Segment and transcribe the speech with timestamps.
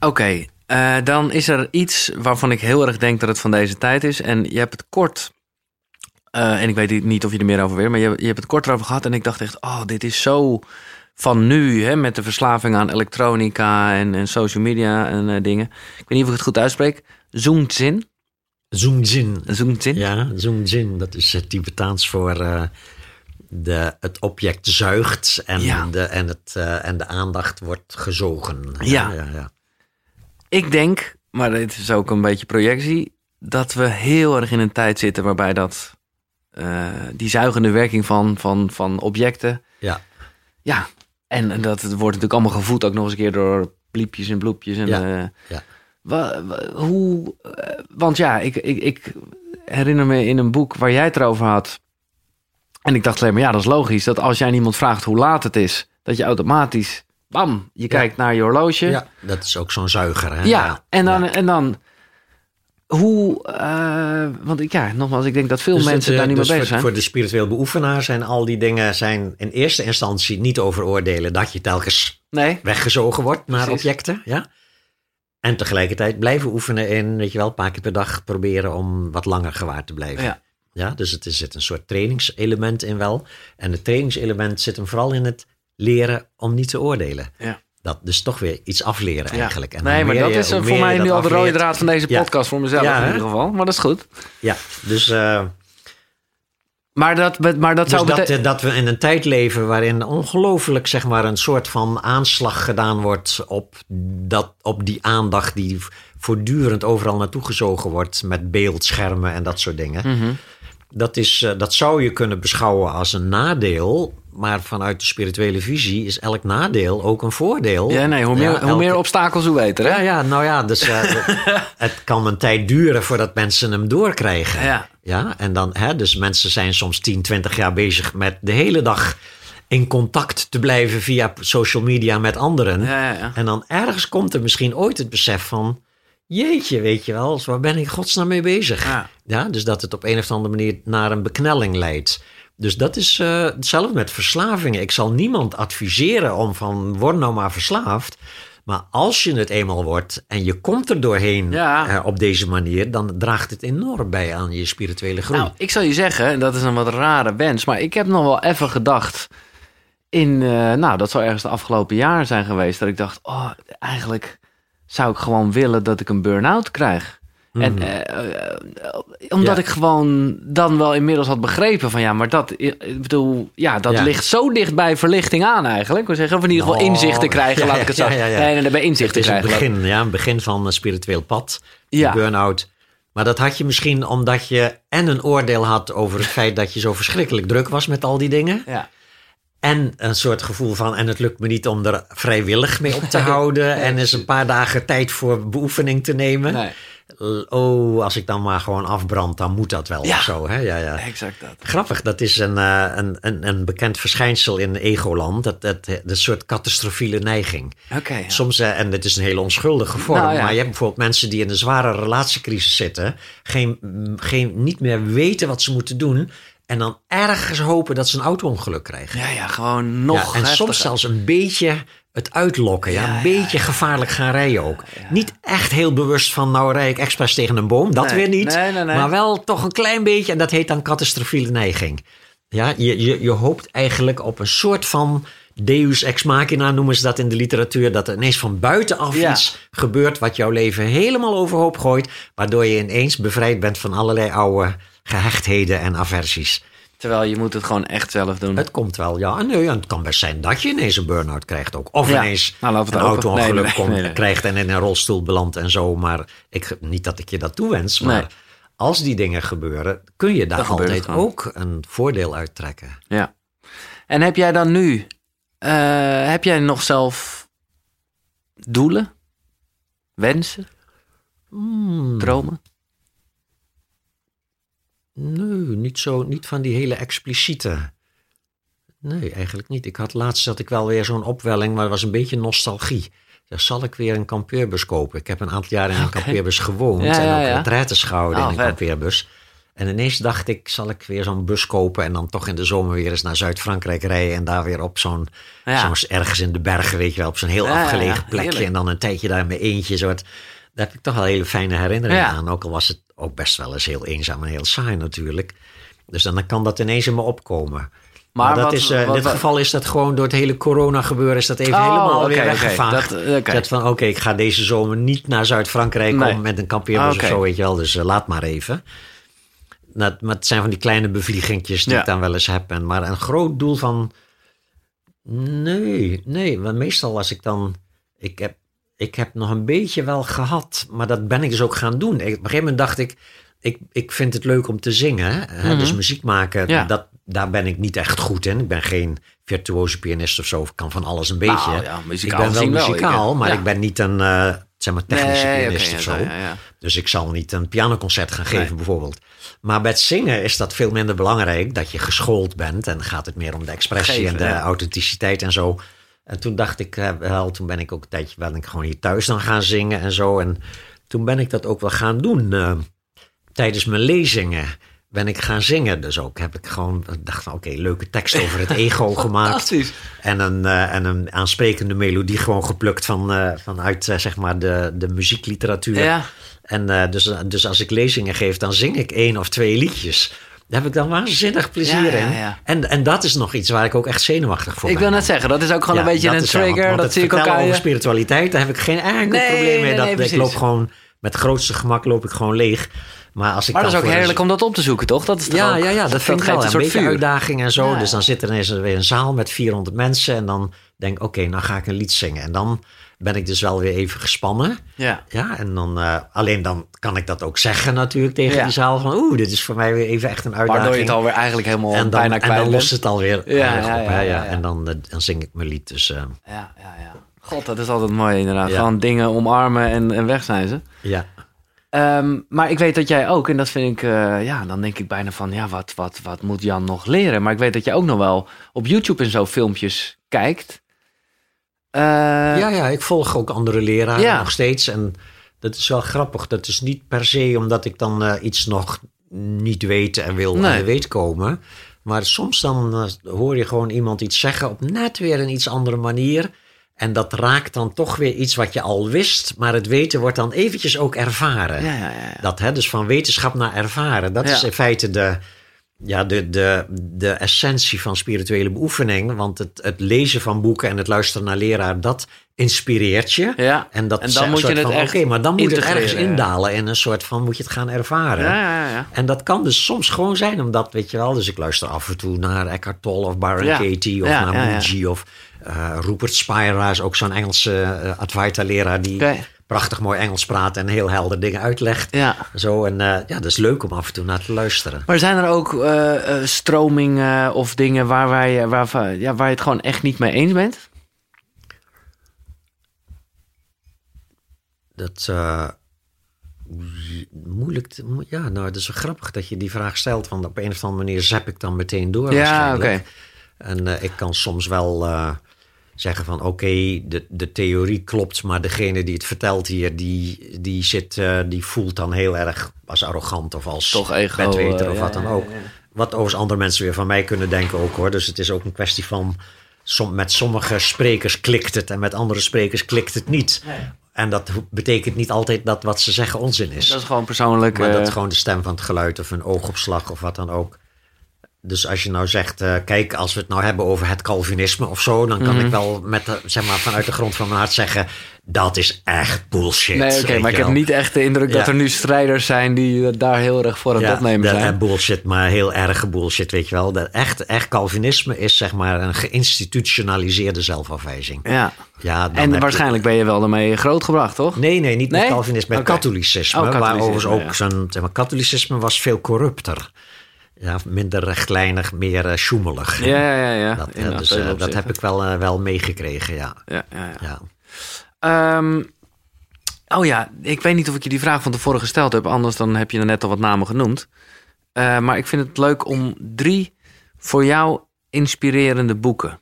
[0.00, 3.78] Oké, eh, dan is er iets waarvan ik heel erg denk dat het van deze
[3.78, 4.20] tijd is.
[4.20, 5.32] En je hebt het kort,
[6.30, 8.38] eh, en ik weet niet of je er meer over weet, maar je, je hebt
[8.38, 9.04] het kort erover gehad.
[9.04, 10.58] En ik dacht echt, oh, dit is zo
[11.14, 15.66] van nu, hè, met de verslaving aan elektronica en, en social media en eh, dingen.
[15.98, 17.02] Ik weet niet of ik het goed uitspreek.
[17.30, 18.08] Zoomzin.
[18.68, 19.42] Zoomzin.
[19.46, 19.94] Zoomzin.
[19.94, 20.98] Ja, zoomzin.
[20.98, 22.34] Dat is het Tibetaans voor
[23.48, 25.86] de, het object zuigt en, Ja.
[25.90, 28.74] de, en, het, en de aandacht wordt gezogen.
[28.78, 29.12] Ja.
[29.12, 29.50] ja, ja.
[30.54, 34.72] Ik denk, maar dit is ook een beetje projectie, dat we heel erg in een
[34.72, 35.96] tijd zitten waarbij dat,
[36.50, 40.00] eh, die zuigende werking van, van, van objecten, Ja.
[40.62, 40.86] ja,
[41.26, 44.28] en, en dat het wordt natuurlijk allemaal gevoed ook nog eens een keer door bliepjes
[44.28, 44.76] en bloepjes.
[44.76, 45.62] En, Ja, eh, ja.
[46.00, 49.12] wa- wa- hoe, eh, want ja, ik, ik, ik
[49.64, 51.80] herinner me in een boek waar jij het erover had,
[52.82, 55.04] en ik dacht alleen maar, ja, dat is logisch, dat als jij aan iemand vraagt
[55.04, 58.86] hoe laat het is, dat je automatisch, bam, je kijkt naar je horloge.
[58.86, 60.34] Ja, dat is ook zo'n zuiger.
[60.36, 60.42] Hè?
[60.42, 61.76] Ja, en dan, en dan
[62.86, 66.26] hoe, eh, want ik, ja, nogmaals, ik denk dat veel Dus mensen het, eh, daar
[66.26, 66.80] niet dus mee bezig voor, zijn.
[66.80, 71.32] voor de spiritueel beoefenaar zijn al die dingen zijn in eerste instantie niet over oordelen
[71.32, 73.84] dat je telkens Nee, weggezogen wordt naar Precies.
[73.84, 74.22] objecten.
[74.24, 74.46] Ja?
[75.40, 79.12] En tegelijkertijd blijven oefenen in, weet je wel, een paar keer per dag proberen om
[79.12, 80.24] wat langer gewaar te blijven.
[80.24, 80.42] Ja.
[80.72, 83.26] Ja, dus het is- zit een soort trainingselement in wel.
[83.56, 87.28] En het trainingselement zit hem vooral in het leren om niet te oordelen.
[87.38, 87.62] Ja.
[87.82, 89.74] Dat dus toch weer iets afleren eigenlijk.
[89.74, 91.86] En nee, maar dat je- is eh, voor mij nu al de rode draad van
[91.86, 93.48] deze podcast voor mezelf in ieder geval.
[93.50, 94.06] Maar dat is goed.
[94.38, 95.42] Ja, dus, eh,
[96.92, 98.38] Maar dat, maar dat dus zou dat, betekenen...
[98.38, 102.64] eh, dat we in een tijd leven waarin ongelooflijk zeg maar, een soort van aanslag
[102.64, 103.74] gedaan wordt op,
[104.28, 105.78] dat, op die aandacht die
[106.18, 110.16] voortdurend overal naartoe gezogen wordt met beeldschermen en dat soort dingen.
[110.18, 110.32] Mhm.
[110.96, 114.14] Dat, is, eh, dat zou je kunnen beschouwen als een nadeel.
[114.32, 117.90] Maar vanuit de spirituele visie is elk nadeel ook een voordeel.
[117.90, 119.90] Ja, nee, hoe meer, Ja, hoe elke- meer obstakels, hoe beter, hè?
[119.90, 121.00] Ja, ja, nou ja, dus eh,
[121.76, 124.62] het kan een tijd duren voordat mensen hem doorkrijgen.
[124.64, 124.88] Ja.
[125.02, 128.82] Ja, en dan, hè, dus mensen zijn soms 10, 20 jaar bezig met de hele
[128.82, 129.16] dag
[129.68, 132.80] in contact te blijven via social media met anderen.
[132.82, 133.32] Ja, ja, ja.
[133.34, 135.80] En dan ergens komt er misschien ooit het besef van,
[136.26, 138.84] jeetje, weet je wel, waar ben ik godsnaam mee bezig?
[138.84, 139.08] Ja.
[139.26, 142.22] Ja, dus dat het op een of andere manier naar een beknelling leidt.
[142.56, 144.80] Dus dat is eh, hetzelfde met verslavingen.
[144.80, 148.16] Ik zal niemand adviseren om van, word nou maar verslaafd.
[148.64, 151.88] Maar als je het eenmaal wordt en je komt er doorheen Ja.
[151.88, 155.40] eh, op deze manier, dan draagt het enorm bij aan je spirituele groei.
[155.40, 158.06] Nou, ik zal je zeggen, en dat is een wat rare wens, maar ik heb
[158.06, 159.26] nog wel even gedacht
[160.08, 163.50] in, eh, nou, dat zou ergens de afgelopen jaar zijn geweest, dat ik dacht, oh,
[163.78, 164.38] eigenlijk
[164.86, 167.22] zou ik gewoon willen dat ik een burn-out krijg.
[167.52, 168.58] En eh, eh,
[169.28, 169.62] omdat Ja.
[169.62, 173.92] ik gewoon dan wel inmiddels had begrepen van ja, maar dat, ik bedoel, ja, dat
[173.92, 174.02] Ja.
[174.02, 176.06] ligt zo dicht bij verlichting aan eigenlijk.
[176.06, 178.04] We zeggen, of in ieder geval Nou, inzichten krijgen, ja, laat ik het zo.
[178.04, 178.38] ja, ja, ja.
[178.38, 179.50] Nee, nee, nee, bij Het inzichten is een krijgen.
[179.60, 181.62] laat- begin, ja, een begin van een spiritueel pad.
[181.88, 182.12] Ja.
[182.12, 182.68] Burn-out.
[183.12, 186.72] Maar dat had je misschien omdat je en een oordeel had over het feit dat
[186.72, 188.62] je zo verschrikkelijk druk was met al die dingen.
[188.66, 188.88] Ja.
[189.64, 193.02] En een soort gevoel van, en het lukt me niet om er vrijwillig mee op
[193.02, 193.74] te houden.
[193.76, 196.52] en eens een paar dagen tijd voor beoefening te nemen.
[196.52, 196.70] Nee,
[197.48, 200.16] Oh, als ik dan maar gewoon afbrand, dan moet dat wel Ja.
[200.16, 200.48] of zo.
[200.48, 200.58] Hè?
[200.58, 200.98] Ja, ja.
[200.98, 201.54] exact dat.
[201.58, 205.44] Grappig, dat is een, eh, een, een, een bekend verschijnsel in egoland.
[205.44, 207.74] Dat, dat, dat een soort catastrofiele neiging.
[207.96, 208.14] Oké.
[208.16, 208.28] ja.
[208.28, 210.40] Soms, eh, en het is een hele onschuldige vorm, Nou, ja.
[210.42, 213.78] maar je hebt bijvoorbeeld mensen die in een zware relatiecrisis zitten, geen,
[214.16, 216.30] geen, niet meer weten wat ze moeten doen
[216.66, 219.18] en dan ergens hopen dat ze een auto-ongeluk krijgen.
[219.20, 220.56] Ja, ja, gewoon nog Ja, en heftiger.
[220.56, 221.76] soms zelfs een beetje
[222.12, 224.82] het uitlokken, ja, Ja, een ja, beetje gevaarlijk gaan rijden ook.
[225.10, 228.28] Niet echt heel bewust van, nou rij ik expres tegen een boom, dat Nee, weer
[228.28, 228.96] niet, nee, nee, nee.
[228.96, 232.04] maar wel toch een klein beetje en dat heet dan catastrofiele neiging.
[232.48, 237.02] Ja, je, je, je hoopt eigenlijk op een soort van deus ex machina noemen ze
[237.02, 239.30] dat in de literatuur, dat er ineens van buitenaf Ja.
[239.30, 244.30] iets gebeurt wat jouw leven helemaal overhoop gooit, waardoor je ineens bevrijd bent van allerlei
[244.30, 244.76] oude
[245.08, 246.64] gehechtheden en aversies.
[246.96, 248.56] Terwijl je moet het gewoon echt zelf doen.
[248.56, 249.38] Het komt wel, ja.
[249.38, 251.88] En, nee, en het kan best zijn dat je ineens een burn-out krijgt ook.
[251.92, 252.22] Of Ja.
[252.22, 254.12] ineens Nou, een auto-ongeluk Nee, nee, komt- nee, nee.
[254.12, 255.96] krijgt en in een rolstoel belandt en zo.
[255.96, 258.32] Maar ik, niet dat ik je dat toewens, maar
[258.76, 262.98] als die dingen gebeuren, kun je daar altijd ook een voordeel uit trekken.
[263.08, 263.34] Ja.
[264.06, 265.06] En heb jij dan nu,
[265.58, 267.48] eh, heb jij nog zelf
[268.54, 269.12] doelen,
[270.14, 270.66] wensen,
[271.48, 272.18] Hmm.
[272.18, 272.60] dromen?
[275.14, 277.90] Nee, niet, zo, niet van die hele expliciete.
[278.98, 279.86] Nee, eigenlijk niet.
[279.86, 283.12] Ik had laatst had ik wel weer zo'n opwelling, maar het was een beetje nostalgie.
[283.48, 285.18] Zal ik weer een kampeerbus kopen.
[285.18, 286.10] Ik heb een aantal jaar in een Oké.
[286.22, 287.56] kampeerbus gewoond Ja, en ook ja.
[287.56, 288.66] retraites gehouden Oh, in een vet.
[288.66, 289.28] kampeerbus.
[289.74, 292.64] En ineens dacht ik, zal ik weer zo'n bus kopen en dan toch in de
[292.64, 295.26] zomer weer eens naar Zuid-Frankrijk rijden en daar weer op zo'n,
[295.64, 295.92] Ja.
[296.08, 298.66] ergens in de bergen, weet je wel, op zo'n heel afgelegen plekje heerlijk.
[298.66, 299.96] en dan een tijdje daar in mijn eentje.
[299.96, 300.24] Soort,
[300.74, 302.28] daar heb ik toch wel hele fijne herinneringen Ja.
[302.30, 302.48] aan.
[302.48, 305.54] Ook al was het ook best wel eens heel eenzaam en heel saai natuurlijk.
[306.06, 307.72] Dus dan kan dat ineens in me opkomen.
[308.32, 310.34] Maar, Maar dat wat- is, eh, in dit wat- geval is dat gewoon door het
[310.34, 313.10] hele corona gebeuren, is dat even Oh, helemaal weer weggevaagd.
[313.10, 313.54] Dat, eh.
[313.54, 316.32] Dat van, oké, ik ga deze zomer niet naar Zuid-Frankrijk Nee.
[316.34, 317.74] om met een kampeerbus of zo, weet je wel.
[317.74, 318.84] Dus eh, laat maar even.
[319.92, 322.00] Nou, maar het zijn van die kleine bevliegingjes die Ja.
[322.00, 322.70] ik dan wel eens heb.
[322.70, 324.12] En, maar een groot doel van...
[325.22, 326.60] Nee, nee.
[326.60, 327.74] Want meestal als ik dan...
[328.18, 328.56] Ik heb,
[328.96, 332.14] ik heb nog een beetje wel gehad, maar dat ben ik dus ook gaan doen.
[332.14, 333.16] Ik, op een gegeven moment dacht ik...
[333.60, 335.48] Ik, ik vind het leuk om te zingen.
[335.50, 335.76] Hè?
[335.76, 336.70] Dus muziek maken, Mhm.
[336.70, 336.84] Ja.
[336.84, 338.58] dat, daar ben ik niet echt goed in.
[338.60, 340.62] Ik ben geen virtuoze pianist of zo.
[340.62, 341.70] Ik kan van alles een beetje.
[341.70, 343.54] Nou, ja, muzikaal ik ben wel muzikaal, Ik, maar ja.
[343.54, 346.24] ik ben niet een eh, zeg maar technische Nee, pianist of ja, zo.
[346.24, 346.56] ja, ja.
[346.78, 348.74] Dus ik zal niet een pianoconcert gaan geven Nee.
[348.74, 349.18] bijvoorbeeld.
[349.60, 351.74] Maar bij het zingen is dat veel minder belangrijk.
[351.74, 352.86] Dat je geschoold bent.
[352.86, 354.60] En gaat het meer om de expressie Geven, en de ja.
[354.60, 355.78] authenticiteit en zo.
[356.24, 358.84] En toen dacht ik eh, wel, toen ben ik ook een tijdje ben ik gewoon
[358.84, 360.38] hier thuis dan gaan zingen en zo.
[360.38, 360.56] En
[361.06, 362.52] toen ben ik dat ook wel gaan doen.
[362.52, 362.72] eh,
[363.52, 364.66] tijdens mijn lezingen
[365.08, 366.00] ben ik gaan zingen.
[366.00, 369.74] Dus ook heb ik gewoon dacht van oké, leuke tekst over het ego gemaakt.
[370.20, 375.08] En een, eh, en een aansprekende melodie gewoon geplukt van, vanuit zeg maar de, de
[375.08, 375.98] muziekliteratuur.
[375.98, 376.24] Ja.
[376.62, 380.32] En dus, dus als ik lezingen geef, dan zing ik één of twee liedjes.
[380.68, 382.54] Daar heb ik dan waanzinnig plezier Ja, in.
[382.64, 385.04] En, en dat is nog iets waar ik ook echt zenuwachtig voor Ik ben.
[385.04, 386.90] wil net zeggen, dat is ook gewoon een beetje een wel, trigger.
[386.96, 387.74] Dat het zie ik ook over je.
[387.74, 389.96] spiritualiteit, daar heb ik geen enkel Nee, probleem mee.
[389.96, 390.90] dat, nee, ik loop gewoon
[391.20, 392.88] met het grootste gemak loop ik gewoon leeg.
[393.32, 395.24] Maar als ik Maar dat is ook heerlijk om dat op te zoeken, toch?
[395.24, 396.56] Dat is toch ja, ook- ja, ja, dat vind ik wel.
[396.56, 397.08] Een een soort beetje vuur.
[397.08, 397.90] uitdaging en zo.
[397.90, 400.34] Ja, Dus dan zit er ineens weer een zaal met 400 mensen.
[400.36, 402.42] En dan denk ik, oké, nou ga ik een lied zingen.
[402.42, 402.84] En dan
[403.18, 404.78] ben ik dus wel weer even gespannen.
[404.94, 405.22] Ja.
[405.28, 408.62] Ja, en dan, eh, alleen dan kan ik dat ook zeggen natuurlijk tegen Ja.
[408.62, 408.98] die zaal.
[408.98, 410.76] Van, oeh, dit is voor mij weer even echt een uitdaging.
[410.78, 412.74] Waardoor je het alweer eigenlijk helemaal en dan, bijna en kwijt dan bent.
[412.80, 413.84] lost het alweer Ja, ja, op.
[413.84, 414.44] ja, hè, ja, ja.
[414.44, 414.44] ja.
[414.44, 415.88] En dan, eh, dan zing ik mijn lied.
[415.88, 416.16] Dus eh,
[416.46, 417.12] Ja, ja, ja.
[417.40, 418.72] God, dat is altijd mooi inderdaad.
[418.72, 420.80] Gewoon dingen omarmen en, en weg zijn ze.
[421.00, 421.24] ja.
[421.90, 424.02] Ehm, maar ik weet dat jij ook, en dat vind ik,
[424.42, 427.42] ja, dan denk ik bijna van, ja, wat, wat, wat moet Jan nog leren?
[427.42, 430.82] Maar ik weet dat jij ook nog wel op YouTube en zo filmpjes kijkt.
[431.94, 432.00] Eh,
[432.58, 434.38] ja, ja, ik volg ook andere leraren Ja.
[434.38, 434.88] nog steeds.
[434.88, 435.14] En
[435.58, 436.46] dat is wel grappig.
[436.46, 439.00] Dat is niet per se omdat ik dan eh, iets nog
[439.58, 440.70] niet weet en wil Nee.
[440.70, 441.60] aan de weet komen.
[442.02, 442.94] Maar soms dan
[443.24, 446.50] eh, hoor je gewoon iemand iets zeggen op net weer een iets andere manier.
[446.94, 449.54] En dat raakt dan toch weer iets wat je al wist.
[449.58, 451.84] Maar het weten wordt dan eventjes ook ervaren.
[451.84, 452.10] Ja, ja.
[452.40, 454.32] Dat, hè, dus van wetenschap naar ervaren.
[454.32, 455.36] Dat is in feite de,
[456.04, 459.36] ja, de, de, de essentie van spirituele beoefening.
[459.36, 463.52] Want het, het lezen van boeken en het luisteren naar leraar, dat inspireert je.
[463.56, 466.18] Ja, En, dat en dan moet je het Oké, maar dan moet het ergens ja.
[466.18, 466.74] indalen.
[466.74, 468.44] In een soort van, moet je het gaan ervaren.
[468.44, 469.06] Ja, ja, ja.
[469.12, 472.08] En dat kan dus soms gewoon zijn, omdat, weet je wel, dus ik luister af
[472.08, 473.78] en toe naar Eckhart Tolle of Byron Ja.
[473.78, 474.52] Katie of naar.
[474.52, 475.24] Mooji of
[475.64, 479.22] eh, Rupert Spira is ook zo'n Engelse eh, Advaita-leraar die
[479.66, 482.16] prachtig mooi Engels praat en heel helder dingen uitlegt.
[482.16, 482.36] Ja.
[482.54, 485.02] Zo, en eh, ja, dat is leuk om af en toe naar te luisteren.
[485.06, 485.84] Maar zijn er ook
[486.44, 490.52] stromingen of dingen waar, wij, waar, ja, waar je het gewoon echt niet mee eens
[490.52, 490.88] bent?
[494.94, 495.68] Dat uh,
[497.44, 498.02] moeilijk.
[498.28, 500.28] Ja, nou, het is wel grappig dat je die vraag stelt.
[500.28, 502.32] Want op een of andere manier zap ik dan meteen door.
[502.32, 503.02] Ja, oké.
[503.56, 505.06] En ik kan soms wel
[505.94, 510.84] zeggen van oké, de, de theorie klopt, maar degene die het vertelt hier, die, die,
[510.84, 514.90] zit, eh, die voelt dan heel erg als arrogant of als Toch ego, bedweter eh,
[514.90, 515.44] of ja, wat dan ook.
[515.50, 515.56] ja.
[515.92, 518.10] Wat overigens andere mensen weer van mij kunnen denken ook hoor.
[518.10, 519.36] Dus het is ook een kwestie van,
[519.82, 523.62] som, met sommige sprekers klikt het en met andere sprekers klikt het niet.
[524.12, 526.88] En dat betekent niet altijd dat wat ze zeggen onzin is.
[526.88, 527.78] Dat is gewoon persoonlijk.
[527.78, 530.34] Maar dat eh, is gewoon de stem van het geluid of een oogopslag of wat
[530.34, 530.78] dan ook.
[531.66, 534.86] Dus als je nou zegt, eh, kijk, als we het nou hebben over het Calvinisme
[534.86, 535.46] of zo, dan Mhm.
[535.46, 538.06] kan ik wel met de, zeg maar, vanuit de grond van mijn hart zeggen,
[538.44, 539.96] dat is echt bullshit.
[539.96, 541.72] Nee, oké, maar ik heb niet echt de indruk dat Ja.
[541.72, 544.72] er nu strijders zijn die eh, daar heel erg voor aan het opnemen zijn.
[544.72, 546.92] eh, bullshit, maar heel erge bullshit, weet je wel.
[546.92, 551.40] Dat echt, echt Calvinisme is zeg maar een geïnstitutionaliseerde zelfafwijzing.
[551.42, 551.72] ja.
[552.00, 554.56] Ja, En je- waarschijnlijk ben je wel daarmee grootgebracht, toch?
[554.58, 555.20] Nee, nee, niet Nee?
[555.20, 556.58] met Calvinisme, met katholicisme.
[556.60, 557.76] Oh, waar katholicisme, overigens ook ja.
[557.76, 557.86] zo'n...
[557.90, 559.90] Zeg maar, katholicisme was veel corrupter.
[560.54, 563.04] Ja, minder rechtlijnig, meer eh sjoemelig.
[563.04, 563.54] Ja, ja, ja.
[563.54, 563.74] ja.
[563.74, 564.76] Dat, eh, dus, eh, dat opzichten.
[564.76, 566.56] heb ik wel, eh, wel meegekregen, ja.
[566.66, 567.16] Ja, ja, ja.
[567.20, 567.38] ja.
[568.18, 568.82] Ehm,
[569.98, 572.26] oh ja, ik weet niet of ik je die vraag van tevoren gesteld heb.
[572.26, 574.08] Anders dan heb je er net al wat namen genoemd.
[574.72, 576.74] Eh, maar ik vind het leuk om drie
[577.16, 577.80] voor jou
[578.10, 579.40] inspirerende boeken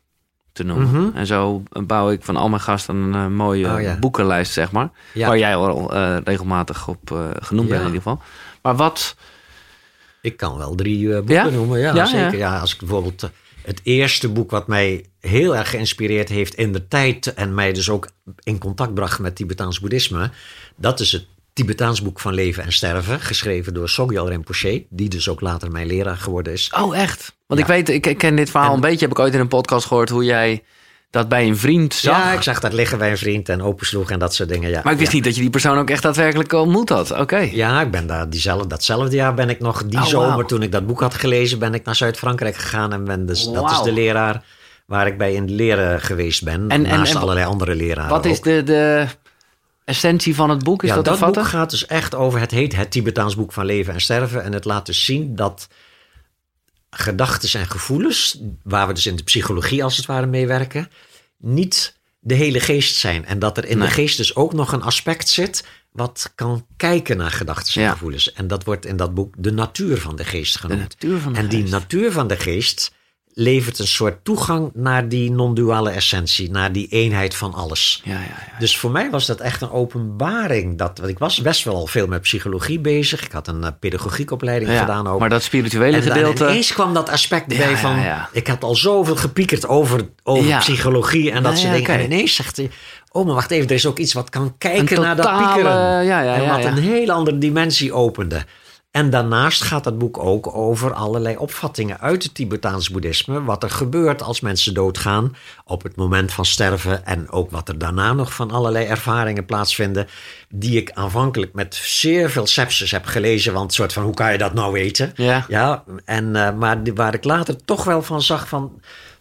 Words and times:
te 0.53 0.65
noemen. 0.65 0.91
Mhm. 0.91 1.17
En 1.17 1.27
zo 1.27 1.63
bouw 1.87 2.11
ik 2.11 2.23
van 2.23 2.37
al 2.37 2.49
mijn 2.49 2.63
gasten 2.63 2.97
een 2.97 3.15
eh, 3.15 3.27
mooie 3.27 3.73
Oh 3.73 3.81
ja. 3.81 3.99
boekenlijst, 3.99 4.53
zeg 4.53 4.73
maar. 4.73 4.91
Ja. 5.15 5.29
Waar 5.29 5.39
jij 5.39 5.57
al 5.57 5.95
eh, 5.95 6.17
regelmatig 6.25 6.89
op 6.89 7.11
eh, 7.11 7.19
genoemd 7.33 7.69
bent 7.69 7.81
in 7.81 7.87
ieder 7.87 8.03
geval. 8.03 8.23
Maar 8.63 8.77
wat, 8.77 9.17
Ik 10.23 10.37
kan 10.37 10.57
wel 10.59 10.75
drie 10.75 11.09
eh, 11.09 11.17
boeken 11.17 11.35
Ja? 11.35 11.49
noemen. 11.49 11.79
Ja, 11.81 11.95
Ja, 11.95 12.07
zeker. 12.07 12.39
ja. 12.39 12.53
Ja. 12.55 12.59
als 12.61 12.73
ik 12.73 12.79
bijvoorbeeld 12.79 13.23
eh, 13.23 13.29
het 13.63 13.81
eerste 13.83 14.29
boek 14.29 14.51
wat 14.51 14.67
mij 14.67 15.05
heel 15.21 15.57
erg 15.57 15.71
geïnspireerd 15.71 16.29
heeft 16.29 16.55
in 16.55 16.73
de 16.73 16.89
tijd 16.89 17.35
en 17.35 17.55
mij 17.55 17.73
dus 17.73 17.89
ook 17.91 18.09
in 18.43 18.59
contact 18.59 18.95
bracht 18.95 19.19
met 19.19 19.37
Tibetaans 19.37 19.81
boeddhisme, 19.81 20.31
dat 20.77 21.01
is 21.01 21.13
het 21.13 21.27
Tibetaans 21.53 22.03
boek 22.03 22.21
van 22.21 22.35
leven 22.35 22.63
en 22.65 22.73
sterven, 22.73 23.21
geschreven 23.21 23.75
door 23.75 23.89
Sogyal 23.89 24.29
Rinpoche, 24.29 24.87
die 24.91 25.09
dus 25.09 25.29
ook 25.29 25.41
later 25.41 25.71
mijn 25.71 25.87
leraar 25.87 26.17
geworden 26.17 26.53
is. 26.53 26.73
Oh, 26.79 26.97
echt? 26.99 27.35
Want 27.47 27.61
ik 27.61 27.67
weet, 27.67 27.89
ik, 27.89 28.07
ik 28.07 28.19
ken 28.19 28.37
dit 28.37 28.51
verhaal 28.51 28.69
En- 28.69 28.75
een 28.75 28.81
beetje. 28.81 28.99
Heb 29.07 29.11
ik 29.11 29.19
ooit 29.19 29.35
in 29.35 29.41
een 29.41 29.49
podcast 29.49 29.87
gehoord 29.87 30.09
hoe 30.09 30.25
jij 30.25 30.63
dat 31.13 31.29
bij 31.29 31.47
een 31.47 31.57
vriend 31.57 31.95
zag. 31.95 32.17
Ja, 32.17 32.33
ik 32.33 32.43
zag 32.43 32.61
dat 32.61 32.73
liggen 32.73 32.99
bij 32.99 33.11
een 33.11 33.19
vriend 33.19 33.49
en 33.49 33.63
opensloeg 33.63 34.11
en 34.11 34.19
dat 34.19 34.35
soort 34.35 34.49
dingen. 34.49 34.71
Ja, 34.71 34.81
maar 34.85 34.93
ik 34.93 34.99
wist 34.99 35.11
ja. 35.11 35.17
niet 35.17 35.27
dat 35.27 35.35
je 35.35 35.41
die 35.41 35.51
persoon 35.51 35.79
ook 35.79 35.91
echt 35.91 36.03
daadwerkelijk 36.03 36.53
ontmoet 36.53 36.89
had. 36.89 37.11
Oké. 37.11 37.37
Ja, 37.37 37.81
ik 37.81 37.91
ben 37.91 38.07
daar 38.07 38.31
diezelfde, 38.31 38.67
datzelfde 38.67 39.17
jaar 39.17 39.35
ben 39.35 39.51
ik 39.51 39.61
nog, 39.61 39.85
die 39.85 39.99
Oh, 39.99 40.05
zomer 40.05 40.47
toen 40.47 40.63
ik 40.63 40.73
dat 40.73 40.87
boek 40.87 41.01
had 41.01 41.15
gelezen, 41.15 41.59
ben 41.59 41.75
ik 41.75 41.85
naar 41.85 41.95
Zuid-Frankrijk 41.95 42.57
gegaan. 42.57 42.93
En 42.93 43.05
ben 43.05 43.27
dus, 43.27 43.51
dat 43.53 43.71
is 43.71 43.83
de 43.83 43.93
leraar 43.93 44.45
waar 44.87 45.07
ik 45.07 45.19
bij 45.19 45.35
in 45.35 45.43
het 45.43 45.51
leren 45.51 46.01
geweest 46.01 46.45
ben. 46.45 46.69
En- 46.69 46.83
naast 46.83 47.15
en 47.15 47.21
allerlei 47.21 47.47
andere 47.47 47.75
leraren 47.75 48.11
Wat 48.11 48.25
is 48.25 48.37
ook. 48.37 48.45
de, 48.45 48.63
de 48.63 49.07
essentie 49.85 50.35
van 50.35 50.51
het 50.51 50.65
boek? 50.65 50.83
Is 50.83 50.89
ja, 50.89 50.95
dat, 50.95 51.05
dat 51.05 51.33
boek 51.33 51.45
gaat 51.47 51.71
dus 51.71 51.87
echt 51.87 52.15
over, 52.15 52.41
het 52.41 52.51
heet 52.51 52.77
Het 52.77 52.91
Tibetaans 52.91 53.37
Boek 53.37 53.53
van 53.53 53.65
Leven 53.65 53.95
en 53.95 54.01
Sterven. 54.01 54.45
En 54.45 54.53
het 54.53 54.65
laat 54.65 54.87
dus 54.87 55.05
zien 55.05 55.37
dat 55.37 55.69
gedachten 56.97 57.61
en 57.61 57.67
gevoelens, 57.67 58.39
waar 58.63 58.87
we 58.87 58.93
dus 58.93 59.07
in 59.07 59.17
de 59.17 59.23
psychologie 59.23 59.85
als 59.85 59.97
het 59.97 60.07
ware 60.07 60.27
mee 60.27 60.47
werken, 60.47 60.89
niet 61.39 61.97
de 62.19 62.35
hele 62.35 62.61
geest 62.61 62.97
zijn. 62.97 63.25
En 63.25 63.39
dat 63.39 63.57
er 63.59 63.65
in 63.67 63.79
Nee. 63.79 63.89
de 63.89 63.95
geest 63.95 64.17
dus 64.17 64.35
ook 64.35 64.53
nog 64.53 64.73
een 64.73 64.83
aspect 64.83 65.29
zit 65.29 65.65
wat 65.93 66.33
kan 66.35 66.67
kijken 66.77 67.17
naar 67.17 67.31
gedachten 67.31 67.75
en 67.75 67.81
Ja. 67.83 67.91
gevoelens. 67.93 68.33
En 68.33 68.47
dat 68.47 68.65
wordt 68.65 68.87
in 68.87 68.97
dat 68.97 69.15
boek 69.15 69.35
de 69.39 69.53
natuur 69.53 69.99
van 70.01 70.17
de 70.17 70.25
geest 70.25 70.53
De 70.53 70.59
genoemd. 70.59 70.81
natuur 70.81 71.19
van 71.21 71.33
de 71.33 71.39
en 71.39 71.49
die 71.49 71.61
geest. 71.61 71.73
natuur 71.73 72.13
van 72.13 72.27
de 72.27 72.37
geest 72.37 72.93
levert 73.35 73.79
een 73.79 73.87
soort 73.87 74.25
toegang 74.25 74.71
naar 74.75 75.09
die 75.09 75.31
non-duale 75.31 75.91
essentie, 75.91 76.51
naar 76.51 76.73
die 76.73 76.87
eenheid 76.89 77.35
van 77.35 77.55
alles. 77.55 78.01
Ja, 78.05 78.13
ja, 78.13 78.19
ja. 78.19 78.59
Dus 78.59 78.77
voor 78.77 78.91
mij 78.91 79.11
was 79.11 79.27
dat 79.27 79.41
echt 79.41 79.63
een 79.63 79.71
openbaring. 79.71 80.79
Dat, 80.79 80.99
want 80.99 81.11
ik 81.11 81.19
was 81.19 81.41
best 81.41 81.65
wel 81.65 81.87
veel 81.87 82.07
met 82.07 82.21
psychologie 82.21 82.81
bezig. 82.81 83.25
Ik 83.25 83.33
had 83.33 83.49
een 83.49 83.65
eh, 83.65 83.71
pedagogiekopleiding 83.81 84.79
gedaan 84.79 85.07
ook. 85.07 85.21
Maar 85.21 85.29
dat 85.29 85.43
spirituele 85.43 85.97
en 85.97 86.03
gedeelte... 86.03 86.45
ineens 86.45 86.73
kwam 86.73 86.95
dat 86.95 87.09
aspect 87.09 87.53
erbij 87.53 87.71
Ja, 87.71 87.77
van... 87.77 87.99
Ik 88.33 88.47
had 88.47 88.65
al 88.65 88.75
zoveel 88.75 89.17
gepiekerd 89.17 89.69
over, 89.69 90.09
over 90.23 90.59
psychologie 90.59 91.31
en 91.31 91.43
dat 91.43 91.59
soort 91.59 91.73
ja, 91.73 91.77
dingen. 91.77 91.91
En 91.91 92.05
ineens 92.05 92.35
zegt 92.35 92.57
hij... 92.57 92.71
Oh, 93.13 93.27
maar 93.27 93.35
wacht 93.35 93.51
even, 93.51 93.69
er 93.69 93.75
is 93.75 93.87
ook 93.87 93.99
iets 93.99 94.13
wat 94.13 94.31
kan 94.31 94.55
kijken 94.59 95.01
naar 95.01 95.17
dat 95.17 95.37
piekeren. 95.37 96.05
ja, 96.05 96.21
ja, 96.21 96.35
en 96.35 96.49
wat 96.49 96.65
een 96.65 96.83
hele 96.83 97.13
andere 97.13 97.39
dimensie 97.39 97.93
opende. 97.93 98.45
En 98.93 99.11
daarnaast 99.11 99.63
gaat 99.63 99.85
dat 99.85 99.99
boek 99.99 100.19
ook 100.19 100.55
over 100.55 100.93
allerlei 100.93 101.37
opvattingen 101.37 102.01
uit 102.01 102.23
het 102.23 102.35
Tibetaans 102.35 102.91
boeddhisme. 102.91 103.43
Wat 103.43 103.63
er 103.63 103.71
gebeurt 103.71 104.23
als 104.23 104.41
mensen 104.41 104.75
doodgaan 104.75 105.37
op 105.65 105.83
het 105.83 105.97
moment 105.97 106.33
van 106.33 106.45
sterven. 106.45 107.07
En 107.07 107.31
ook 107.31 107.51
wat 107.51 107.69
er 107.69 107.79
daarna 107.79 108.13
nog 108.13 108.35
van 108.35 108.51
allerlei 108.51 108.87
ervaringen 108.87 109.45
plaatsvinden. 109.45 110.09
Die 110.49 110.77
ik 110.77 110.91
aanvankelijk 110.91 111.53
met 111.53 111.75
zeer 111.75 112.31
veel 112.31 112.47
sepsis 112.47 112.91
heb 112.91 113.05
gelezen. 113.05 113.53
Want 113.53 113.75
soort 113.75 113.93
van, 113.93 114.03
hoe 114.03 114.15
kan 114.15 114.33
je 114.33 114.39
dat 114.39 114.55
nou 114.55 114.73
weten? 114.73 115.13
Ja. 115.15 115.45
Ja, 115.49 115.85
en, 116.05 116.37
eh, 116.37 116.55
maar 116.55 116.83
waar 116.95 117.15
ik 117.15 117.25
later 117.25 117.65
toch 117.65 117.85
wel 117.85 118.03
van 118.03 118.23
zag 118.23 118.49
van... 118.49 118.81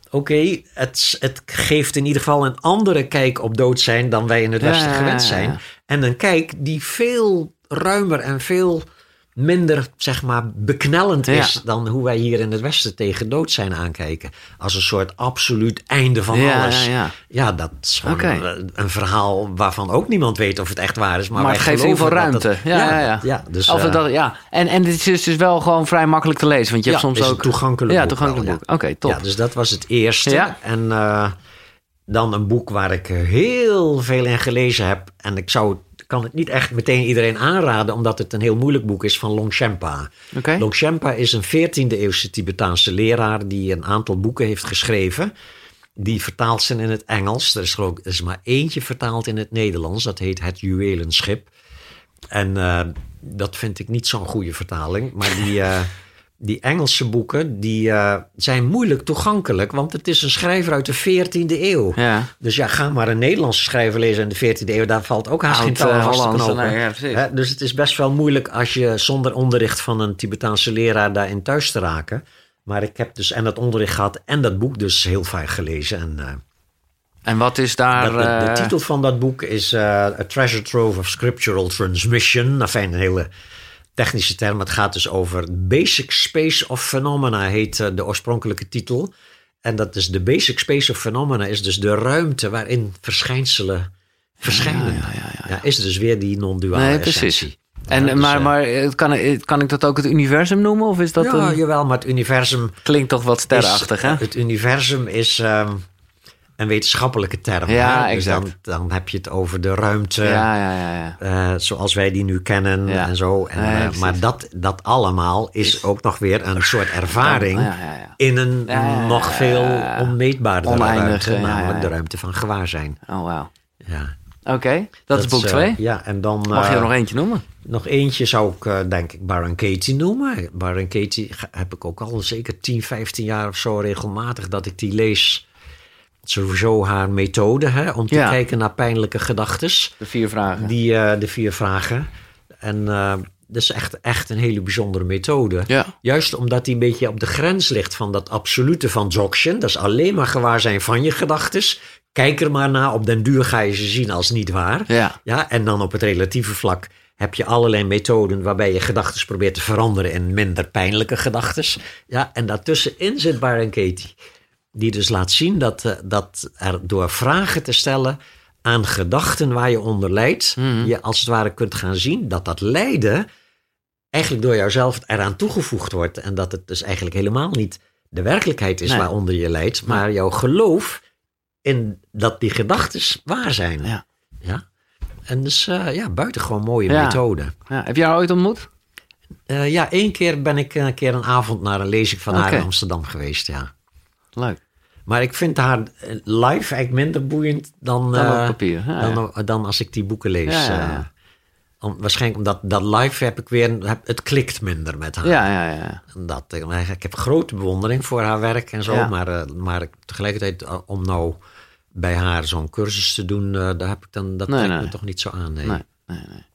Oké, 0.10 0.62
het, 0.74 1.18
het 1.20 1.42
geeft 1.46 1.96
in 1.96 2.06
ieder 2.06 2.22
geval 2.22 2.46
een 2.46 2.60
andere 2.60 3.08
kijk 3.08 3.44
op 3.44 3.58
dood 3.58 3.80
zijn 3.80 4.10
dan 4.10 4.28
wij 4.28 4.44
in 4.44 4.52
het 4.52 4.62
Westen 4.62 4.90
ja, 4.90 4.96
gewend 4.96 5.22
ja, 5.22 5.28
zijn. 5.28 5.50
ja. 5.50 5.58
En 5.86 6.04
een 6.04 6.16
kijk 6.16 6.54
die 6.58 6.84
veel 6.84 7.54
ruimer 7.68 8.20
en 8.20 8.40
veel 8.40 8.84
minder, 9.34 9.88
zeg 9.98 10.24
maar, 10.24 10.44
beknellend 10.56 11.26
Ja. 11.26 11.34
is 11.34 11.62
dan 11.66 11.88
hoe 11.88 12.04
wij 12.04 12.16
hier 12.18 12.40
in 12.40 12.52
het 12.52 12.62
Westen 12.62 12.96
tegen 12.96 13.30
dood 13.30 13.52
zijn 13.52 13.74
aankijken. 13.76 14.30
Als 14.58 14.76
een 14.76 14.82
soort 14.82 15.18
absoluut 15.18 15.84
einde 15.88 16.24
van 16.24 16.40
Ja, 16.40 16.62
alles. 16.62 16.86
ja, 16.86 16.92
ja. 16.92 17.10
Ja, 17.28 17.52
dat 17.52 17.72
is 17.82 18.00
gewoon 18.00 18.16
Oké. 18.16 18.28
een, 18.28 18.70
een 18.74 18.90
verhaal 18.90 19.56
waarvan 19.56 19.90
ook 19.92 20.08
niemand 20.08 20.38
weet 20.38 20.60
of 20.60 20.70
het 20.70 20.80
echt 20.80 20.98
waar 20.98 21.20
is. 21.20 21.30
Maar, 21.30 21.52
het 21.52 21.60
geeft 21.62 21.82
geval 21.82 21.96
geloven 21.96 22.18
ruimte. 22.18 22.48
het- 22.48 22.60
ja, 22.64 23.20
ja, 23.24 23.44
dus, 23.50 23.70
Of 23.70 23.86
eh, 23.86 23.92
dat, 23.92 24.12
ja. 24.12 24.36
En, 24.50 24.68
en 24.68 24.86
het 24.86 25.08
is 25.08 25.24
dus 25.24 25.36
wel 25.36 25.60
gewoon 25.62 25.88
vrij 25.88 26.08
makkelijk 26.08 26.40
te 26.40 26.48
lezen. 26.48 26.72
Want 26.74 26.84
je 26.84 26.90
hebt 26.90 27.02
soms 27.04 27.20
is 27.20 27.26
een 27.26 27.32
ook... 27.32 27.42
toegankelijk 27.42 27.94
ja, 27.94 28.00
boek 28.00 28.10
toegankelijk 28.10 28.48
wel, 28.50 28.58
boek. 28.58 28.72
Oké, 28.74 28.96
top. 28.96 29.12
Ja, 29.12 29.20
dus 29.20 29.36
dat 29.36 29.54
was 29.54 29.70
het 29.70 29.86
eerste. 29.88 30.54
En 30.62 30.92
eh, 30.92 31.32
dan 32.06 32.34
een 32.34 32.48
boek 32.48 32.70
waar 32.70 32.92
ik 32.92 33.08
heel 33.08 34.00
veel 34.00 34.26
in 34.26 34.40
gelezen 34.40 34.88
heb. 34.88 35.10
En 35.18 35.38
ik 35.38 35.50
zou, 35.50 35.76
kan 36.12 36.24
het 36.24 36.34
niet 36.34 36.50
echt 36.50 36.72
meteen 36.72 37.06
iedereen 37.06 37.38
aanraden, 37.38 37.96
omdat 37.96 38.18
het 38.18 38.34
een 38.34 38.42
heel 38.42 38.56
moeilijk 38.56 38.86
boek 38.86 39.04
is 39.04 39.20
van 39.20 39.32
Longchenpa. 39.32 40.10
Oké. 40.36 40.58
Longchenpa 40.60 41.14
is 41.14 41.34
een 41.34 41.44
14e 41.44 41.98
eeuwse 41.98 42.30
Tibetaanse 42.30 42.92
leraar 42.92 43.48
die 43.48 43.72
een 43.72 43.86
aantal 43.86 44.20
boeken 44.20 44.46
heeft 44.46 44.64
geschreven. 44.64 45.34
Die 45.94 46.22
vertaald 46.22 46.62
zijn 46.62 46.80
in 46.80 46.90
het 46.90 47.06
Engels. 47.06 47.56
Er 47.56 47.62
is, 47.62 47.78
er 47.78 47.94
is 48.04 48.22
maar 48.22 48.40
eentje 48.44 48.82
vertaald 48.82 49.28
in 49.28 49.38
het 49.38 49.52
Nederlands. 49.52 50.04
Dat 50.04 50.20
heet 50.20 50.42
Het 50.42 50.60
Juwelenschip. 50.60 51.50
En 52.28 52.58
eh, 52.58 52.82
dat 53.20 53.58
vind 53.58 53.80
ik 53.80 53.88
niet 53.88 54.08
zo'n 54.08 54.26
goede 54.26 54.54
vertaling. 54.54 55.14
Maar 55.14 55.36
die, 55.44 55.62
eh, 55.62 55.82
die 56.44 56.60
Engelse 56.60 57.06
boeken 57.10 57.60
die, 57.60 57.92
eh, 57.92 58.16
zijn 58.36 58.66
moeilijk 58.68 59.02
toegankelijk. 59.02 59.72
Want 59.72 59.94
het 59.94 60.08
is 60.08 60.22
een 60.22 60.30
schrijver 60.30 60.74
uit 60.74 60.86
de 60.86 60.94
14e 60.94 61.62
eeuw. 61.72 61.94
Ja. 61.96 62.24
Dus 62.40 62.56
ja, 62.56 62.68
ga 62.68 62.90
maar 62.90 63.08
een 63.08 63.18
Nederlandse 63.18 63.64
schrijver 63.64 64.00
lezen 64.00 64.24
in 64.24 64.30
de 64.30 64.36
14e 64.36 64.76
eeuw. 64.78 64.86
Daar 64.86 65.04
valt 65.04 65.30
ook 65.30 65.42
haast 65.44 65.60
geen 65.62 65.74
touw 65.74 65.90
eh, 65.90 66.04
vast 66.04 66.18
te 66.20 66.24
Hollands, 66.28 66.44
knopen. 66.46 66.66
nee, 66.66 66.80
ja, 66.80 66.90
precies. 66.90 67.16
Hè, 67.16 67.34
dus 67.34 67.50
het 67.50 67.62
is 67.62 67.74
best 67.74 67.98
wel 67.98 68.12
moeilijk 68.12 68.48
als 68.48 68.74
je 68.74 68.98
zonder 68.98 69.34
onderricht 69.34 69.82
van 69.82 70.00
een 70.00 70.16
Tibetaanse 70.16 70.72
leraar 70.72 71.14
daarin 71.14 71.44
thuis 71.44 71.72
te 71.72 71.80
raken. 71.80 72.24
Maar 72.64 72.84
ik 72.84 72.98
heb 72.98 73.16
dus 73.16 73.32
en 73.32 73.44
dat 73.44 73.58
onderricht 73.60 73.94
gehad 73.96 74.22
en 74.26 74.42
dat 74.42 74.60
boek 74.60 74.80
dus 74.80 75.04
heel 75.04 75.24
vaak 75.24 75.48
gelezen. 75.50 76.00
En, 76.00 76.16
eh, 76.20 76.26
En 77.22 77.38
wat 77.38 77.58
is 77.58 77.76
daar... 77.76 78.12
dat- 78.12 78.40
de, 78.42 78.46
de 78.54 78.62
titel 78.62 78.80
van 78.80 79.02
dat 79.02 79.20
boek 79.20 79.42
is 79.42 79.74
A 79.76 80.16
Treasure 80.28 80.62
Trove 80.62 81.00
of 81.00 81.08
Scriptural 81.08 81.68
Transmission. 81.68 82.62
Enfin, 82.62 82.94
een 82.94 83.00
hele 83.00 83.28
technische 83.94 84.36
term. 84.36 84.60
Het 84.60 84.70
gaat 84.70 84.94
dus 84.94 85.10
over 85.10 85.46
Basic 85.68 86.12
Space 86.12 86.68
of 86.68 86.84
Phenomena, 86.88 87.42
heet 87.48 87.80
eh, 87.80 87.88
de 87.96 88.06
oorspronkelijke 88.06 88.70
titel. 88.70 89.14
En 89.62 89.76
dat 89.76 89.96
is 89.96 90.08
de 90.08 90.20
Basic 90.22 90.60
Space 90.60 90.92
of 90.92 90.98
Phenomena, 90.98 91.46
is 91.46 91.64
dus 91.64 91.80
de 91.80 91.96
ruimte 91.96 92.50
waarin 92.50 92.94
verschijnselen 93.02 93.94
verschijnen. 94.38 94.94
Ja, 94.94 95.10
ja, 95.14 95.32
ja, 95.38 95.46
Ja, 95.50 95.60
is 95.64 95.76
dus 95.76 95.98
weer 95.98 96.20
die 96.20 96.38
non-duale 96.38 96.86
Nee, 96.86 97.00
precies. 97.00 97.22
essentie. 97.22 97.60
En, 97.88 98.06
dus, 98.06 98.14
maar 98.14 98.36
eh, 98.38 98.44
maar 98.44 98.64
eh, 98.64 98.90
kan, 98.96 99.14
ik- 99.14 99.46
kan 99.46 99.62
ik 99.62 99.70
dat 99.70 99.86
ook 99.86 99.98
het 99.98 100.06
universum 100.06 100.62
noemen? 100.62 100.88
Of 100.88 101.00
is 101.00 101.12
dat 101.14 101.26
ja, 101.26 101.50
een... 101.50 101.56
jawel, 101.56 101.86
maar 101.86 101.98
het 101.98 102.08
universum 102.08 102.72
Klinkt 102.84 103.10
toch 103.10 103.24
wat 103.24 103.40
sterrenachtig, 103.42 103.98
is, 103.98 104.02
hè? 104.02 104.16
Het 104.16 104.36
universum 104.36 105.08
is 105.08 105.40
ehm, 105.40 105.74
een 106.62 106.68
wetenschappelijke 106.68 107.42
term. 107.42 107.70
Ja, 107.70 108.08
hè? 108.08 108.16
Dus 108.16 108.26
dan, 108.26 108.54
dan 108.62 108.92
heb 108.92 109.10
je 109.10 109.18
het 109.18 109.30
over 109.30 109.62
de 109.62 109.76
ruimte. 109.76 110.24
Ja, 110.24 110.56
ja, 110.56 110.72
ja. 110.72 111.16
ja. 111.20 111.54
eh, 111.54 111.60
zoals 111.60 111.94
wij 111.94 112.12
die 112.12 112.24
nu 112.24 112.42
kennen 112.42 112.90
en 112.90 113.16
zo. 113.16 113.46
En, 113.46 113.64
eh, 113.64 113.98
maar 114.00 114.20
dat, 114.20 114.48
dat 114.56 114.84
allemaal 114.84 115.50
is 115.52 115.84
ook 115.84 116.02
nog 116.02 116.20
weer 116.20 116.48
een 116.48 116.64
soort 116.64 116.90
ervaring 116.90 117.74
in 118.16 118.38
een 118.38 118.66
nog 119.08 119.36
veel 119.36 119.84
onmeetbaardere 120.00 120.78
ruimte. 120.78 121.38
Namelijk 121.38 121.82
de 121.82 121.88
ruimte 121.88 122.18
van 122.18 122.34
gewaarzijn. 122.34 122.98
Oh, 123.08 123.24
wauw. 123.24 123.52
Ja. 123.86 124.20
Oké, 124.44 124.88
dat, 125.06 125.20
is 125.20 125.28
boek 125.28 125.44
eh, 125.44 125.50
2. 125.50 125.76
ja, 125.78 126.06
en 126.06 126.22
dan... 126.22 126.46
Mag 126.50 126.64
je 126.64 126.70
eh, 126.70 126.76
er 126.76 126.82
nog 126.82 126.92
eentje 126.92 127.16
noemen? 127.16 127.44
nog 127.64 127.88
eentje 127.88 128.26
zou 128.26 128.54
ik, 128.54 128.66
eh, 128.66 128.80
denk 128.90 129.12
ik, 129.12 129.26
Baron 129.26 129.56
Katie 129.56 129.96
noemen. 129.96 130.50
Baron 130.52 130.88
Katie 130.88 131.32
heb 131.52 131.74
ik 131.74 131.86
ook 131.86 132.02
al 132.02 132.20
zeker 132.20 132.60
10, 132.60 132.84
15 132.84 133.26
jaar 133.26 133.48
of 133.48 133.56
zo 133.56 133.78
regelmatig 133.78 134.48
dat 134.48 134.66
ik 134.66 134.78
die 134.78 134.94
lees. 134.94 135.48
Sowieso 136.24 136.86
haar 136.86 137.10
methode 137.10 137.68
hè, 137.68 137.92
om 137.92 138.08
te 138.08 138.16
Ja. 138.16 138.30
kijken 138.30 138.58
naar 138.58 138.74
pijnlijke 138.74 139.20
gedachtes. 139.20 139.96
De 139.98 140.06
vier 140.06 140.30
vragen. 140.30 140.68
Die, 140.68 140.96
eh, 140.96 141.20
de 141.20 141.28
vier 141.28 141.52
vragen. 141.54 142.08
En 142.60 142.88
eh, 142.88 143.14
dat 143.48 143.62
is 143.62 143.72
echt, 143.72 144.00
echt 144.00 144.30
een 144.30 144.38
hele 144.38 144.62
bijzondere 144.62 145.04
methode. 145.04 145.64
Ja. 145.68 145.86
Juist 146.02 146.34
omdat 146.36 146.66
die 146.66 146.74
een 146.74 146.80
beetje 146.80 147.08
op 147.08 147.20
de 147.20 147.26
grens 147.26 147.70
ligt 147.70 147.96
van 147.96 148.12
dat 148.12 148.30
absolute 148.30 148.90
van 148.90 149.10
Dzogchen. 149.10 149.60
Dat 149.60 149.70
is 149.70 149.78
alleen 149.78 150.14
maar 150.16 150.28
gewaar 150.28 150.60
zijn 150.60 150.82
van 150.82 151.04
je 151.04 151.12
gedachtes. 151.12 151.82
Kijk 152.12 152.42
er 152.42 152.52
maar 152.52 152.70
naar, 152.70 152.94
op 152.94 153.06
den 153.06 153.24
duur 153.24 153.44
ga 153.44 153.60
je 153.60 153.74
ze 153.74 153.86
zien 153.86 154.12
als 154.12 154.30
niet 154.30 154.50
waar. 154.50 154.84
Ja. 154.88 155.22
Ja, 155.24 155.50
en 155.50 155.66
dan 155.66 155.82
op 155.82 155.92
het 155.92 156.02
relatieve 156.04 156.54
vlak 156.54 156.88
heb 157.16 157.34
je 157.34 157.46
allerlei 157.46 157.84
methoden 157.84 158.42
waarbij 158.42 158.74
je 158.74 158.80
gedachten 158.80 159.26
probeert 159.26 159.54
te 159.54 159.62
veranderen 159.62 160.12
in 160.12 160.34
minder 160.34 160.68
pijnlijke 160.68 161.18
gedachten. 161.18 161.64
Ja, 162.08 162.30
en 162.34 162.46
daartussenin 162.46 163.20
zit 163.20 163.40
Baron 163.40 163.70
Katie. 163.70 164.16
Die 164.72 164.92
dus 164.92 165.10
laat 165.10 165.32
zien 165.32 165.58
dat, 165.58 165.86
eh, 165.86 165.92
dat 166.04 166.50
er 166.56 166.80
door 166.88 167.10
vragen 167.10 167.64
te 167.64 167.72
stellen 167.72 168.20
aan 168.62 168.86
gedachten 168.86 169.54
waar 169.54 169.70
je 169.70 169.80
onder 169.80 170.12
lijdt, 170.12 170.56
Mhm. 170.58 170.86
je 170.86 171.02
als 171.02 171.20
het 171.20 171.30
ware 171.30 171.54
kunt 171.54 171.76
gaan 171.76 171.96
zien 171.96 172.28
dat 172.28 172.46
dat 172.46 172.62
lijden 172.62 173.28
eigenlijk 174.10 174.44
door 174.44 174.56
jouzelf 174.56 175.00
eraan 175.06 175.36
toegevoegd 175.36 175.92
wordt. 175.92 176.18
En 176.18 176.36
dat 176.36 176.52
het 176.52 176.68
dus 176.68 176.82
eigenlijk 176.82 177.16
helemaal 177.16 177.50
niet 177.50 177.80
de 178.10 178.22
werkelijkheid 178.22 178.82
is 178.82 178.90
Nee. 178.90 178.98
waaronder 179.00 179.34
je 179.36 179.50
lijdt, 179.50 179.86
maar 179.86 180.12
jouw 180.12 180.30
geloof 180.30 181.02
in 181.62 182.00
dat 182.12 182.40
die 182.40 182.50
gedachten 182.50 183.02
waar 183.24 183.54
zijn. 183.54 183.84
Ja. 183.86 184.06
Ja. 184.40 184.70
En 185.24 185.44
dus 185.44 185.68
uh, 185.68 185.96
ja, 185.96 186.10
buitengewoon 186.10 186.62
mooie 186.64 186.90
Ja. 186.92 187.04
methode. 187.04 187.54
Ja. 187.68 187.84
Heb 187.84 187.96
jij 187.96 188.06
haar 188.08 188.18
ooit 188.18 188.32
ontmoet? 188.32 188.70
Eh, 189.46 189.72
ja, 189.72 189.92
één 189.92 190.12
keer 190.12 190.42
ben 190.42 190.58
ik 190.58 190.76
een 190.76 190.94
keer 190.94 191.14
een 191.16 191.24
avond 191.24 191.62
naar 191.62 191.82
een 191.82 191.88
lezing 191.88 192.22
van 192.22 192.34
haar 192.36 192.54
in 192.54 192.62
Amsterdam 192.62 193.04
geweest, 193.04 193.48
ja. 193.48 193.76
Leuk. 194.36 194.70
Maar 195.06 195.22
ik 195.22 195.34
vind 195.34 195.58
haar 195.58 195.78
eh, 195.80 196.16
live 196.24 196.76
eigenlijk 196.76 196.92
minder 196.92 197.28
boeiend 197.28 197.72
dan, 197.80 198.12
Dan 198.12 198.28
op 198.28 198.34
eh, 198.34 198.46
papier. 198.46 198.84
Ja, 198.88 199.08
ja. 199.08 199.14
dan, 199.14 199.46
dan 199.46 199.66
als 199.66 199.80
ik 199.80 199.94
die 199.94 200.04
boeken 200.04 200.32
lees. 200.32 200.68
Ja, 200.68 200.98
eh. 200.98 201.06
Om- 201.80 201.98
waarschijnlijk 202.00 202.40
omdat 202.40 202.60
dat 202.64 202.82
live 203.02 203.24
heb 203.24 203.40
ik 203.40 203.50
weer, 203.50 203.88
heb, 203.88 204.08
het 204.08 204.24
klikt 204.24 204.62
minder 204.62 204.98
met 204.98 205.16
haar. 205.16 205.28
Ja, 205.28 205.48
ja, 205.48 205.74
ja. 205.76 206.04
Dat, 206.18 206.54
ik 206.90 207.02
heb 207.04 207.16
grote 207.16 207.56
bewondering 207.56 208.06
voor 208.06 208.22
haar 208.22 208.40
werk 208.40 208.72
en 208.72 208.84
zo, 208.84 209.08
maar, 209.08 209.46
maar 209.56 209.88
tegelijkertijd 210.06 210.84
om 210.86 211.06
nou 211.06 211.34
bij 211.88 212.16
haar 212.16 212.48
zo'n 212.48 212.70
cursus 212.70 213.14
te 213.14 213.26
doen, 213.26 213.52
daar 213.52 213.88
heb 213.88 214.06
ik 214.06 214.12
dan, 214.12 214.38
dat 214.38 214.48
nee. 214.48 214.68
me 214.68 214.88
toch 214.88 215.04
niet 215.04 215.20
zo 215.20 215.30
aan. 215.30 215.54
Nee. 215.54 215.66
Nee, 215.66 215.84
nee, 216.06 216.46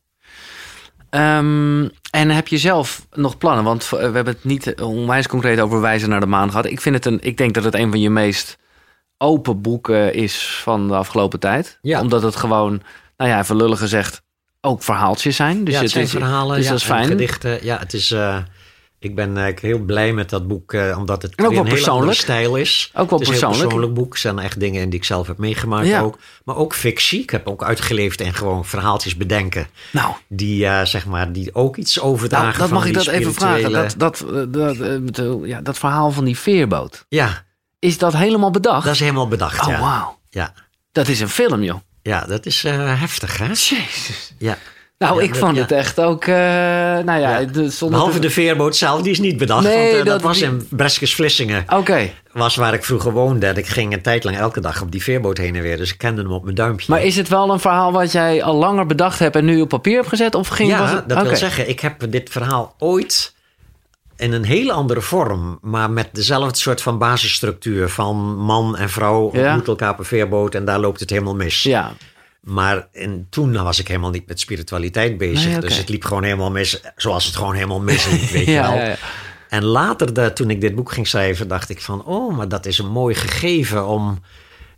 Ehm, 1.17 1.89
en 2.11 2.31
heb 2.31 2.49
je 2.49 2.59
zelf 2.59 3.07
nog 3.15 3.39
plannen? 3.39 3.65
Want 3.65 3.85
v- 3.85 3.91
we 3.91 3.97
hebben 3.99 4.27
het 4.27 4.45
niet 4.45 4.81
onwijs 4.81 5.27
concreet 5.27 5.61
over 5.61 5.81
wijzen 5.81 6.09
naar 6.09 6.21
de 6.21 6.27
maan 6.27 6.51
gehad. 6.51 6.67
Ik, 6.67 6.81
vind 6.81 6.95
het 6.95 7.07
een, 7.07 7.19
ik 7.23 7.37
denk 7.37 7.55
dat 7.55 7.65
het 7.65 7.75
een 7.75 7.91
van 7.91 8.01
je 8.01 8.11
meest 8.11 8.59
open 9.19 9.61
boeken 9.61 10.15
is 10.15 10.61
van 10.63 10.89
de 10.89 10.95
afgelopen 10.95 11.41
tijd. 11.41 11.79
Ja. 11.83 12.01
Omdat 12.01 12.23
het 12.23 12.37
gewoon, 12.37 12.83
nou 13.17 13.31
ja, 13.31 13.41
even 13.41 13.57
lullig 13.57 13.79
gezegd, 13.79 14.23
ook 14.61 14.83
verhaaltjes 14.83 15.37
zijn. 15.37 15.65
Dus 15.65 15.75
ja, 15.75 15.81
het 15.81 15.91
zijn 15.91 16.05
is, 16.05 16.11
verhalen, 16.11 16.57
dus 16.57 16.65
ja, 16.65 16.71
dat 16.71 16.81
is 16.81 16.87
fijn. 16.87 17.07
gedichten. 17.07 17.59
Ja, 17.65 17.79
het 17.79 17.93
is, 17.93 18.11
eh, 18.11 18.37
ik 19.09 19.15
ben 19.15 19.37
eh, 19.47 19.57
heel 19.61 19.79
blij 19.79 20.13
met 20.13 20.31
dat 20.31 20.49
boek, 20.49 20.73
eh, 20.73 20.97
omdat 20.99 21.23
het 21.23 21.33
ook 21.39 21.51
wel 21.51 21.61
een 21.63 21.69
persoonlijk. 21.69 22.19
stijl 22.19 22.57
is. 22.57 22.91
Ook 22.95 23.11
wel 23.11 23.19
het 23.19 23.29
is 23.29 23.35
een 23.35 23.41
persoonlijk. 23.41 23.63
persoonlijk 23.63 23.95
boek. 23.95 24.13
Er 24.13 24.19
zijn 24.19 24.39
echt 24.39 24.61
dingen 24.61 24.83
in 24.83 24.91
die 24.91 24.99
ik 24.99 25.05
zelf 25.05 25.27
heb 25.27 25.39
meegemaakt 25.39 25.87
Ja. 25.87 26.01
ook. 26.01 26.19
Maar 26.45 26.57
ook 26.57 26.75
fictie. 26.75 27.23
Ik 27.23 27.31
heb 27.31 27.47
ook 27.49 27.63
uitgeleefd 27.65 28.21
en 28.21 28.35
gewoon 28.35 28.65
verhaaltjes 28.65 29.17
bedenken. 29.17 29.67
Nou, 29.93 30.15
Die, 30.29 30.67
eh, 30.67 30.85
zeg 30.85 31.07
maar, 31.07 31.33
die 31.33 31.55
ook 31.55 31.77
iets 31.77 32.01
overdragen 32.01 32.47
nou, 32.47 32.59
dat 32.59 32.69
van 32.69 32.77
mag 32.79 32.87
ik 32.87 32.95
dat 32.95 33.07
even 33.07 33.35
vragen. 33.35 33.73
Dat, 33.73 33.95
dat, 33.99 34.25
dat, 34.49 34.77
ja, 35.45 35.61
dat 35.61 35.79
verhaal 35.79 36.11
van 36.11 36.25
die 36.25 36.39
veerboot. 36.39 37.05
Ja, 37.09 37.45
Is 37.79 37.99
dat 37.99 38.13
helemaal 38.17 38.51
bedacht? 38.51 38.85
dat 38.85 38.95
is 38.95 39.01
helemaal 39.01 39.29
bedacht, 39.29 39.61
oh, 39.67 39.69
ja. 39.69 39.81
wauw. 39.81 40.19
ja. 40.31 40.53
Dat 40.93 41.09
is 41.09 41.21
een 41.21 41.29
film, 41.29 41.63
joh. 41.63 41.81
Ja, 42.03 42.25
dat 42.27 42.47
is 42.47 42.63
heftig, 42.63 43.39
hè? 43.39 43.47
Jezus. 43.47 44.33
Ja. 44.39 44.59
Nou, 44.99 45.17
Ja, 45.17 45.23
ik 45.29 45.35
vond 45.35 45.55
ja. 45.57 45.63
het 45.63 45.73
echt 45.73 46.01
ook... 46.01 46.25
eh, 46.25 46.35
nou 46.35 47.05
ja, 47.05 47.39
Ja. 47.39 47.41
de- 47.45 47.71
zonder 47.71 47.99
Behalve 47.99 48.21
te- 48.21 48.27
de 48.27 48.31
veerboot 48.33 48.77
zelf, 48.77 49.03
die 49.03 49.11
is 49.13 49.19
niet 49.19 49.37
bedacht. 49.37 49.63
Nee, 49.65 49.77
want, 49.77 49.91
eh, 49.91 49.97
dat, 49.97 50.07
dat- 50.07 50.23
was 50.23 50.39
die- 50.39 50.47
in 50.47 50.67
Breskes-Vlissingen. 50.71 51.65
Oké, 51.73 52.11
Was 52.33 52.57
waar 52.57 52.75
ik 52.75 52.85
vroeger 52.85 53.13
woonde. 53.13 53.47
En 53.47 53.57
ik 53.57 53.67
ging 53.67 53.93
een 53.93 54.03
tijd 54.03 54.25
lang 54.25 54.37
elke 54.39 54.61
dag 54.61 54.83
op 54.83 54.93
die 54.93 55.03
veerboot 55.03 55.39
heen 55.39 55.55
en 55.57 55.63
weer. 55.63 55.77
Dus 55.77 55.93
ik 55.93 55.99
kende 55.99 56.23
hem 56.23 56.33
op 56.33 56.43
mijn 56.43 56.55
duimpje. 56.55 56.87
maar 56.93 57.03
is 57.03 57.17
het 57.17 57.29
wel 57.29 57.51
een 57.53 57.61
verhaal 57.61 57.93
wat 57.93 58.13
jij 58.13 58.43
al 58.43 58.55
langer 58.55 58.87
bedacht 58.87 59.19
hebt 59.19 59.37
en 59.37 59.45
nu 59.45 59.61
op 59.61 59.69
papier 59.69 59.97
hebt 59.97 60.09
gezet? 60.09 60.35
Of 60.35 60.49
ging 60.49 60.69
ja, 60.71 60.79
was 60.81 60.91
het... 60.91 61.09
dat 61.09 61.23
wil 61.23 61.37
zeggen, 61.37 61.69
ik 61.69 61.81
heb 61.81 62.11
dit 62.11 62.31
verhaal 62.31 62.75
ooit 62.79 63.35
in 64.17 64.33
een 64.33 64.45
hele 64.45 64.73
andere 64.73 65.01
vorm, 65.01 65.59
maar 65.63 65.91
met 65.91 66.09
dezelfde 66.13 66.59
soort 66.59 66.83
van 66.83 66.99
basisstructuur 66.99 67.89
van 67.89 68.37
man 68.37 68.77
en 68.77 68.89
vrouw 68.91 69.31
Ja. 69.33 69.41
ontmoeten 69.45 69.67
elkaar 69.73 69.91
op 69.91 69.99
een 69.99 70.05
veerboot 70.05 70.55
en 70.55 70.65
daar 70.65 70.79
loopt 70.79 71.01
het 71.01 71.11
helemaal 71.11 71.35
mis. 71.35 71.63
Ja, 71.63 71.93
Maar 72.47 72.89
en 72.93 73.27
toen 73.31 73.53
was 73.63 73.79
ik 73.79 73.89
helemaal 73.89 74.11
niet 74.11 74.27
met 74.27 74.41
spiritualiteit 74.41 75.19
bezig. 75.19 75.51
Nee. 75.51 75.61
Dus 75.61 75.77
het 75.77 75.89
liep 75.89 76.05
gewoon 76.05 76.23
helemaal 76.23 76.51
mis, 76.51 76.81
zoals 76.97 77.27
het 77.27 77.37
gewoon 77.37 77.55
helemaal 77.55 77.81
misliep, 77.81 78.31
weet 78.31 78.47
je 78.47 78.53
wel. 78.61 78.75
ja, 78.75 78.85
ja. 78.85 78.97
En 79.49 79.65
later, 79.65 80.13
de, 80.15 80.33
toen 80.33 80.51
ik 80.51 80.61
dit 80.61 80.75
boek 80.75 80.93
ging 80.93 81.09
schrijven, 81.09 81.49
dacht 81.49 81.69
ik 81.69 81.81
van... 81.81 82.05
oh, 82.05 82.37
maar 82.37 82.49
dat 82.49 82.67
is 82.67 82.79
een 82.79 82.91
mooi 82.91 83.15
gegeven 83.15 83.87
om 83.87 84.19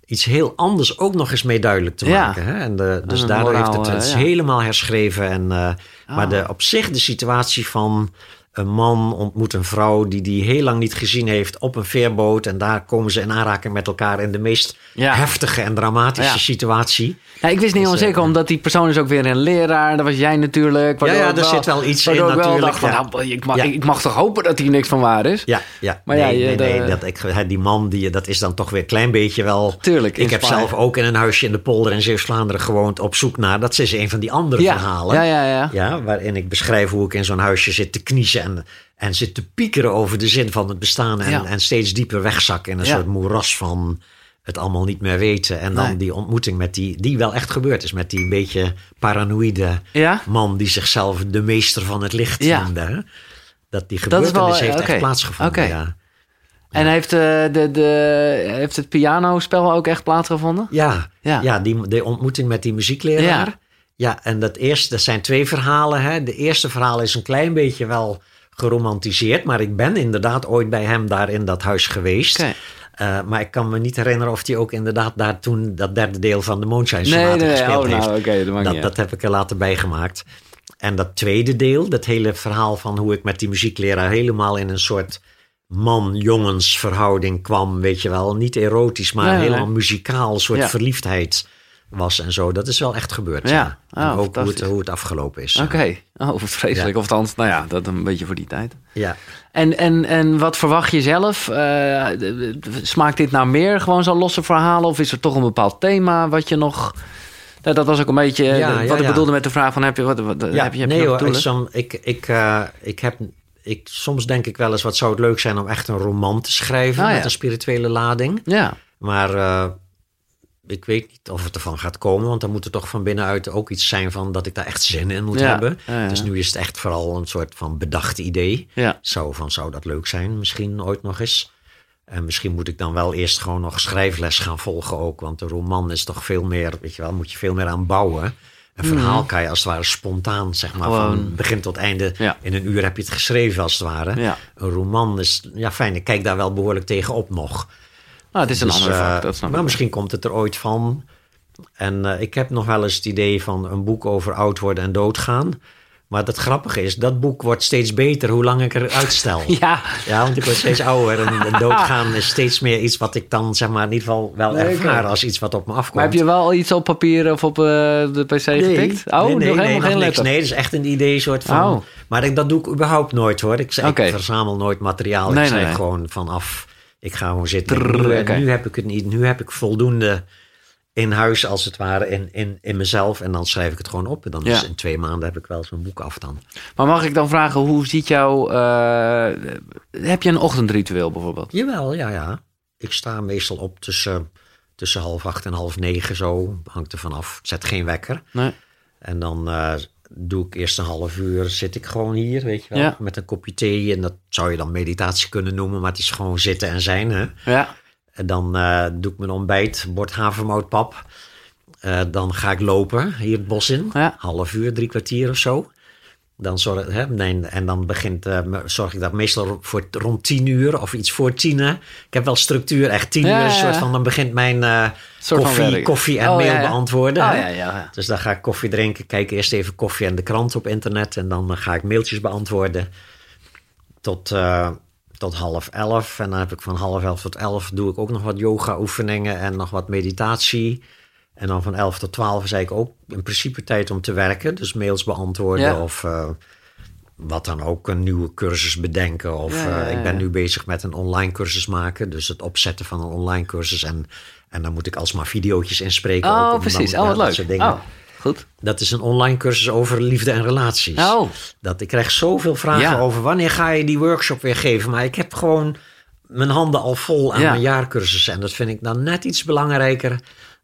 iets 0.06 0.24
heel 0.24 0.52
anders 0.56 0.98
ook 0.98 1.14
nog 1.14 1.30
eens 1.30 1.42
mee 1.42 1.58
duidelijk 1.58 1.96
te 1.96 2.08
maken. 2.08 2.44
Hè? 2.44 2.58
En 2.58 2.76
de, 2.76 3.02
dus 3.06 3.20
een 3.20 3.26
daar 3.28 3.40
moraal, 3.40 3.64
heeft 3.64 3.76
het, 3.86 3.94
het 3.96 4.04
is 4.04 4.12
eh, 4.12 4.18
helemaal 4.18 4.62
herschreven. 4.62 5.28
En, 5.30 5.42
eh, 5.52 5.70
Maar 6.06 6.24
Ah. 6.24 6.30
de, 6.30 6.44
op 6.48 6.62
zich 6.62 6.90
de 6.90 6.98
situatie 6.98 7.66
van 7.66 8.12
een 8.58 8.68
man 8.68 9.14
ontmoet 9.14 9.54
een 9.54 9.64
vrouw... 9.64 10.08
die 10.08 10.20
die 10.20 10.44
heel 10.44 10.62
lang 10.62 10.78
niet 10.78 10.94
gezien 10.94 11.28
heeft 11.28 11.58
op 11.58 11.76
een 11.76 11.84
veerboot... 11.84 12.46
en 12.46 12.58
daar 12.58 12.84
komen 12.84 13.10
ze 13.10 13.20
in 13.20 13.32
aanraking 13.32 13.72
met 13.72 13.86
elkaar... 13.86 14.20
in 14.20 14.32
de 14.32 14.38
meest 14.38 14.76
Ja. 14.94 15.14
heftige 15.14 15.60
en 15.62 15.74
dramatische 15.74 16.30
Ja. 16.32 16.38
situatie. 16.38 17.16
Nou, 17.40 17.54
ik 17.54 17.60
wist 17.60 17.60
niet 17.60 17.62
Dus, 17.62 17.72
helemaal 17.72 17.92
eh, 17.94 17.98
zeker, 18.06 18.22
omdat 18.22 18.48
die 18.48 18.58
persoon 18.58 18.88
is 18.88 18.98
ook 18.98 19.08
weer 19.08 19.26
een 19.26 19.36
leraar. 19.36 19.96
Dat 19.96 20.06
was 20.06 20.16
jij 20.16 20.36
natuurlijk. 20.36 21.00
Ja, 21.06 21.12
ja, 21.12 21.36
er 21.36 21.44
zit 21.44 21.64
wel 21.66 21.84
iets 21.84 22.06
in 22.06 22.14
natuurlijk, 22.16 22.60
dacht 22.60 22.78
van, 22.78 22.90
ja. 22.90 23.06
nou, 23.10 23.26
ik, 23.30 23.44
mag, 23.46 23.56
Ja. 23.56 23.62
ik 23.62 23.84
mag 23.84 24.00
toch 24.00 24.14
hopen 24.14 24.44
dat 24.44 24.58
hier 24.58 24.70
niks 24.70 24.88
van 24.88 25.00
waar 25.00 25.26
is? 25.26 25.42
Ja, 25.44 25.60
ja. 25.80 26.02
Maar 26.04 26.16
nee, 26.16 26.38
ja, 26.38 26.46
nee, 26.46 26.56
nee, 26.78 26.88
dat, 26.88 27.04
ik, 27.04 27.20
die 27.46 27.58
man, 27.58 27.88
die, 27.88 28.10
dat 28.10 28.28
is 28.28 28.38
dan 28.38 28.54
toch 28.54 28.70
weer 28.70 28.80
een 28.80 28.86
klein 28.86 29.10
beetje 29.10 29.42
wel... 29.44 29.76
Tuurlijk, 29.80 30.18
Ik 30.18 30.30
heb 30.30 30.42
zelf 30.44 30.72
ook 30.72 30.96
in 30.96 31.04
een 31.04 31.14
huisje 31.14 31.46
in 31.46 31.52
de 31.52 31.58
polder 31.58 31.92
in 31.92 32.02
Zeeuws-Vlaanderen 32.02 32.60
gewoond 32.60 33.00
op 33.00 33.14
zoek 33.14 33.36
naar... 33.36 33.60
Dat 33.60 33.78
is 33.78 33.92
een 33.92 34.10
van 34.10 34.20
die 34.20 34.32
andere 34.32 34.62
Ja, 34.62 34.72
verhalen. 34.78 35.14
ja, 35.14 35.22
ja, 35.22 35.44
ja. 35.46 35.68
Ja, 35.72 36.02
waarin 36.02 36.36
ik 36.36 36.48
beschrijf 36.48 36.90
hoe 36.90 37.04
ik 37.04 37.14
in 37.14 37.24
zo'n 37.24 37.38
huisje 37.38 37.72
zit 37.72 37.92
te 37.92 38.02
kniezen... 38.02 38.47
en, 38.56 38.64
en 38.96 39.14
zit 39.14 39.34
te 39.34 39.48
piekeren 39.48 39.92
over 39.94 40.18
de 40.18 40.28
zin 40.28 40.52
van 40.52 40.68
het 40.68 40.78
bestaan... 40.78 41.20
en, 41.20 41.30
Ja. 41.30 41.44
en 41.44 41.60
steeds 41.60 41.92
dieper 41.92 42.22
wegzak 42.22 42.66
in 42.66 42.78
een 42.78 42.84
Ja. 42.84 42.94
soort 42.94 43.06
moeras 43.06 43.56
van 43.56 44.00
het 44.42 44.58
allemaal 44.58 44.84
niet 44.84 45.00
meer 45.00 45.18
weten. 45.18 45.60
En 45.60 45.74
dan 45.74 45.86
Nee. 45.86 45.96
die 45.96 46.14
ontmoeting 46.14 46.58
met 46.58 46.74
die, 46.74 46.96
die 47.02 47.18
wel 47.18 47.34
echt 47.34 47.50
gebeurd 47.50 47.82
is... 47.82 47.92
met 47.92 48.10
die 48.10 48.28
beetje 48.28 48.74
paranoïde 48.98 49.80
Ja? 49.92 50.22
man 50.26 50.56
die 50.56 50.68
zichzelf 50.68 51.24
de 51.26 51.42
meester 51.42 51.82
van 51.82 52.02
het 52.02 52.12
licht 52.12 52.40
noemde. 52.40 52.80
hè. 52.80 52.98
Dat 53.70 53.88
die 53.88 54.08
Dat 54.08 54.22
is 54.24 54.30
wel- 54.30 54.42
gebeurtenis 54.42 54.60
heeft 54.74 54.88
echt 54.88 54.98
plaatsgevonden. 54.98 55.96
En 56.70 56.86
heeft, 56.86 57.12
eh, 57.12 57.18
de, 57.52 57.68
de, 57.72 58.44
heeft 58.56 58.76
het 58.76 58.88
pianospel 58.88 59.72
ook 59.72 59.86
echt 59.86 60.04
plaatsgevonden? 60.04 60.66
Ja, 60.70 61.10
Ja. 61.20 61.40
ja. 61.42 61.58
die, 61.58 61.88
de 61.88 62.04
ontmoeting 62.04 62.48
met 62.48 62.62
die 62.62 62.74
muziekleraar. 62.74 63.22
Ja. 63.46 63.58
Ja, 63.96 64.24
en 64.24 64.38
dat 64.40 64.56
eerste, 64.56 64.88
dat 64.90 65.00
zijn 65.00 65.20
twee 65.20 65.46
verhalen. 65.48 66.02
Hè. 66.02 66.22
De 66.22 66.34
eerste 66.34 66.68
verhaal 66.70 67.00
is 67.02 67.14
een 67.14 67.22
klein 67.22 67.54
beetje 67.54 67.86
wel 67.86 68.22
geromantiseerd, 68.58 69.44
maar 69.44 69.60
ik 69.60 69.76
ben 69.76 69.96
inderdaad 69.96 70.46
ooit 70.46 70.70
bij 70.70 70.84
hem 70.84 71.08
daar 71.08 71.28
in 71.30 71.44
dat 71.44 71.62
huis 71.62 71.86
geweest. 71.86 72.44
Eh, 72.92 73.20
maar 73.22 73.40
ik 73.40 73.50
kan 73.50 73.68
me 73.68 73.78
niet 73.78 73.96
herinneren 73.96 74.32
of 74.32 74.46
hij 74.46 74.56
ook 74.56 74.72
inderdaad 74.72 75.12
daar 75.16 75.40
toen 75.40 75.74
dat 75.74 75.94
derde 75.94 76.18
deel 76.18 76.42
van 76.42 76.60
de 76.60 76.66
Moonshine 76.66 77.02
Nee, 77.02 77.24
nee, 77.24 77.36
nee. 77.36 77.50
gespeeld 77.50 77.84
Oh, 77.84 77.90
heeft. 77.92 78.06
nou, 78.06 78.18
oké, 78.18 78.62
dat 78.62 78.82
dat, 78.82 78.96
heb 78.96 79.12
ik 79.12 79.22
er 79.22 79.30
later 79.30 79.56
bij 79.56 79.76
gemaakt. 79.76 80.24
En 80.78 80.94
dat 80.94 81.16
tweede 81.16 81.56
deel, 81.56 81.88
dat 81.88 82.04
hele 82.04 82.34
verhaal 82.34 82.76
van 82.76 82.98
hoe 82.98 83.12
ik 83.14 83.22
met 83.22 83.38
die 83.38 83.48
muziekleraar 83.48 84.10
helemaal 84.10 84.56
in 84.56 84.68
een 84.68 84.78
soort 84.78 85.20
man-jongens 85.66 86.78
verhouding 86.78 87.42
kwam, 87.42 87.80
weet 87.80 88.02
je 88.02 88.10
wel. 88.10 88.36
Niet 88.36 88.56
erotisch, 88.56 89.12
maar 89.12 89.38
helemaal 89.40 89.66
muzikaal, 89.66 90.38
soort 90.38 90.58
Ja. 90.58 90.68
verliefdheid 90.68 91.48
was 91.88 92.20
en 92.20 92.32
zo. 92.32 92.52
Dat 92.52 92.68
is 92.68 92.78
wel 92.78 92.94
echt 92.94 93.12
gebeurd. 93.12 93.48
Ja. 93.48 93.78
Ja. 93.90 94.12
Oh, 94.12 94.18
ook 94.18 94.36
hoe 94.36 94.48
het, 94.48 94.60
hoe 94.60 94.78
het 94.78 94.90
afgelopen 94.90 95.42
is. 95.42 95.56
Oké. 95.56 95.96
Oh, 96.16 96.34
vreselijk. 96.36 96.94
Ja. 96.94 97.00
Of 97.00 97.10
althans, 97.10 97.34
nou 97.34 97.48
ja, 97.48 97.64
dat 97.68 97.86
een 97.86 98.04
beetje 98.04 98.26
voor 98.26 98.34
die 98.34 98.46
tijd. 98.46 98.74
Ja. 98.92 99.16
En, 99.52 99.78
en, 99.78 100.04
en 100.04 100.38
wat 100.38 100.56
verwacht 100.56 100.90
je 100.90 101.02
zelf? 101.02 101.44
D- 101.44 102.86
smaakt 102.86 103.16
dit 103.16 103.30
nou 103.30 103.46
meer 103.46 103.80
gewoon 103.80 104.04
zo'n 104.04 104.18
losse 104.18 104.42
verhalen? 104.42 104.88
Of 104.88 104.98
is 104.98 105.12
er 105.12 105.20
toch 105.20 105.34
een 105.34 105.42
bepaald 105.42 105.80
thema 105.80 106.28
wat 106.28 106.48
je 106.48 106.56
nog... 106.56 106.94
Nou, 107.62 107.74
dat 107.76 107.86
was 107.86 108.00
ook 108.00 108.08
een 108.08 108.14
beetje 108.14 108.50
eh, 108.50 108.58
Ja, 108.58 108.84
wat 108.86 109.00
ik 109.00 109.06
bedoelde 109.06 109.32
met 109.32 109.42
de 109.42 109.50
vraag 109.50 109.72
van... 109.72 109.82
Heb 109.82 109.96
je, 109.96 110.02
wat, 110.02 110.18
heb 110.18 110.28
je, 110.74 110.80
heb 110.80 110.88
nee 110.88 111.00
je 111.00 111.06
hoor, 111.06 111.26
ik, 111.26 111.34
som- 111.34 111.68
ik, 111.70 111.92
ik, 112.02 112.28
eh, 112.28 112.60
ik 112.80 112.98
heb, 112.98 113.16
ik, 113.62 113.80
soms 113.90 114.26
denk 114.26 114.46
ik 114.46 114.56
wel 114.56 114.70
eens, 114.72 114.82
wat 114.82 114.96
zou 114.96 115.10
het 115.10 115.20
leuk 115.20 115.38
zijn 115.40 115.58
om 115.58 115.68
echt 115.68 115.88
een 115.88 115.96
roman 115.98 116.40
te 116.40 116.52
schrijven 116.52 117.04
Ah, 117.04 117.12
met 117.12 117.24
een 117.24 117.30
spirituele 117.30 117.88
lading. 117.88 118.40
Ja, 118.44 118.72
Maar 118.98 119.30
ik 120.70 120.84
weet 120.84 121.10
niet 121.10 121.30
of 121.30 121.44
het 121.44 121.54
ervan 121.54 121.78
gaat 121.78 121.98
komen, 121.98 122.28
want 122.28 122.40
dan 122.40 122.50
moet 122.50 122.64
er 122.64 122.70
toch 122.70 122.88
van 122.88 123.02
binnenuit 123.02 123.48
ook 123.48 123.70
iets 123.70 123.88
zijn 123.88 124.12
van 124.12 124.32
dat 124.32 124.46
ik 124.46 124.54
daar 124.54 124.66
echt 124.66 124.82
zin 124.82 125.10
in 125.10 125.24
moet 125.24 125.38
Ja, 125.40 125.48
hebben. 125.48 125.78
ja, 125.86 126.02
ja. 126.02 126.08
Dus 126.08 126.22
nu 126.22 126.38
is 126.38 126.46
het 126.46 126.56
echt 126.56 126.78
vooral 126.78 127.16
een 127.16 127.26
soort 127.26 127.54
van 127.56 127.78
bedacht 127.78 128.18
idee. 128.18 128.68
ja. 128.74 128.98
Zo 129.02 129.32
van, 129.32 129.50
zou 129.50 129.70
dat 129.70 129.84
leuk 129.84 130.06
zijn, 130.06 130.38
misschien 130.38 130.82
ooit 130.82 131.02
nog 131.02 131.20
eens. 131.20 131.52
En 132.04 132.24
misschien 132.24 132.52
moet 132.52 132.68
ik 132.68 132.78
dan 132.78 132.92
wel 132.92 133.14
eerst 133.14 133.40
gewoon 133.40 133.60
nog 133.60 133.80
schrijfles 133.80 134.38
gaan 134.38 134.58
volgen 134.58 134.98
ook. 134.98 135.20
Want 135.20 135.40
een 135.40 135.48
roman 135.48 135.90
is 135.90 136.04
toch 136.04 136.24
veel 136.24 136.42
meer, 136.44 136.72
weet 136.80 136.94
je 136.94 137.02
wel, 137.02 137.12
moet 137.12 137.32
je 137.32 137.38
veel 137.38 137.54
meer 137.54 137.66
aan 137.66 137.86
bouwen. 137.86 138.34
Een 138.74 138.84
verhaal 138.84 139.24
kan 139.24 139.42
je 139.42 139.48
als 139.48 139.58
het 139.58 139.68
ware 139.68 139.84
spontaan, 139.84 140.54
zeg 140.54 140.74
maar, 140.76 140.88
Mhm. 140.88 140.98
Gewoon- 141.00 141.16
van 141.16 141.34
begin 141.34 141.60
tot 141.60 141.76
einde. 141.76 142.14
Ja. 142.18 142.36
In 142.42 142.54
een 142.54 142.66
uur 142.68 142.82
heb 142.82 142.96
je 142.96 143.02
het 143.02 143.10
geschreven, 143.12 143.62
als 143.62 143.72
het 143.72 143.82
ware. 143.88 144.20
Ja. 144.20 144.38
Een 144.54 144.70
roman 144.70 145.20
is, 145.20 145.48
ja 145.54 145.72
fijn, 145.72 145.94
ik 145.94 146.04
kijk 146.04 146.24
daar 146.24 146.36
wel 146.36 146.52
behoorlijk 146.52 146.86
tegen 146.86 147.14
op 147.14 147.30
nog. 147.30 147.68
Nou, 148.32 148.46
het 148.46 148.54
is 148.54 148.60
een 148.60 148.66
Dus, 148.66 148.76
ander 148.76 148.92
eh, 148.92 149.12
vak, 149.12 149.22
dat 149.22 149.36
snap 149.36 149.50
maar 149.50 149.58
ik. 149.58 149.64
misschien 149.64 149.88
komt 149.90 150.10
het 150.12 150.24
er 150.24 150.32
ooit 150.32 150.56
van. 150.56 151.04
En 151.74 152.04
eh, 152.14 152.20
ik 152.20 152.34
heb 152.34 152.50
nog 152.50 152.66
wel 152.66 152.82
eens 152.82 152.94
het 152.94 153.04
idee 153.04 153.42
van 153.42 153.70
een 153.72 153.84
boek 153.84 154.06
over 154.06 154.32
oud 154.32 154.58
worden 154.58 154.84
en 154.84 154.92
doodgaan. 154.92 155.52
Maar 156.08 156.24
het 156.24 156.36
grappige 156.36 156.82
is, 156.82 156.96
dat 156.96 157.20
boek 157.20 157.42
wordt 157.42 157.62
steeds 157.62 157.94
beter 157.94 158.28
hoe 158.30 158.44
lang 158.44 158.62
ik 158.62 158.74
er 158.74 158.90
uitstel. 158.90 159.42
Ja, 159.60 159.80
Ja, 160.06 160.22
want 160.22 160.36
ik 160.36 160.44
word 160.44 160.56
steeds 160.56 160.80
ouder 160.80 161.26
en, 161.26 161.40
en 161.52 161.58
doodgaan 161.58 162.14
is 162.14 162.28
steeds 162.28 162.60
meer 162.60 162.78
iets 162.80 162.96
wat 162.96 163.14
ik 163.14 163.30
dan 163.30 163.54
zeg 163.54 163.68
maar 163.68 163.84
in 163.86 163.92
ieder 163.92 164.08
geval 164.08 164.32
wel 164.36 164.52
Nee, 164.52 164.64
ervaar 164.64 165.06
als 165.06 165.24
iets 165.24 165.38
wat 165.38 165.54
op 165.54 165.66
me 165.66 165.72
afkomt. 165.72 165.94
maar 165.94 166.04
heb 166.04 166.12
je 166.12 166.24
wel 166.24 166.52
iets 166.52 166.72
op 166.72 166.84
papier 166.84 167.32
of 167.32 167.44
op 167.44 167.58
eh, 167.58 167.64
de 167.64 168.24
pc 168.26 168.40
getikt? 168.40 169.02
Oh, 169.12 169.24
nee, 169.24 169.34
nee, 169.36 169.48
nog 169.48 169.56
nee, 169.56 169.66
helemaal 169.66 169.72
nog 169.74 169.84
geen 169.84 169.92
niks. 169.98 169.98
letter? 169.98 170.22
Nee, 170.22 170.34
dat 170.34 170.42
is 170.44 170.50
echt 170.50 170.72
een 170.72 170.84
idee 170.86 171.20
soort 171.20 171.44
van. 171.44 171.72
Oh. 171.72 171.82
Maar 172.08 172.24
ik, 172.24 172.36
dat 172.36 172.48
doe 172.48 172.58
ik 172.58 172.66
überhaupt 172.68 173.12
nooit 173.12 173.40
hoor. 173.40 173.58
Ik, 173.60 173.72
verzamel 173.94 174.56
nooit 174.56 174.78
materiaal. 174.78 175.30
Nee, 175.30 175.32
ik 175.32 175.38
nee, 175.40 175.46
schrijf 175.48 175.66
nee. 175.66 175.74
gewoon 175.74 176.06
vanaf. 176.08 176.66
Ik 177.00 177.14
ga 177.14 177.28
gewoon 177.28 177.46
zitten. 177.48 177.76
Trrr, 177.78 178.38
nu, 178.38 178.50
heb 178.50 178.66
ik 178.66 178.74
het 178.74 178.84
niet. 178.84 179.06
Nu 179.06 179.26
heb 179.26 179.40
ik 179.40 179.50
voldoende 179.50 180.24
in 180.92 181.12
huis 181.12 181.46
als 181.46 181.64
het 181.64 181.76
ware, 181.76 182.08
in, 182.08 182.28
in, 182.32 182.58
in 182.60 182.76
mezelf. 182.76 183.20
En 183.20 183.32
dan 183.32 183.46
schrijf 183.46 183.72
ik 183.72 183.78
het 183.78 183.88
gewoon 183.88 184.06
op. 184.06 184.24
En 184.24 184.30
dan 184.30 184.44
Ja. 184.44 184.52
is 184.52 184.64
in 184.64 184.74
twee 184.74 184.98
maanden 184.98 185.28
heb 185.28 185.36
ik 185.36 185.46
wel 185.46 185.64
zo'n 185.64 185.82
boek 185.82 186.00
af 186.00 186.18
dan. 186.18 186.42
Maar 186.76 186.86
mag 186.86 187.04
ik 187.04 187.14
dan 187.14 187.28
vragen, 187.28 187.60
hoe 187.60 187.86
ziet 187.86 188.08
jouw... 188.08 188.48
eh, 188.50 189.32
heb 189.90 190.22
je 190.22 190.28
een 190.28 190.36
ochtendritueel 190.38 191.10
bijvoorbeeld? 191.10 191.52
Jawel, 191.52 191.94
ja, 191.94 192.08
ja. 192.10 192.42
Ik 192.76 192.92
sta 192.92 193.20
meestal 193.20 193.56
op 193.56 193.80
tussen, 193.80 194.30
tussen 194.74 195.00
half 195.00 195.26
acht 195.26 195.46
en 195.46 195.52
half 195.52 195.78
negen 195.78 196.16
zo. 196.16 196.60
Hangt 196.64 196.92
er 196.92 196.98
vanaf. 196.98 197.38
Ik 197.42 197.46
zet 197.46 197.64
geen 197.64 197.84
wekker. 197.84 198.22
Nee. 198.32 198.52
En 198.98 199.18
dan 199.18 199.48
eh, 199.48 199.74
doe 200.08 200.46
ik 200.46 200.54
eerst 200.54 200.78
een 200.78 200.84
half 200.84 201.16
uur, 201.16 201.50
zit 201.50 201.74
ik 201.74 201.86
gewoon 201.86 202.14
hier, 202.14 202.44
weet 202.44 202.62
je 202.64 202.74
wel. 202.74 202.78
Ja. 202.82 202.96
Met 202.98 203.16
een 203.16 203.24
kopje 203.24 203.54
thee. 203.54 203.94
En 203.94 204.00
dat 204.00 204.14
zou 204.28 204.50
je 204.50 204.56
dan 204.56 204.72
meditatie 204.72 205.28
kunnen 205.28 205.54
noemen. 205.54 205.80
Maar 205.80 205.90
het 205.90 206.00
is 206.00 206.10
gewoon 206.10 206.38
zitten 206.38 206.68
en 206.68 206.80
zijn, 206.80 207.10
hè. 207.10 207.26
Ja. 207.44 207.76
En 208.12 208.26
dan 208.26 208.56
eh, 208.56 208.86
doe 208.92 209.12
ik 209.12 209.18
mijn 209.18 209.30
ontbijt, 209.30 209.86
bord 209.88 210.12
havermoutpap. 210.12 211.06
Eh, 211.80 212.00
dan 212.10 212.34
ga 212.34 212.50
ik 212.50 212.60
lopen 212.60 213.14
hier 213.14 213.36
het 213.36 213.46
bos 213.46 213.70
in. 213.70 213.90
Ja. 213.92 214.14
Half 214.18 214.52
uur, 214.52 214.72
drie 214.74 214.88
kwartier 214.88 215.30
of 215.30 215.36
zo. 215.36 215.70
Dan 216.40 216.58
zorg, 216.58 216.86
hè, 216.92 217.06
nee, 217.06 217.40
en 217.40 217.66
dan 217.66 217.86
begint, 217.86 218.26
eh, 218.26 218.38
zorg 218.64 218.94
ik 218.94 219.00
dat 219.00 219.12
meestal 219.12 219.58
voor 219.62 219.86
rond 219.90 220.22
tien 220.24 220.46
uur 220.46 220.80
of 220.80 220.92
iets 220.92 221.10
voor 221.10 221.34
tienen. 221.34 221.74
Ik 222.06 222.14
heb 222.14 222.24
wel 222.24 222.36
structuur, 222.36 222.88
echt 222.88 223.10
tien 223.10 223.26
Ja, 223.26 223.38
uur. 223.38 223.44
Een 223.44 223.50
soort 223.50 223.76
van, 223.76 223.92
dan 223.92 224.02
begint 224.02 224.32
mijn 224.32 224.92
van 225.18 225.38
koffie, 225.38 225.82
koffie 225.82 226.18
en 226.18 226.28
Oh, 226.28 226.36
mail 226.36 226.60
beantwoorden. 226.60 227.22
Oh, 227.22 227.30
hè. 227.30 227.36
ja, 227.36 227.46
ja, 227.46 227.54
ja. 227.54 227.88
Dus 227.92 228.06
dan 228.06 228.18
ga 228.18 228.30
ik 228.30 228.42
koffie 228.42 228.68
drinken, 228.68 229.06
kijk 229.06 229.30
eerst 229.30 229.52
even 229.52 229.74
koffie 229.74 230.06
en 230.06 230.14
de 230.14 230.22
krant 230.22 230.56
op 230.56 230.66
internet. 230.66 231.16
En 231.16 231.28
dan 231.28 231.50
eh, 231.50 231.56
ga 231.56 231.74
ik 231.74 231.82
mailtjes 231.82 232.20
beantwoorden 232.20 232.88
tot, 234.00 234.34
tot 235.16 235.34
half 235.34 235.68
elf. 235.68 236.18
En 236.18 236.30
dan 236.30 236.38
heb 236.38 236.52
ik 236.52 236.62
van 236.62 236.76
half 236.76 237.02
elf 237.02 237.20
tot 237.20 237.36
elf 237.36 237.70
doe 237.74 237.90
ik 237.90 237.98
ook 237.98 238.10
nog 238.10 238.22
wat 238.22 238.38
yoga 238.38 238.78
oefeningen 238.78 239.38
en 239.38 239.56
nog 239.56 239.70
wat 239.70 239.88
meditatie. 239.88 240.82
En 241.38 241.46
dan 241.46 241.62
van 241.62 241.74
elf 241.74 241.98
tot 241.98 242.12
twaalf 242.12 242.44
is 242.44 242.52
eigenlijk 242.52 242.88
ook 242.88 242.94
in 243.08 243.22
principe 243.22 243.64
tijd 243.64 243.90
om 243.90 244.00
te 244.00 244.12
werken. 244.12 244.54
Dus 244.54 244.72
mails 244.72 245.04
beantwoorden 245.04 245.64
Ja. 245.66 245.80
of 245.82 246.04
eh, 246.04 246.28
wat 247.16 247.44
dan 247.44 247.62
ook, 247.62 247.88
een 247.88 248.02
nieuwe 248.02 248.34
cursus 248.34 248.76
bedenken. 248.76 249.38
Of 249.38 249.54
Ja, 249.54 249.68
ja, 249.68 249.86
eh, 249.86 249.96
ik 249.96 250.02
ben 250.02 250.16
nu 250.16 250.28
bezig 250.28 250.66
met 250.66 250.82
een 250.82 250.92
online 250.92 251.32
cursus 251.32 251.66
maken. 251.66 252.10
Dus 252.10 252.28
het 252.28 252.42
opzetten 252.42 252.84
van 252.86 253.00
een 253.00 253.06
online 253.12 253.46
cursus. 253.46 253.82
En, 253.82 254.06
en 254.48 254.62
dan 254.62 254.72
moet 254.72 254.86
ik 254.86 254.96
alsmaar 254.96 255.26
videootjes 255.26 255.80
inspreken. 255.80 256.30
Oh, 256.30 256.58
precies. 256.60 256.90
dan- 256.90 257.00
Oh, 257.10 257.16
wat 257.16 257.36
leuk. 257.36 257.48
dingen. 257.48 257.66
Oh, 257.72 257.78
goed. 258.20 258.46
Dat 258.60 258.80
is 258.80 258.90
een 258.90 259.00
online 259.00 259.36
cursus 259.36 259.70
over 259.70 260.02
liefde 260.02 260.30
en 260.30 260.42
relaties. 260.42 260.98
Oh, 260.98 261.30
Dat, 261.60 261.80
ik 261.80 261.88
krijg 261.88 262.10
zoveel 262.10 262.54
vragen 262.54 262.80
Ja. 262.82 262.98
over 262.98 263.22
wanneer 263.22 263.50
ga 263.50 263.70
je 263.70 263.84
die 263.84 263.98
workshop 263.98 264.42
weer 264.42 264.56
geven. 264.56 264.90
Maar 264.90 265.04
ik 265.04 265.14
heb 265.14 265.34
gewoon 265.34 265.76
mijn 266.26 266.50
handen 266.50 266.80
al 266.80 266.94
vol 266.94 267.34
aan 267.34 267.40
Ja. 267.40 267.50
mijn 267.50 267.62
jaarcursussen. 267.62 268.32
En 268.32 268.40
dat 268.40 268.52
vind 268.52 268.70
ik 268.70 268.82
dan 268.82 269.02
net 269.02 269.24
iets 269.24 269.44
belangrijker 269.44 270.20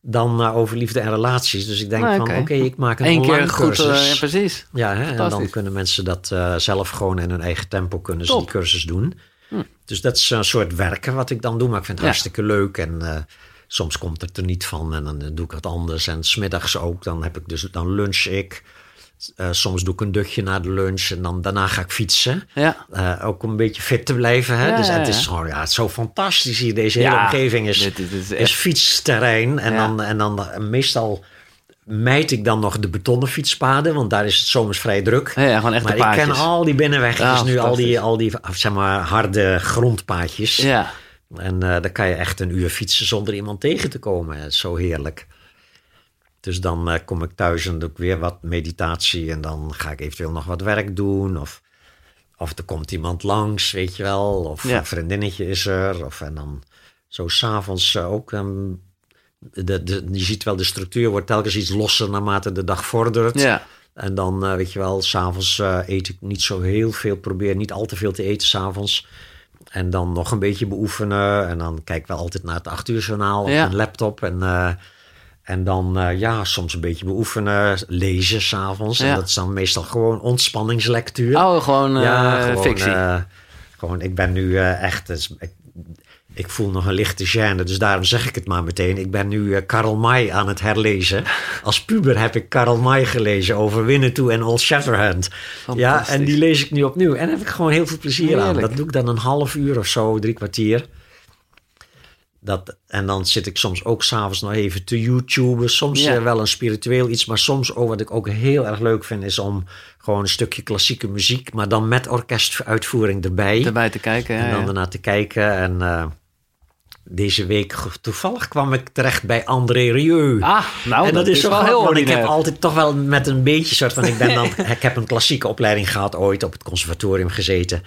dan 0.06 0.42
eh, 0.42 0.56
over 0.56 0.76
liefde 0.76 1.00
en 1.00 1.10
relaties. 1.10 1.66
Dus 1.66 1.80
ik 1.82 1.90
denk 1.90 2.02
Nou, 2.02 2.16
van 2.26 2.36
oké. 2.36 2.54
ik 2.54 2.76
maak 2.76 3.00
een 3.00 3.06
Eén 3.06 3.18
online 3.20 3.38
keer 3.38 3.48
goed. 3.50 3.78
eh, 3.78 3.84
cursus. 3.84 4.08
ja, 4.12 4.16
precies. 4.18 4.66
Ja, 4.72 4.94
hè, 4.94 5.10
en 5.10 5.28
dan 5.30 5.50
kunnen 5.50 5.72
mensen 5.72 6.04
dat 6.04 6.30
eh, 6.32 6.56
zelf 6.56 6.88
gewoon 6.90 7.18
in 7.18 7.30
hun 7.30 7.40
eigen 7.40 7.68
tempo 7.68 7.98
kunnen 8.00 8.26
ze 8.26 8.36
die 8.36 8.46
cursus 8.46 8.82
doen. 8.82 9.14
Hm. 9.48 9.62
Dus 9.84 10.00
dat 10.00 10.16
is 10.16 10.30
een 10.30 10.44
soort 10.44 10.74
werken 10.74 11.14
wat 11.14 11.30
ik 11.30 11.42
dan 11.42 11.58
doe. 11.58 11.68
Maar 11.68 11.78
ik 11.78 11.84
vind 11.84 11.98
het 11.98 12.06
Ja. 12.06 12.12
hartstikke 12.12 12.42
leuk. 12.42 12.78
En 12.78 13.02
eh, 13.02 13.16
soms 13.66 13.98
komt 13.98 14.20
het 14.20 14.36
er 14.36 14.44
niet 14.44 14.66
van 14.66 14.94
en 14.94 15.04
dan 15.04 15.18
doe 15.32 15.44
ik 15.44 15.52
wat 15.52 15.66
anders. 15.66 16.06
En 16.06 16.22
smiddags 16.24 16.76
ook, 16.76 17.02
dan 17.04 17.22
heb 17.22 17.36
ik 17.36 17.48
dus 17.48 17.60
dan 17.70 17.90
lunch 17.94 18.24
ik. 18.24 18.62
Eh, 19.36 19.48
soms 19.50 19.82
doe 19.82 19.94
ik 19.94 20.00
een 20.00 20.12
dutje 20.12 20.42
na 20.42 20.60
de 20.60 20.70
lunch 20.70 21.08
en 21.10 21.22
dan 21.22 21.42
daarna 21.42 21.66
ga 21.66 21.80
ik 21.80 21.90
fietsen. 21.90 22.48
Ja. 22.54 22.76
Eh, 22.92 23.26
ook 23.26 23.42
om 23.42 23.50
een 23.50 23.56
beetje 23.56 23.82
fit 23.82 24.06
te 24.06 24.14
blijven. 24.14 24.58
Hè? 24.58 24.68
Ja, 24.68 24.76
dus 24.76 24.88
het 24.88 25.08
is 25.08 25.26
gewoon, 25.26 25.46
ja, 25.46 25.58
het 25.60 25.68
is 25.68 25.74
zo 25.74 25.88
fantastisch 25.88 26.58
hier. 26.58 26.74
Deze 26.74 26.98
hele 26.98 27.10
omgeving 27.24 27.68
is, 27.68 27.82
dit- 27.82 27.96
dit 27.96 28.30
is 28.30 28.52
fietsterrein. 28.52 29.58
En, 29.58 29.72
dan, 29.76 30.02
en 30.02 30.18
dan 30.18 30.38
eh, 30.50 30.58
meestal 30.58 31.24
mijt 31.84 32.30
ik 32.30 32.44
dan 32.44 32.60
nog 32.60 32.78
de 32.78 32.88
betonnen 32.88 33.28
fietspaden, 33.28 33.94
want 33.94 34.10
daar 34.10 34.26
is 34.26 34.38
het 34.38 34.46
zomers 34.46 34.78
vrij 34.80 35.02
druk. 35.02 35.32
Ja, 35.36 35.56
gewoon 35.56 35.72
maar 35.82 35.92
ik 35.96 35.98
ken 36.18 36.28
al 36.36 36.64
die 36.64 36.74
binnenwegjes 36.74 37.26
nu, 37.44 37.58
al 37.58 37.76
die, 37.76 38.00
al 38.00 38.16
die 38.16 38.32
zeg 38.52 38.72
maar, 38.72 39.00
harde 39.00 39.58
grondpaadjes. 39.58 40.56
Ja. 40.56 40.90
En 41.36 41.58
dan 41.58 41.92
kan 41.92 42.08
je 42.08 42.14
echt 42.14 42.40
een 42.40 42.50
uur 42.50 42.68
fietsen 42.70 43.06
zonder 43.06 43.34
iemand 43.34 43.60
tegen 43.60 43.90
te 43.90 43.98
komen. 43.98 44.52
Zo 44.52 44.76
heerlijk. 44.76 45.26
Dus 46.44 46.60
dan 46.60 46.90
eh, 46.90 46.98
kom 47.04 47.22
ik 47.22 47.30
thuis 47.34 47.66
en 47.66 47.78
doe 47.78 47.90
ik 47.90 47.96
weer 47.98 48.18
wat 48.18 48.42
meditatie. 48.42 49.30
En 49.30 49.40
dan 49.40 49.74
ga 49.74 49.90
ik 49.90 50.00
eventueel 50.00 50.30
nog 50.30 50.44
wat 50.44 50.60
werk 50.60 50.96
doen. 50.96 51.36
Of, 51.40 51.62
of 52.36 52.58
er 52.58 52.64
komt 52.64 52.92
iemand 52.92 53.22
langs, 53.22 53.70
weet 53.72 53.96
je 53.96 54.02
wel. 54.02 54.34
Of 54.44 54.62
Ja. 54.68 54.78
een 54.78 54.84
vriendinnetje 54.86 55.46
is 55.48 55.66
er. 55.66 56.04
Of, 56.04 56.20
en 56.20 56.34
dan 56.34 56.62
zo 57.08 57.28
s'avonds 57.28 57.94
uh, 57.94 58.12
ook. 58.12 58.32
ehm, 58.32 58.72
de, 59.38 59.82
de, 59.82 60.04
je 60.10 60.24
ziet 60.24 60.42
wel, 60.44 60.56
de 60.56 60.64
structuur 60.64 61.08
wordt 61.10 61.26
telkens 61.26 61.56
iets 61.56 61.70
losser 61.70 62.10
naarmate 62.10 62.52
de 62.52 62.64
dag 62.64 62.84
vordert. 62.86 63.40
Ja. 63.40 63.66
En 63.94 64.14
dan, 64.14 64.44
eh, 64.44 64.54
weet 64.54 64.72
je 64.72 64.78
wel, 64.78 65.02
s'avonds 65.02 65.58
eet 65.86 66.08
ik 66.08 66.16
niet 66.20 66.42
zo 66.42 66.60
heel 66.60 66.92
veel. 66.92 67.16
Probeer 67.16 67.56
niet 67.56 67.72
al 67.72 67.84
te 67.86 67.96
veel 67.96 68.12
te 68.12 68.22
eten 68.22 68.46
s'avonds. 68.48 69.06
En 69.70 69.90
dan 69.90 70.12
nog 70.12 70.30
een 70.30 70.38
beetje 70.38 70.66
beoefenen. 70.66 71.48
En 71.48 71.58
dan 71.58 71.80
kijk 71.84 72.00
ik 72.00 72.06
wel 72.06 72.18
altijd 72.18 72.42
naar 72.44 72.54
het 72.54 72.68
acht 72.68 72.88
uur 72.88 73.00
journaal 73.00 73.42
op 73.42 73.48
Ja. 73.48 73.64
mijn 73.64 73.76
laptop. 73.76 74.22
En, 74.22 74.42
en 75.44 75.64
dan, 75.64 75.98
eh, 75.98 76.18
ja, 76.18 76.44
soms 76.44 76.74
een 76.74 76.80
beetje 76.80 77.04
beoefenen. 77.04 77.78
Lezen 77.86 78.42
s'avonds. 78.42 78.98
Ja. 78.98 79.08
En 79.08 79.14
dat 79.14 79.28
is 79.28 79.34
dan 79.34 79.52
meestal 79.52 79.82
gewoon 79.82 80.20
ontspanningslectuur. 80.20 81.36
Oh, 81.36 81.62
gewoon, 81.62 81.96
eh 81.96 82.42
gewoon, 82.42 82.62
fictie. 82.62 82.92
eh, 82.92 83.16
gewoon, 83.78 84.00
ik 84.00 84.14
ben 84.14 84.32
nu 84.32 84.56
echt... 84.58 85.06
dus 85.06 85.34
ik, 85.38 85.50
ik 86.36 86.48
voel 86.48 86.70
nog 86.70 86.86
een 86.86 86.94
lichte 86.94 87.26
gêne, 87.26 87.64
dus 87.64 87.78
daarom 87.78 88.04
zeg 88.04 88.28
ik 88.28 88.34
het 88.34 88.46
maar 88.46 88.64
meteen. 88.64 88.98
Ik 88.98 89.10
ben 89.10 89.28
nu 89.28 89.60
Karl 89.60 89.96
May 89.96 90.30
aan 90.30 90.48
het 90.48 90.60
herlezen. 90.60 91.24
Als 91.62 91.84
puber 91.84 92.18
heb 92.18 92.36
ik 92.36 92.48
Karl 92.48 92.76
May 92.76 93.04
gelezen 93.04 93.56
over 93.56 93.84
Winnetou 93.84 94.32
en 94.32 94.42
Old 94.42 94.60
Shatterhand. 94.60 95.30
Ja, 95.74 96.08
en 96.08 96.24
die 96.24 96.38
lees 96.38 96.64
ik 96.64 96.70
nu 96.70 96.82
opnieuw. 96.82 97.14
En 97.14 97.26
daar 97.26 97.36
heb 97.36 97.46
ik 97.46 97.52
gewoon 97.52 97.70
heel 97.70 97.86
veel 97.86 97.98
plezier 97.98 98.40
aan. 98.40 98.60
Dat 98.60 98.76
doe 98.76 98.86
ik 98.86 98.92
dan 98.92 99.08
een 99.08 99.18
half 99.18 99.54
uur 99.54 99.78
of 99.78 99.86
zo, 99.86 100.18
drie 100.18 100.34
kwartier. 100.34 100.86
Dat, 102.44 102.76
en 102.86 103.06
dan 103.06 103.26
zit 103.26 103.46
ik 103.46 103.56
soms 103.56 103.84
ook 103.84 104.02
s'avonds 104.02 104.40
nog 104.40 104.52
even 104.52 104.84
te 104.84 105.00
YouTuben. 105.00 105.70
Soms 105.70 106.02
Ja. 106.02 106.14
eh, 106.14 106.22
wel 106.22 106.40
een 106.40 106.46
spiritueel 106.46 107.08
iets, 107.08 107.24
maar 107.24 107.38
soms 107.38 107.74
ook 107.74 107.88
wat 107.88 108.00
ik 108.00 108.10
ook 108.10 108.28
heel 108.28 108.66
erg 108.66 108.80
leuk 108.80 109.04
vind... 109.04 109.24
is 109.24 109.38
om 109.38 109.64
gewoon 109.98 110.20
een 110.20 110.28
stukje 110.28 110.62
klassieke 110.62 111.08
muziek... 111.08 111.52
maar 111.52 111.68
dan 111.68 111.88
met 111.88 112.08
orkestuitvoering 112.08 113.24
erbij. 113.24 113.64
Erbij 113.64 113.90
te 113.90 113.98
kijken. 113.98 114.36
Ja, 114.36 114.44
En 114.44 114.50
dan 114.50 114.60
ja. 114.60 114.66
ernaar 114.66 114.88
te 114.88 114.98
kijken. 114.98 115.56
En 115.56 115.82
eh, 115.82 116.06
deze 117.04 117.46
week 117.46 117.74
toevallig 118.00 118.48
kwam 118.48 118.72
ik 118.72 118.88
terecht 118.88 119.22
bij 119.22 119.44
André 119.44 119.92
Rieu. 119.92 120.42
Ah, 120.42 120.64
nou, 120.84 121.08
en 121.08 121.14
dat, 121.14 121.26
is, 121.26 121.42
wel 121.42 121.50
toch 121.50 121.66
heel 121.66 121.96
ik 121.96 122.08
heb 122.08 122.24
altijd 122.24 122.60
toch 122.60 122.74
wel 122.74 122.94
met 122.94 123.26
een 123.26 123.42
beetje 123.42 123.74
soort 123.74 123.92
van... 123.92 124.04
Ik, 124.04 124.18
ben 124.18 124.34
dan, 124.34 124.46
ik 124.76 124.82
heb 124.82 124.96
een 124.96 125.06
klassieke 125.06 125.48
opleiding 125.48 125.92
gehad 125.92 126.16
ooit 126.16 126.42
op 126.42 126.52
het 126.52 126.62
conservatorium 126.62 127.28
gezeten. 127.28 127.82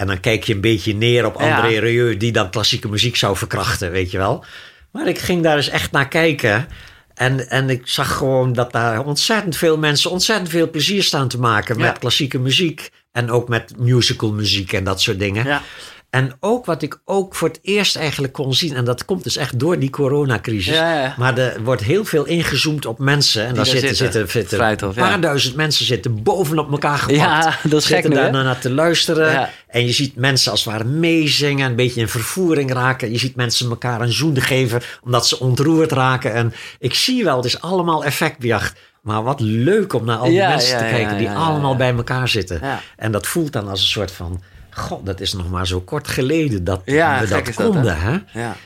En 0.00 0.06
dan 0.06 0.20
kijk 0.20 0.44
je 0.44 0.54
een 0.54 0.60
beetje 0.60 0.94
neer 0.94 1.26
op 1.26 1.40
Ja. 1.40 1.56
André 1.56 1.78
Rieu... 1.78 2.16
die 2.16 2.32
dan 2.32 2.50
klassieke 2.50 2.88
muziek 2.88 3.16
zou 3.16 3.36
verkrachten, 3.36 3.90
weet 3.90 4.10
je 4.10 4.18
wel. 4.18 4.44
Maar 4.92 5.08
ik 5.08 5.18
ging 5.18 5.42
daar 5.42 5.56
eens 5.56 5.68
echt 5.68 5.92
naar 5.92 6.08
kijken... 6.08 6.68
En, 7.14 7.48
en 7.50 7.70
ik 7.70 7.80
zag 7.84 8.16
gewoon 8.16 8.52
dat 8.52 8.72
daar 8.72 9.04
ontzettend 9.04 9.56
veel 9.56 9.78
mensen 9.78 10.10
ontzettend 10.10 10.48
veel 10.48 10.70
plezier 10.70 11.02
staan 11.02 11.28
te 11.28 11.38
maken 11.38 11.76
met 11.76 11.86
Ja. 11.86 11.92
klassieke 11.92 12.38
muziek. 12.38 12.90
En 13.12 13.30
ook 13.30 13.48
met 13.48 13.72
musical 13.78 14.32
muziek 14.32 14.72
en 14.72 14.84
dat 14.84 15.00
soort 15.00 15.18
dingen. 15.18 15.46
Ja. 15.46 15.62
En 16.10 16.32
ook 16.40 16.64
wat 16.64 16.82
ik 16.82 17.00
ook 17.04 17.34
voor 17.34 17.48
het 17.48 17.58
eerst 17.62 17.96
eigenlijk 17.96 18.32
kon 18.32 18.54
zien, 18.54 18.76
en 18.76 18.84
dat 18.84 19.04
komt 19.04 19.24
dus 19.24 19.36
echt 19.36 19.58
door 19.58 19.78
die 19.78 19.90
coronacrisis. 19.90 20.74
Ja, 20.74 21.02
ja. 21.02 21.14
Maar 21.18 21.38
er 21.38 21.62
wordt 21.62 21.82
heel 21.82 22.04
veel 22.04 22.24
ingezoomd 22.24 22.86
op 22.86 22.98
mensen. 22.98 23.42
En 23.42 23.46
daar 23.46 23.56
daar 23.56 23.66
zitten, 23.66 23.96
zitten. 23.96 24.28
zitten, 24.28 24.60
een 24.60 24.76
paar 24.94 25.10
ja. 25.10 25.18
duizend 25.18 25.56
mensen 25.56 25.84
zitten 25.84 26.22
bovenop 26.22 26.70
elkaar 26.70 26.98
gepakt. 26.98 27.44
Ja, 27.44 27.58
dat 27.62 27.80
is 27.80 27.86
gek 27.86 27.94
zitten 27.94 28.10
daar 28.10 28.24
hè? 28.24 28.42
naar 28.42 28.58
te 28.58 28.70
luisteren. 28.70 29.48
En 29.66 29.86
je 29.86 29.92
ziet 29.92 30.16
mensen 30.16 30.50
als 30.50 30.64
het 30.64 30.72
ware 30.72 30.84
meezingen, 30.84 31.70
een 31.70 31.76
beetje 31.76 32.00
in 32.00 32.08
vervoering 32.08 32.72
raken. 32.72 33.12
Je 33.12 33.18
ziet 33.18 33.36
mensen 33.36 33.70
elkaar 33.70 34.00
een 34.00 34.12
zoen 34.12 34.40
geven 34.40 34.80
omdat 35.04 35.26
ze 35.26 35.40
ontroerd 35.40 35.92
raken. 35.92 36.34
En 36.34 36.52
ik 36.78 36.94
zie 36.94 37.24
wel, 37.24 37.36
het 37.36 37.44
is 37.44 37.60
allemaal 37.60 38.04
effectbejacht. 38.04 38.78
Maar 39.02 39.22
wat 39.22 39.40
leuk 39.40 39.92
om 39.92 40.04
naar 40.04 40.16
al 40.16 40.28
die 40.28 40.38
mensen 40.38 40.78
te 40.78 40.84
kijken 40.84 41.18
die 41.18 41.30
allemaal 41.30 41.76
bij 41.76 41.94
elkaar 41.94 42.28
zitten. 42.28 42.60
En 42.96 43.12
dat 43.12 43.26
voelt 43.26 43.52
dan 43.52 43.68
als 43.68 43.80
een 43.80 43.88
soort 43.88 44.10
van... 44.10 44.42
God, 44.80 45.06
dat 45.06 45.20
is 45.20 45.32
nog 45.32 45.50
maar 45.50 45.66
zo 45.66 45.80
kort 45.80 46.08
geleden 46.08 46.64
dat 46.64 46.80
Ja, 46.84 47.20
we 47.20 47.28
dat 47.28 47.54
konden. 47.54 47.96
hè? 48.00 48.18
Ja. 48.40 48.56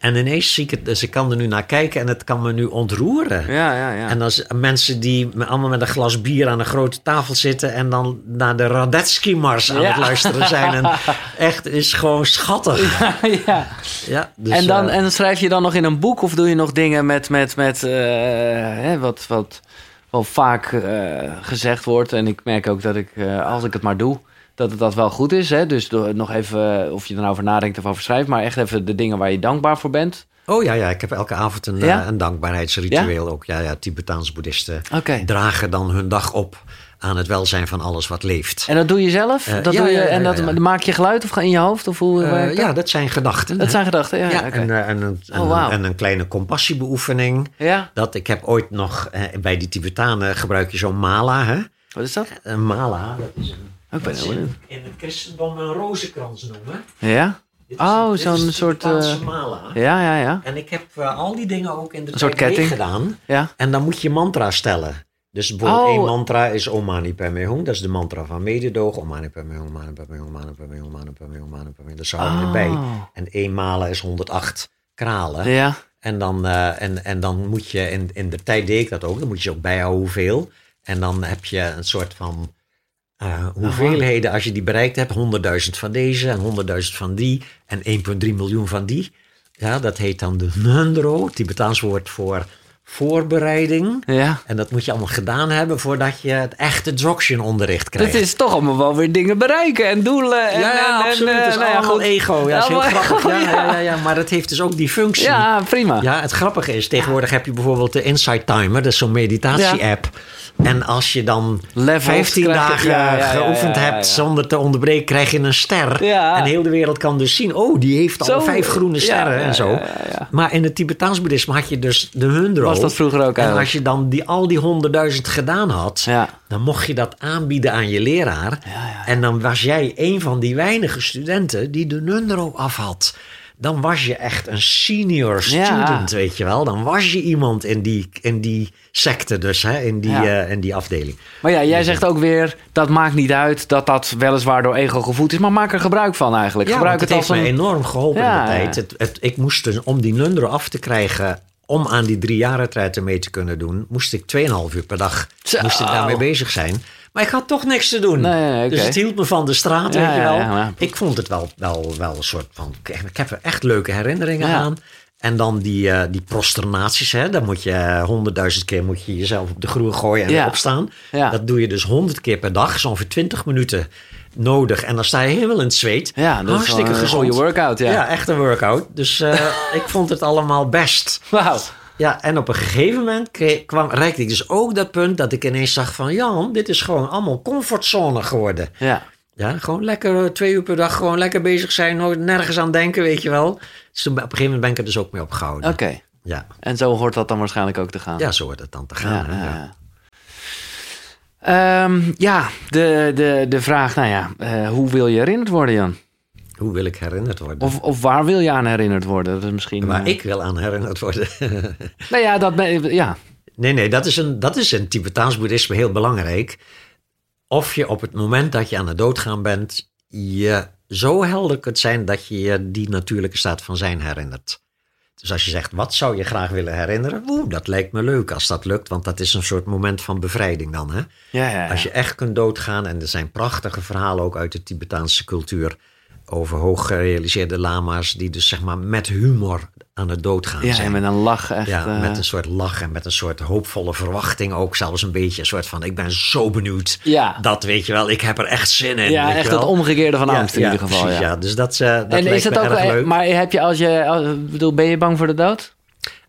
En 0.00 0.16
ineens 0.16 0.54
zie 0.54 0.64
ik 0.64 0.70
het, 0.70 0.84
dus 0.84 1.02
ik 1.02 1.10
kan 1.10 1.30
er 1.30 1.36
nu 1.36 1.46
naar 1.46 1.64
kijken 1.66 2.00
en 2.00 2.08
het 2.08 2.24
kan 2.24 2.42
me 2.42 2.52
nu 2.52 2.64
ontroeren. 2.64 3.52
Ja, 3.52 3.74
ja, 3.76 3.92
ja. 3.92 4.08
En 4.08 4.22
als 4.22 4.44
mensen 4.54 5.00
die 5.00 5.28
allemaal 5.48 5.68
met 5.68 5.80
een 5.80 5.86
glas 5.86 6.20
bier 6.20 6.48
aan 6.48 6.58
een 6.58 6.64
grote 6.64 7.02
tafel 7.02 7.34
zitten 7.34 7.74
en 7.74 7.90
dan 7.90 8.20
naar 8.26 8.56
de 8.56 8.66
Radetzky-mars 8.66 9.72
aan 9.72 9.84
het 9.84 9.96
luisteren 9.96 10.48
zijn. 10.48 10.72
En 10.74 10.90
echt 11.38 11.66
is 11.66 11.92
gewoon 11.92 12.26
schattig. 12.26 13.00
ja. 13.46 13.66
Ja, 14.06 14.30
dus, 14.36 14.56
en, 14.58 14.66
dan, 14.66 14.88
eh, 14.88 14.96
en 14.96 15.12
schrijf 15.12 15.40
je 15.40 15.48
dan 15.48 15.62
nog 15.62 15.74
in 15.74 15.84
een 15.84 15.98
boek 15.98 16.22
of 16.22 16.34
doe 16.34 16.48
je 16.48 16.54
nog 16.54 16.72
dingen 16.72 17.06
met, 17.06 17.28
met, 17.30 17.56
met 17.56 17.82
eh, 17.82 17.90
hè, 18.80 18.98
wat, 18.98 19.24
wat 19.28 19.60
wel 20.10 20.24
vaak 20.24 20.72
eh, 20.72 21.32
gezegd 21.40 21.84
wordt. 21.84 22.12
En 22.12 22.26
ik 22.26 22.40
merk 22.44 22.68
ook 22.68 22.82
dat 22.82 22.96
ik, 22.96 23.08
als 23.44 23.64
ik 23.64 23.72
het 23.72 23.82
maar 23.82 23.96
doe, 23.96 24.18
dat 24.54 24.70
het 24.70 24.78
dat 24.78 24.94
wel 24.94 25.10
goed 25.10 25.32
is. 25.32 25.50
Hè? 25.50 25.66
Dus 25.66 25.90
nog 26.14 26.30
even, 26.32 26.92
of 26.92 27.06
je 27.06 27.14
er 27.14 27.20
nou 27.20 27.32
over 27.32 27.44
nadenkt 27.44 27.78
of 27.78 27.86
over 27.86 28.02
schrijft, 28.02 28.28
maar 28.28 28.42
echt 28.42 28.56
even 28.56 28.84
de 28.84 28.94
dingen 28.94 29.18
waar 29.18 29.30
je 29.30 29.38
dankbaar 29.38 29.78
voor 29.78 29.90
bent. 29.90 30.26
Oh 30.46 30.62
ja, 30.62 30.72
ja, 30.72 30.88
ik 30.90 31.00
heb 31.00 31.10
elke 31.12 31.34
avond 31.34 31.66
een, 31.66 31.76
Ja? 31.76 32.00
eh, 32.00 32.06
een 32.06 32.18
dankbaarheidsritueel 32.18 33.28
ook. 33.28 33.44
Ja, 33.44 33.58
ja, 33.58 33.74
Tibetaanse 33.78 34.32
boeddhisten 34.32 34.82
Oké. 34.94 35.22
dragen 35.26 35.70
dan 35.70 35.90
hun 35.90 36.08
dag 36.08 36.32
op 36.32 36.62
aan 36.98 37.16
het 37.16 37.26
welzijn 37.26 37.68
van 37.68 37.80
alles 37.80 38.08
wat 38.08 38.22
leeft. 38.22 38.64
En 38.68 38.76
dat 38.76 38.88
doe 38.88 39.02
je 39.02 39.10
zelf? 39.10 39.46
Eh, 39.46 39.62
dat 39.62 39.72
ja, 39.72 39.80
doe 39.82 39.90
je, 39.90 39.98
en 40.00 40.22
dat, 40.22 40.38
ja, 40.38 40.44
ja. 40.50 40.60
maak 40.60 40.80
je 40.82 40.92
geluid 40.92 41.24
of 41.24 41.30
ga 41.30 41.40
in 41.40 41.50
je 41.50 41.58
hoofd? 41.58 41.86
Of 41.88 41.98
hoe 41.98 42.24
Eh, 42.24 42.54
ja, 42.56 42.72
dat 42.72 42.88
zijn 42.88 43.10
gedachten. 43.10 43.58
dat 43.58 43.70
zijn 43.70 43.84
gedachten, 43.84 44.18
ja. 44.18 44.42
en, 44.50 44.70
eh, 44.70 44.88
en, 44.88 45.02
een, 45.02 45.20
en, 45.28 45.40
Oh, 45.40 45.68
en 45.72 45.84
een 45.84 45.94
kleine 45.94 46.28
compassiebeoefening. 46.28 47.50
ja? 47.56 47.90
Dat 47.94 48.14
ik 48.14 48.26
heb 48.26 48.44
ooit 48.44 48.70
nog, 48.70 49.08
eh, 49.12 49.22
bij 49.40 49.56
die 49.56 49.68
Tibetanen 49.68 50.36
gebruik 50.36 50.70
je 50.70 50.78
zo'n 50.78 50.98
mala. 50.98 51.44
Hè? 51.44 51.58
Wat 51.90 52.04
is 52.04 52.12
dat? 52.12 52.26
Een 52.42 52.66
mala, 52.66 53.16
dat 53.18 53.44
is 53.44 53.50
een, 53.50 53.72
Ik 53.94 54.02
ben 54.02 54.14
heel 54.16 54.28
benieuwd. 54.28 54.50
in 54.66 54.82
het 54.82 54.92
christendom 54.96 55.58
een 55.58 55.72
rozenkrans 55.72 56.42
noemen. 56.42 56.84
Ja? 56.98 57.40
Dit 57.68 57.78
is 57.80 57.84
Oh, 57.86 58.12
zo'n 58.16 58.50
soort, 58.52 58.82
mala. 59.24 59.60
Ja, 59.74 60.02
ja, 60.02 60.18
ja. 60.20 60.40
En 60.44 60.56
ik 60.56 60.70
heb 60.70 60.86
eh, 60.94 61.16
al 61.18 61.34
die 61.36 61.46
dingen 61.46 61.76
ook 61.78 61.92
in 61.94 62.04
de 62.04 62.12
Een 62.12 62.18
soort 62.18 62.34
ketting. 62.34 62.68
gedaan. 62.68 63.18
Ja. 63.26 63.50
En 63.56 63.70
dan 63.70 63.82
moet 63.82 64.00
je 64.00 64.10
mantra 64.10 64.50
stellen. 64.50 64.94
Dus 65.30 65.56
bijvoorbeeld 65.56 65.88
Oh. 65.88 65.94
één 65.94 66.04
mantra 66.04 66.46
is 66.46 66.66
Om 66.66 66.84
Mani 66.84 67.14
Padme 67.14 67.40
Hum. 67.46 67.64
Dat 67.64 67.74
is 67.74 67.80
de 67.80 67.88
mantra 67.88 68.24
van 68.24 68.42
mededogen. 68.42 69.02
Om 69.02 69.08
Mani 69.08 69.28
Padme 69.28 69.54
Hum, 69.54 69.72
Mani 69.72 69.92
Padme 69.92 70.16
Hum, 70.16 70.30
Mani 70.32 70.50
Padme 70.52 70.76
Hum, 70.76 70.90
Mani 70.90 71.10
Padme 71.10 71.36
Hum, 71.38 71.48
Mani 71.48 71.70
Padme 71.70 71.90
Hum. 71.90 71.96
Dat 71.96 72.10
houden 72.10 72.38
we 72.40 72.44
erbij. 72.46 72.68
Oh. 72.68 73.02
En 73.12 73.28
één 73.30 73.54
malen 73.54 73.88
is 73.90 74.00
108 74.00 74.70
kralen. 74.94 75.48
Ja. 75.50 75.74
En, 76.00 76.18
dan, 76.18 76.46
eh, 76.46 76.82
en, 76.82 77.04
en 77.04 77.20
dan 77.20 77.46
moet 77.48 77.70
je, 77.70 77.90
in, 77.90 78.10
in 78.12 78.30
de 78.30 78.42
tijd 78.42 78.66
deed 78.66 78.80
ik 78.80 78.90
dat 78.90 79.04
ook, 79.04 79.18
dan 79.18 79.28
moet 79.28 79.42
je 79.42 79.50
ook 79.50 79.60
bijhouden 79.60 80.00
hoeveel. 80.00 80.50
En 80.82 81.00
dan 81.00 81.22
heb 81.24 81.44
je 81.44 81.60
een 81.60 81.84
soort 81.84 82.14
van 82.14 82.52
eh, 83.16 83.46
hoeveelheden, 83.54 84.30
als 84.30 84.44
je 84.44 84.52
die 84.52 84.62
bereikt 84.62 84.96
hebt, 84.96 85.12
100.000 85.12 85.78
van 85.78 85.92
deze 85.92 86.30
en 86.30 86.38
100.000 86.38 86.96
van 86.96 87.14
die 87.14 87.42
en 87.66 87.82
1,3 87.82 88.34
miljoen 88.34 88.68
van 88.68 88.86
die. 88.86 89.12
Ja, 89.52 89.78
dat 89.78 89.98
heet 89.98 90.18
dan 90.18 90.36
de 90.36 90.50
Nundro, 90.54 91.28
Tibetaans 91.28 91.80
woord 91.80 92.10
voor 92.10 92.46
voorbereiding. 92.84 94.02
Ja. 94.06 94.40
En 94.46 94.56
dat 94.56 94.70
moet 94.70 94.84
je 94.84 94.90
allemaal 94.90 95.08
gedaan 95.08 95.50
hebben 95.50 95.80
voordat 95.80 96.20
je 96.20 96.30
het 96.30 96.54
echte 96.54 96.94
Dzogchen 96.94 97.40
onderricht 97.40 97.88
krijgt. 97.88 98.12
Dat 98.12 98.22
is 98.22 98.34
toch 98.34 98.52
allemaal 98.52 98.78
wel 98.78 98.96
weer 98.96 99.12
dingen 99.12 99.38
bereiken 99.38 99.88
en 99.88 100.02
doelen. 100.02 100.50
En, 100.50 100.60
ja, 100.60 100.72
ja, 100.72 101.00
en, 101.00 101.10
absoluut. 101.10 101.34
En, 101.34 101.42
Het 101.42 101.48
is 101.48 101.54
nou 101.54 101.70
ja, 101.70 101.76
allemaal 101.76 102.00
ego. 102.00 102.48
Ja, 102.48 102.54
dat 102.54 102.62
is 102.62 102.68
heel 102.68 102.80
grappig. 102.80 103.22
Ja, 103.34 103.40
ja. 103.40 103.78
ja, 103.78 103.96
maar 103.96 104.16
het 104.16 104.30
heeft 104.30 104.48
dus 104.48 104.60
ook 104.60 104.76
die 104.76 104.88
functie. 104.88 105.24
Ja, 105.24 105.62
prima. 105.68 105.98
Ja, 106.02 106.20
het 106.20 106.30
grappige 106.30 106.76
is, 106.76 106.88
tegenwoordig 106.88 107.30
heb 107.30 107.46
je 107.46 107.52
bijvoorbeeld 107.52 107.92
de 107.92 108.02
Insight 108.02 108.46
Timer, 108.46 108.82
dat 108.82 108.92
is 108.92 108.98
zo'n 108.98 109.12
meditatie-app. 109.12 110.10
En 110.62 110.82
als 110.86 111.12
je 111.12 111.24
dan 111.24 111.60
Levels 111.72 112.04
15 112.04 112.42
krijg 112.42 112.58
je- 112.58 112.68
dagen 112.68 112.90
ja, 112.90 113.12
ja, 113.12 113.18
ja, 113.18 113.24
geoefend 113.24 113.74
ja, 113.76 113.80
hebt 113.82 114.06
zonder 114.06 114.46
te 114.46 114.58
onderbreken, 114.58 115.04
krijg 115.04 115.30
je 115.30 115.38
een 115.38 115.54
ster. 115.54 116.02
En 116.36 116.44
heel 116.44 116.62
de 116.62 116.70
wereld 116.70 116.98
kan 116.98 117.18
dus 117.18 117.36
zien, 117.36 117.54
oh, 117.54 117.80
die 117.80 117.96
heeft 117.98 118.30
al 118.30 118.40
vijf 118.42 118.68
groene 118.68 118.98
sterren 118.98 119.38
en 119.42 119.54
zo. 119.54 119.78
Maar 120.30 120.52
in 120.52 120.62
het 120.64 120.74
Tibetaans 120.74 121.20
boeddhisme 121.20 121.54
had 121.54 121.68
je 121.68 121.78
dus 121.78 122.10
de 122.12 122.26
Hundro. 122.26 122.64
Was 122.64 122.80
dat 122.80 122.94
vroeger 122.94 123.18
ook 123.20 123.26
En 123.26 123.34
eigenlijk? 123.34 123.64
als 123.64 123.72
je 123.72 123.82
dan 123.82 124.08
die, 124.08 124.24
al 124.24 124.48
die 124.48 124.58
honderdduizend 124.58 125.28
gedaan 125.28 125.70
had, 125.70 126.06
dan 126.48 126.60
mocht 126.62 126.86
je 126.86 126.94
dat 126.94 127.14
aanbieden 127.18 127.72
aan 127.72 127.88
je 127.88 128.00
leraar. 128.00 128.58
En 129.06 129.20
dan 129.20 129.40
was 129.40 129.60
jij 129.62 129.92
een 129.96 130.20
van 130.20 130.40
die 130.40 130.54
weinige 130.54 131.00
studenten 131.00 131.70
die 131.70 131.86
de 131.86 132.00
Nundro 132.00 132.52
af 132.56 132.76
had. 132.76 133.16
Dan 133.56 133.80
was 133.80 134.04
je 134.06 134.16
echt 134.16 134.46
een 134.48 134.62
senior 134.62 135.44
Ja. 135.48 135.64
student, 135.64 136.10
weet 136.10 136.36
je 136.36 136.44
wel. 136.44 136.64
Dan 136.64 136.82
was 136.82 137.12
je 137.12 137.22
iemand 137.22 137.64
in 137.64 137.82
die, 137.82 138.08
in 138.20 138.40
die 138.40 138.72
secte 138.90 139.38
dus, 139.38 139.62
hè, 139.62 139.80
in, 139.80 140.00
die, 140.00 140.10
Ja. 140.10 140.24
eh, 140.42 140.50
in 140.50 140.60
die 140.60 140.74
afdeling. 140.74 141.16
Maar 141.42 141.52
ja, 141.52 141.64
jij 141.64 141.82
zegt 141.82 142.04
ook 142.04 142.18
weer, 142.18 142.56
dat 142.72 142.88
maakt 142.88 143.14
niet 143.14 143.32
uit 143.32 143.68
dat 143.68 143.86
dat 143.86 144.14
weliswaar 144.18 144.62
door 144.62 144.74
ego 144.74 145.02
gevoed 145.02 145.32
is. 145.32 145.38
Maar 145.38 145.52
maak 145.52 145.72
er 145.72 145.80
gebruik 145.80 146.14
van 146.14 146.34
eigenlijk. 146.34 146.68
Ja, 146.68 146.74
gebruik 146.76 147.00
het 147.00 147.08
het 147.08 147.18
heeft 147.18 147.30
als 147.30 147.38
me 147.38 147.44
een... 147.48 147.52
enorm 147.54 147.84
geholpen 147.84 148.22
in 148.24 148.30
de 148.40 148.46
tijd. 148.46 148.74
Het, 148.76 148.94
het, 148.96 149.18
ik 149.20 149.36
moest 149.36 149.64
dus, 149.64 149.82
om 149.82 150.00
die 150.00 150.14
Nundro 150.14 150.46
af 150.46 150.68
te 150.68 150.78
krijgen, 150.78 151.40
om 151.66 151.86
aan 151.86 152.04
die 152.04 152.18
drie 152.18 152.36
jaren 152.36 153.04
mee 153.04 153.18
te 153.18 153.30
kunnen 153.30 153.58
doen, 153.58 153.86
moest 153.88 154.12
ik 154.12 154.22
2,5 154.36 154.74
uur 154.74 154.82
per 154.86 154.96
dag 154.98 155.28
Zo. 155.42 155.58
moest 155.62 155.80
ik 155.80 155.86
daarmee 155.86 156.16
bezig 156.16 156.50
zijn. 156.50 156.82
Maar 157.14 157.22
ik 157.22 157.28
had 157.28 157.48
toch 157.48 157.64
niks 157.64 157.88
te 157.88 157.98
doen. 157.98 158.20
Nee. 158.20 158.70
Dus 158.70 158.84
het 158.84 158.94
hield 158.94 159.16
me 159.16 159.24
van 159.24 159.46
de 159.46 159.52
straat, 159.52 159.94
Ja, 159.94 160.00
weet 160.00 160.10
je 160.14 160.20
ja, 160.20 160.24
wel. 160.38 160.56
ja, 160.56 160.72
Ik 160.78 160.96
vond 160.96 161.16
het 161.16 161.28
wel, 161.28 161.50
wel, 161.56 161.94
wel 161.98 162.16
een 162.16 162.22
soort 162.22 162.46
van... 162.52 162.74
Ik 163.06 163.16
heb 163.16 163.30
er 163.30 163.38
echt 163.42 163.62
leuke 163.62 163.92
herinneringen 163.92 164.48
Ja. 164.48 164.54
aan. 164.56 164.76
En 165.18 165.36
dan 165.36 165.58
die, 165.58 165.90
eh, 165.90 166.02
die 166.10 166.20
prosternaties, 166.20 167.12
hè. 167.12 167.30
Dan 167.30 167.44
moet 167.44 167.62
je 167.62 168.02
honderdduizend 168.04 168.64
keer 168.64 168.84
moet 168.84 169.04
je 169.04 169.16
jezelf 169.16 169.50
op 169.50 169.60
de 169.60 169.66
groen 169.66 169.94
gooien 169.94 170.26
en 170.26 170.32
Ja. 170.32 170.46
opstaan. 170.46 170.90
Ja. 171.10 171.30
Dat 171.30 171.46
doe 171.46 171.60
je 171.60 171.68
dus 171.68 171.82
honderd 171.82 172.20
keer 172.20 172.36
per 172.38 172.52
dag, 172.52 172.78
zo 172.80 172.88
ongeveer 172.88 173.08
20 173.08 173.44
minuten 173.46 173.86
nodig. 174.36 174.82
En 174.82 174.94
dan 174.94 175.04
sta 175.04 175.20
je 175.20 175.34
helemaal 175.34 175.58
in 175.58 175.64
het 175.64 175.74
zweet. 175.74 176.12
Ja, 176.14 176.36
dat 176.36 176.44
is 176.48 176.50
Hartstikke 176.50 176.82
wel 176.82 176.92
een 176.92 176.98
gezond. 176.98 177.22
goede 177.24 177.36
workout, 177.42 177.78
ja. 177.78 178.08
echt 178.08 178.28
een 178.28 178.36
workout. 178.38 178.86
Dus 178.94 179.20
eh, 179.20 179.32
ik 179.78 179.82
vond 179.86 180.08
het 180.08 180.22
allemaal 180.22 180.68
best. 180.68 181.20
Wauw. 181.28 181.58
Ja, 181.96 182.22
en 182.22 182.38
op 182.38 182.48
een 182.48 182.54
gegeven 182.54 182.98
moment 182.98 183.30
kreeg, 183.30 183.64
kwam, 183.64 183.90
reikte 183.90 184.22
ik 184.22 184.28
dus 184.28 184.48
ook 184.48 184.74
dat 184.74 184.90
punt 184.90 185.16
dat 185.16 185.32
ik 185.32 185.44
ineens 185.44 185.72
zag 185.72 185.94
van... 185.94 186.14
Jan, 186.14 186.52
dit 186.52 186.68
is 186.68 186.80
gewoon 186.80 187.10
allemaal 187.10 187.42
comfortzone 187.42 188.22
geworden. 188.22 188.68
Ja. 188.78 189.02
Ja, 189.36 189.58
gewoon 189.58 189.84
lekker 189.84 190.24
eh, 190.24 190.30
twee 190.30 190.52
uur 190.52 190.62
per 190.62 190.76
dag 190.76 190.96
gewoon 190.96 191.18
lekker 191.18 191.40
bezig 191.40 191.72
zijn. 191.72 191.96
Nooit 191.96 192.18
nergens 192.18 192.58
aan 192.58 192.70
denken, 192.70 193.02
weet 193.02 193.22
je 193.22 193.30
wel. 193.30 193.58
Dus 193.92 194.02
toen, 194.02 194.12
op 194.12 194.18
een 194.18 194.22
gegeven 194.22 194.44
moment 194.44 194.60
ben 194.60 194.70
ik 194.70 194.78
er 194.78 194.84
dus 194.84 194.98
ook 194.98 195.12
mee 195.12 195.22
opgehouden. 195.22 195.70
Oké. 195.70 196.00
Ja. 196.22 196.46
En 196.60 196.76
zo 196.76 196.96
hoort 196.96 197.14
dat 197.14 197.28
dan 197.28 197.38
waarschijnlijk 197.38 197.78
ook 197.78 197.90
te 197.90 197.98
gaan. 197.98 198.18
ja, 198.18 198.32
zo 198.32 198.44
wordt 198.44 198.60
het 198.60 198.72
dan 198.72 198.86
te 198.86 198.94
Ja, 198.94 199.00
gaan. 199.00 199.26
hè, 199.26 199.44
ja, 199.44 199.46
ja. 199.50 199.54
ja. 199.54 199.74
Ehm, 201.84 202.00
ja, 202.16 202.48
de, 202.68 203.12
de, 203.14 203.46
de 203.48 203.60
vraag, 203.60 203.94
nou 203.94 204.08
ja, 204.08 204.30
eh, 204.38 204.68
hoe 204.68 204.90
wil 204.90 205.06
je 205.06 205.18
herinnerd 205.18 205.48
worden, 205.48 205.74
Jan? 205.74 205.96
Hoe 206.58 206.72
wil 206.72 206.84
ik 206.84 206.96
herinnerd 206.96 207.38
worden? 207.38 207.60
Of, 207.60 207.80
of 207.80 208.00
waar 208.00 208.24
wil 208.24 208.38
je 208.38 208.50
aan 208.50 208.66
herinnerd 208.66 209.04
worden? 209.04 209.34
Dat 209.34 209.44
is 209.44 209.50
misschien. 209.50 209.86
Waar 209.86 210.04
eh, 210.04 210.12
ik 210.12 210.22
wil 210.22 210.42
aan 210.42 210.58
herinnerd 210.58 210.98
worden. 210.98 211.28
Nou 212.10 212.22
ja, 212.22 212.38
dat 212.38 212.54
ben, 212.54 212.94
ja. 212.94 213.16
Nee, 213.54 213.72
nee, 213.72 213.88
dat 213.88 214.06
is, 214.06 214.16
een, 214.16 214.40
dat 214.40 214.56
is 214.56 214.72
in 214.72 214.88
Tibetaans 214.88 215.38
boeddhisme 215.38 215.76
heel 215.76 215.92
belangrijk. 215.92 216.58
Of 217.48 217.74
je 217.74 217.88
op 217.88 218.00
het 218.00 218.12
moment 218.12 218.52
dat 218.52 218.70
je 218.70 218.78
aan 218.78 218.88
het 218.88 218.98
doodgaan 218.98 219.42
bent, 219.42 219.90
je 220.08 220.66
zo 220.88 221.24
helder 221.24 221.58
kunt 221.58 221.78
zijn 221.78 222.04
dat 222.04 222.26
je 222.26 222.40
je 222.40 222.70
die 222.70 222.88
natuurlijke 222.88 223.38
staat 223.38 223.62
van 223.62 223.76
zijn 223.76 224.00
herinnert. 224.00 224.62
Dus 225.14 225.32
als 225.32 225.44
je 225.44 225.50
zegt, 225.50 225.72
wat 225.72 225.94
zou 225.94 226.16
je 226.16 226.24
graag 226.24 226.50
willen 226.50 226.78
herinneren? 226.78 227.22
Oeh, 227.26 227.48
dat 227.48 227.66
lijkt 227.66 227.92
me 227.92 228.02
leuk 228.02 228.30
als 228.30 228.46
dat 228.46 228.64
lukt, 228.64 228.88
want 228.88 229.04
dat 229.04 229.20
is 229.20 229.34
een 229.34 229.42
soort 229.42 229.64
moment 229.64 230.02
van 230.02 230.20
bevrijding 230.20 230.72
dan. 230.72 230.90
Hè? 230.90 230.98
Ja, 231.30 231.48
ja, 231.48 231.50
ja. 231.50 231.70
Als 231.70 231.82
je 231.82 231.90
echt 231.90 232.14
kunt 232.14 232.34
doodgaan, 232.34 232.86
en 232.86 233.00
er 233.00 233.08
zijn 233.08 233.30
prachtige 233.30 233.80
verhalen 233.80 234.24
ook 234.24 234.36
uit 234.36 234.52
de 234.52 234.62
Tibetaanse 234.62 235.24
cultuur 235.24 235.76
over 236.26 236.58
hoog 236.58 236.86
gerealiseerde 236.86 237.58
lama's 237.58 238.12
die 238.12 238.30
dus 238.30 238.48
zeg 238.48 238.60
maar 238.62 238.78
met 238.78 239.06
humor 239.06 239.60
aan 239.94 240.08
het 240.08 240.22
doodgaan 240.22 240.66
ja, 240.66 240.74
zijn. 240.74 240.86
en 240.86 240.92
met 240.92 241.02
een 241.02 241.12
lach 241.18 241.50
echt. 241.50 241.66
Ja, 241.68 241.86
eh, 241.86 242.00
met 242.00 242.16
een 242.16 242.24
soort 242.24 242.46
lach 242.46 242.82
en 242.82 242.92
met 242.92 243.04
een 243.04 243.12
soort 243.12 243.40
hoopvolle 243.40 243.94
verwachting 243.94 244.52
ook. 244.52 244.76
Zelfs 244.76 245.02
een 245.02 245.10
beetje 245.12 245.40
een 245.40 245.46
soort 245.46 245.66
van, 245.66 245.82
ik 245.82 245.94
ben 245.94 246.12
zo 246.12 246.50
benieuwd. 246.50 246.98
Ja. 247.02 247.38
Dat 247.40 247.62
weet 247.64 247.86
je 247.86 247.92
wel, 247.92 248.10
ik 248.10 248.20
heb 248.20 248.38
er 248.38 248.44
echt 248.44 248.70
zin 248.70 248.98
in. 248.98 249.10
ja, 249.10 249.34
echt 249.34 249.48
wel. 249.48 249.58
het 249.58 249.68
omgekeerde 249.68 250.16
van 250.16 250.26
Ja, 250.26 250.38
angst 250.38 250.54
in 250.54 250.60
ja, 250.60 250.72
ieder 250.72 250.86
geval. 250.86 251.02
precies, 251.02 251.20
ja. 251.20 251.28
ja. 251.28 251.36
Dus 251.36 251.54
dat, 251.54 251.80
eh 251.80 251.88
dat 251.88 252.02
en 252.04 252.08
lijkt 252.22 252.28
is 252.30 252.42
dat 252.42 252.52
me 252.52 252.58
ook, 252.58 252.64
erg 252.70 252.78
eh, 252.80 252.86
leuk. 252.86 253.06
maar 253.06 253.24
heb 253.24 253.52
je 253.52 253.60
als 253.60 253.78
je, 253.78 254.06
als- 254.06 254.26
bedoel, 254.38 254.74
ben 254.74 254.84
je 254.84 254.96
bang 254.98 255.18
voor 255.18 255.26
de 255.26 255.34
dood? 255.34 255.74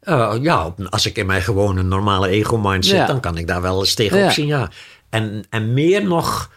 Eh, 0.02 0.34
ja, 0.42 0.74
als 0.90 1.06
ik 1.06 1.18
in 1.18 1.26
mijn 1.26 1.42
gewone 1.42 1.84
normale 1.84 2.28
ego-mind 2.28 2.86
zit, 2.86 2.96
Ja. 2.98 3.06
dan 3.06 3.20
kan 3.20 3.38
ik 3.38 3.48
daar 3.48 3.62
wel 3.62 3.80
eens 3.80 3.94
tegenop 3.94 4.24
Ja. 4.24 4.30
zien, 4.30 4.48
ja. 4.48 4.70
En, 5.10 5.44
en 5.50 5.74
meer 5.74 6.04
nog 6.06 6.50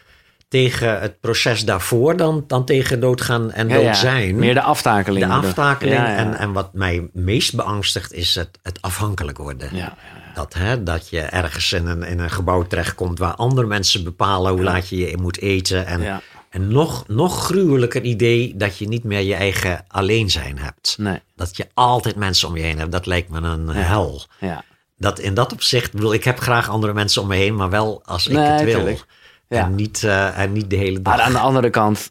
tegen 0.48 1.00
het 1.00 1.20
proces 1.20 1.64
daarvoor 1.64 2.16
dan, 2.16 2.44
dan 2.46 2.64
tegen 2.64 3.00
doodgaan 3.00 3.52
en 3.52 3.68
dood 3.68 3.82
ja. 3.82 3.94
zijn. 3.94 4.37
Meer 4.37 4.54
de 4.54 4.62
aftakeling. 4.62 5.26
de 5.26 5.32
aftakeling. 5.32 5.96
Ja. 5.96 6.16
En, 6.16 6.34
en 6.34 6.52
wat 6.52 6.74
mij 6.74 7.08
meest 7.12 7.54
beangstigt 7.54 8.12
is 8.12 8.34
het, 8.34 8.58
het 8.62 8.82
afhankelijk 8.82 9.38
worden. 9.38 9.68
Ja, 9.72 9.78
ja, 9.78 9.96
Dat, 10.34 10.54
hè, 10.54 10.82
dat 10.82 11.08
je 11.08 11.20
ergens 11.20 11.72
in 11.72 11.87
een, 11.87 12.02
in 12.02 12.18
een 12.18 12.30
gebouw 12.30 12.66
terechtkomt 12.66 13.18
waar 13.18 13.34
andere 13.34 13.66
mensen 13.66 14.04
bepalen 14.04 14.52
hoe 14.52 14.62
laat 14.62 14.88
je 14.88 14.96
je 14.96 15.16
moet 15.16 15.40
eten. 15.40 15.87
En, 15.87 16.20
en 16.50 16.68
nog, 16.68 17.04
nog 17.08 17.44
gruwelijker 17.44 18.02
idee 18.02 18.56
dat 18.56 18.78
je 18.78 18.88
niet 18.88 19.04
meer 19.04 19.20
je 19.20 19.34
eigen 19.34 19.84
alleen 19.88 20.30
zijn 20.30 20.58
hebt. 20.58 20.94
Nee. 20.98 21.20
Dat 21.37 21.56
je 21.56 21.66
altijd 21.74 22.16
mensen 22.16 22.48
om 22.48 22.56
je 22.56 22.62
heen 22.62 22.78
hebt, 22.78 22.92
dat 22.92 23.06
lijkt 23.06 23.28
me 23.30 23.40
een 23.40 23.68
hel. 23.68 24.22
Ja. 24.40 24.64
Dat 24.96 25.18
in 25.18 25.34
dat 25.34 25.52
opzicht, 25.52 25.92
bedoel, 25.92 26.12
ik 26.12 26.24
heb 26.24 26.38
graag 26.40 26.68
andere 26.68 26.92
mensen 26.92 27.22
om 27.22 27.28
me 27.28 27.37
heen, 27.37 27.54
maar 27.56 27.70
wel 27.70 28.02
als 28.04 28.26
ik 28.26 28.32
Nee, 28.32 28.44
het 28.46 28.64
wil. 28.64 28.74
tuurlijk. 28.74 29.04
Ja. 29.48 29.64
En, 29.64 29.74
niet, 29.74 30.04
eh, 30.04 30.38
en 30.38 30.52
niet 30.52 30.70
de 30.70 30.76
hele 30.76 31.02
dag. 31.02 31.16
Maar 31.16 31.24
aan 31.24 31.32
de 31.32 31.38
andere 31.38 31.70
kant, 31.70 32.11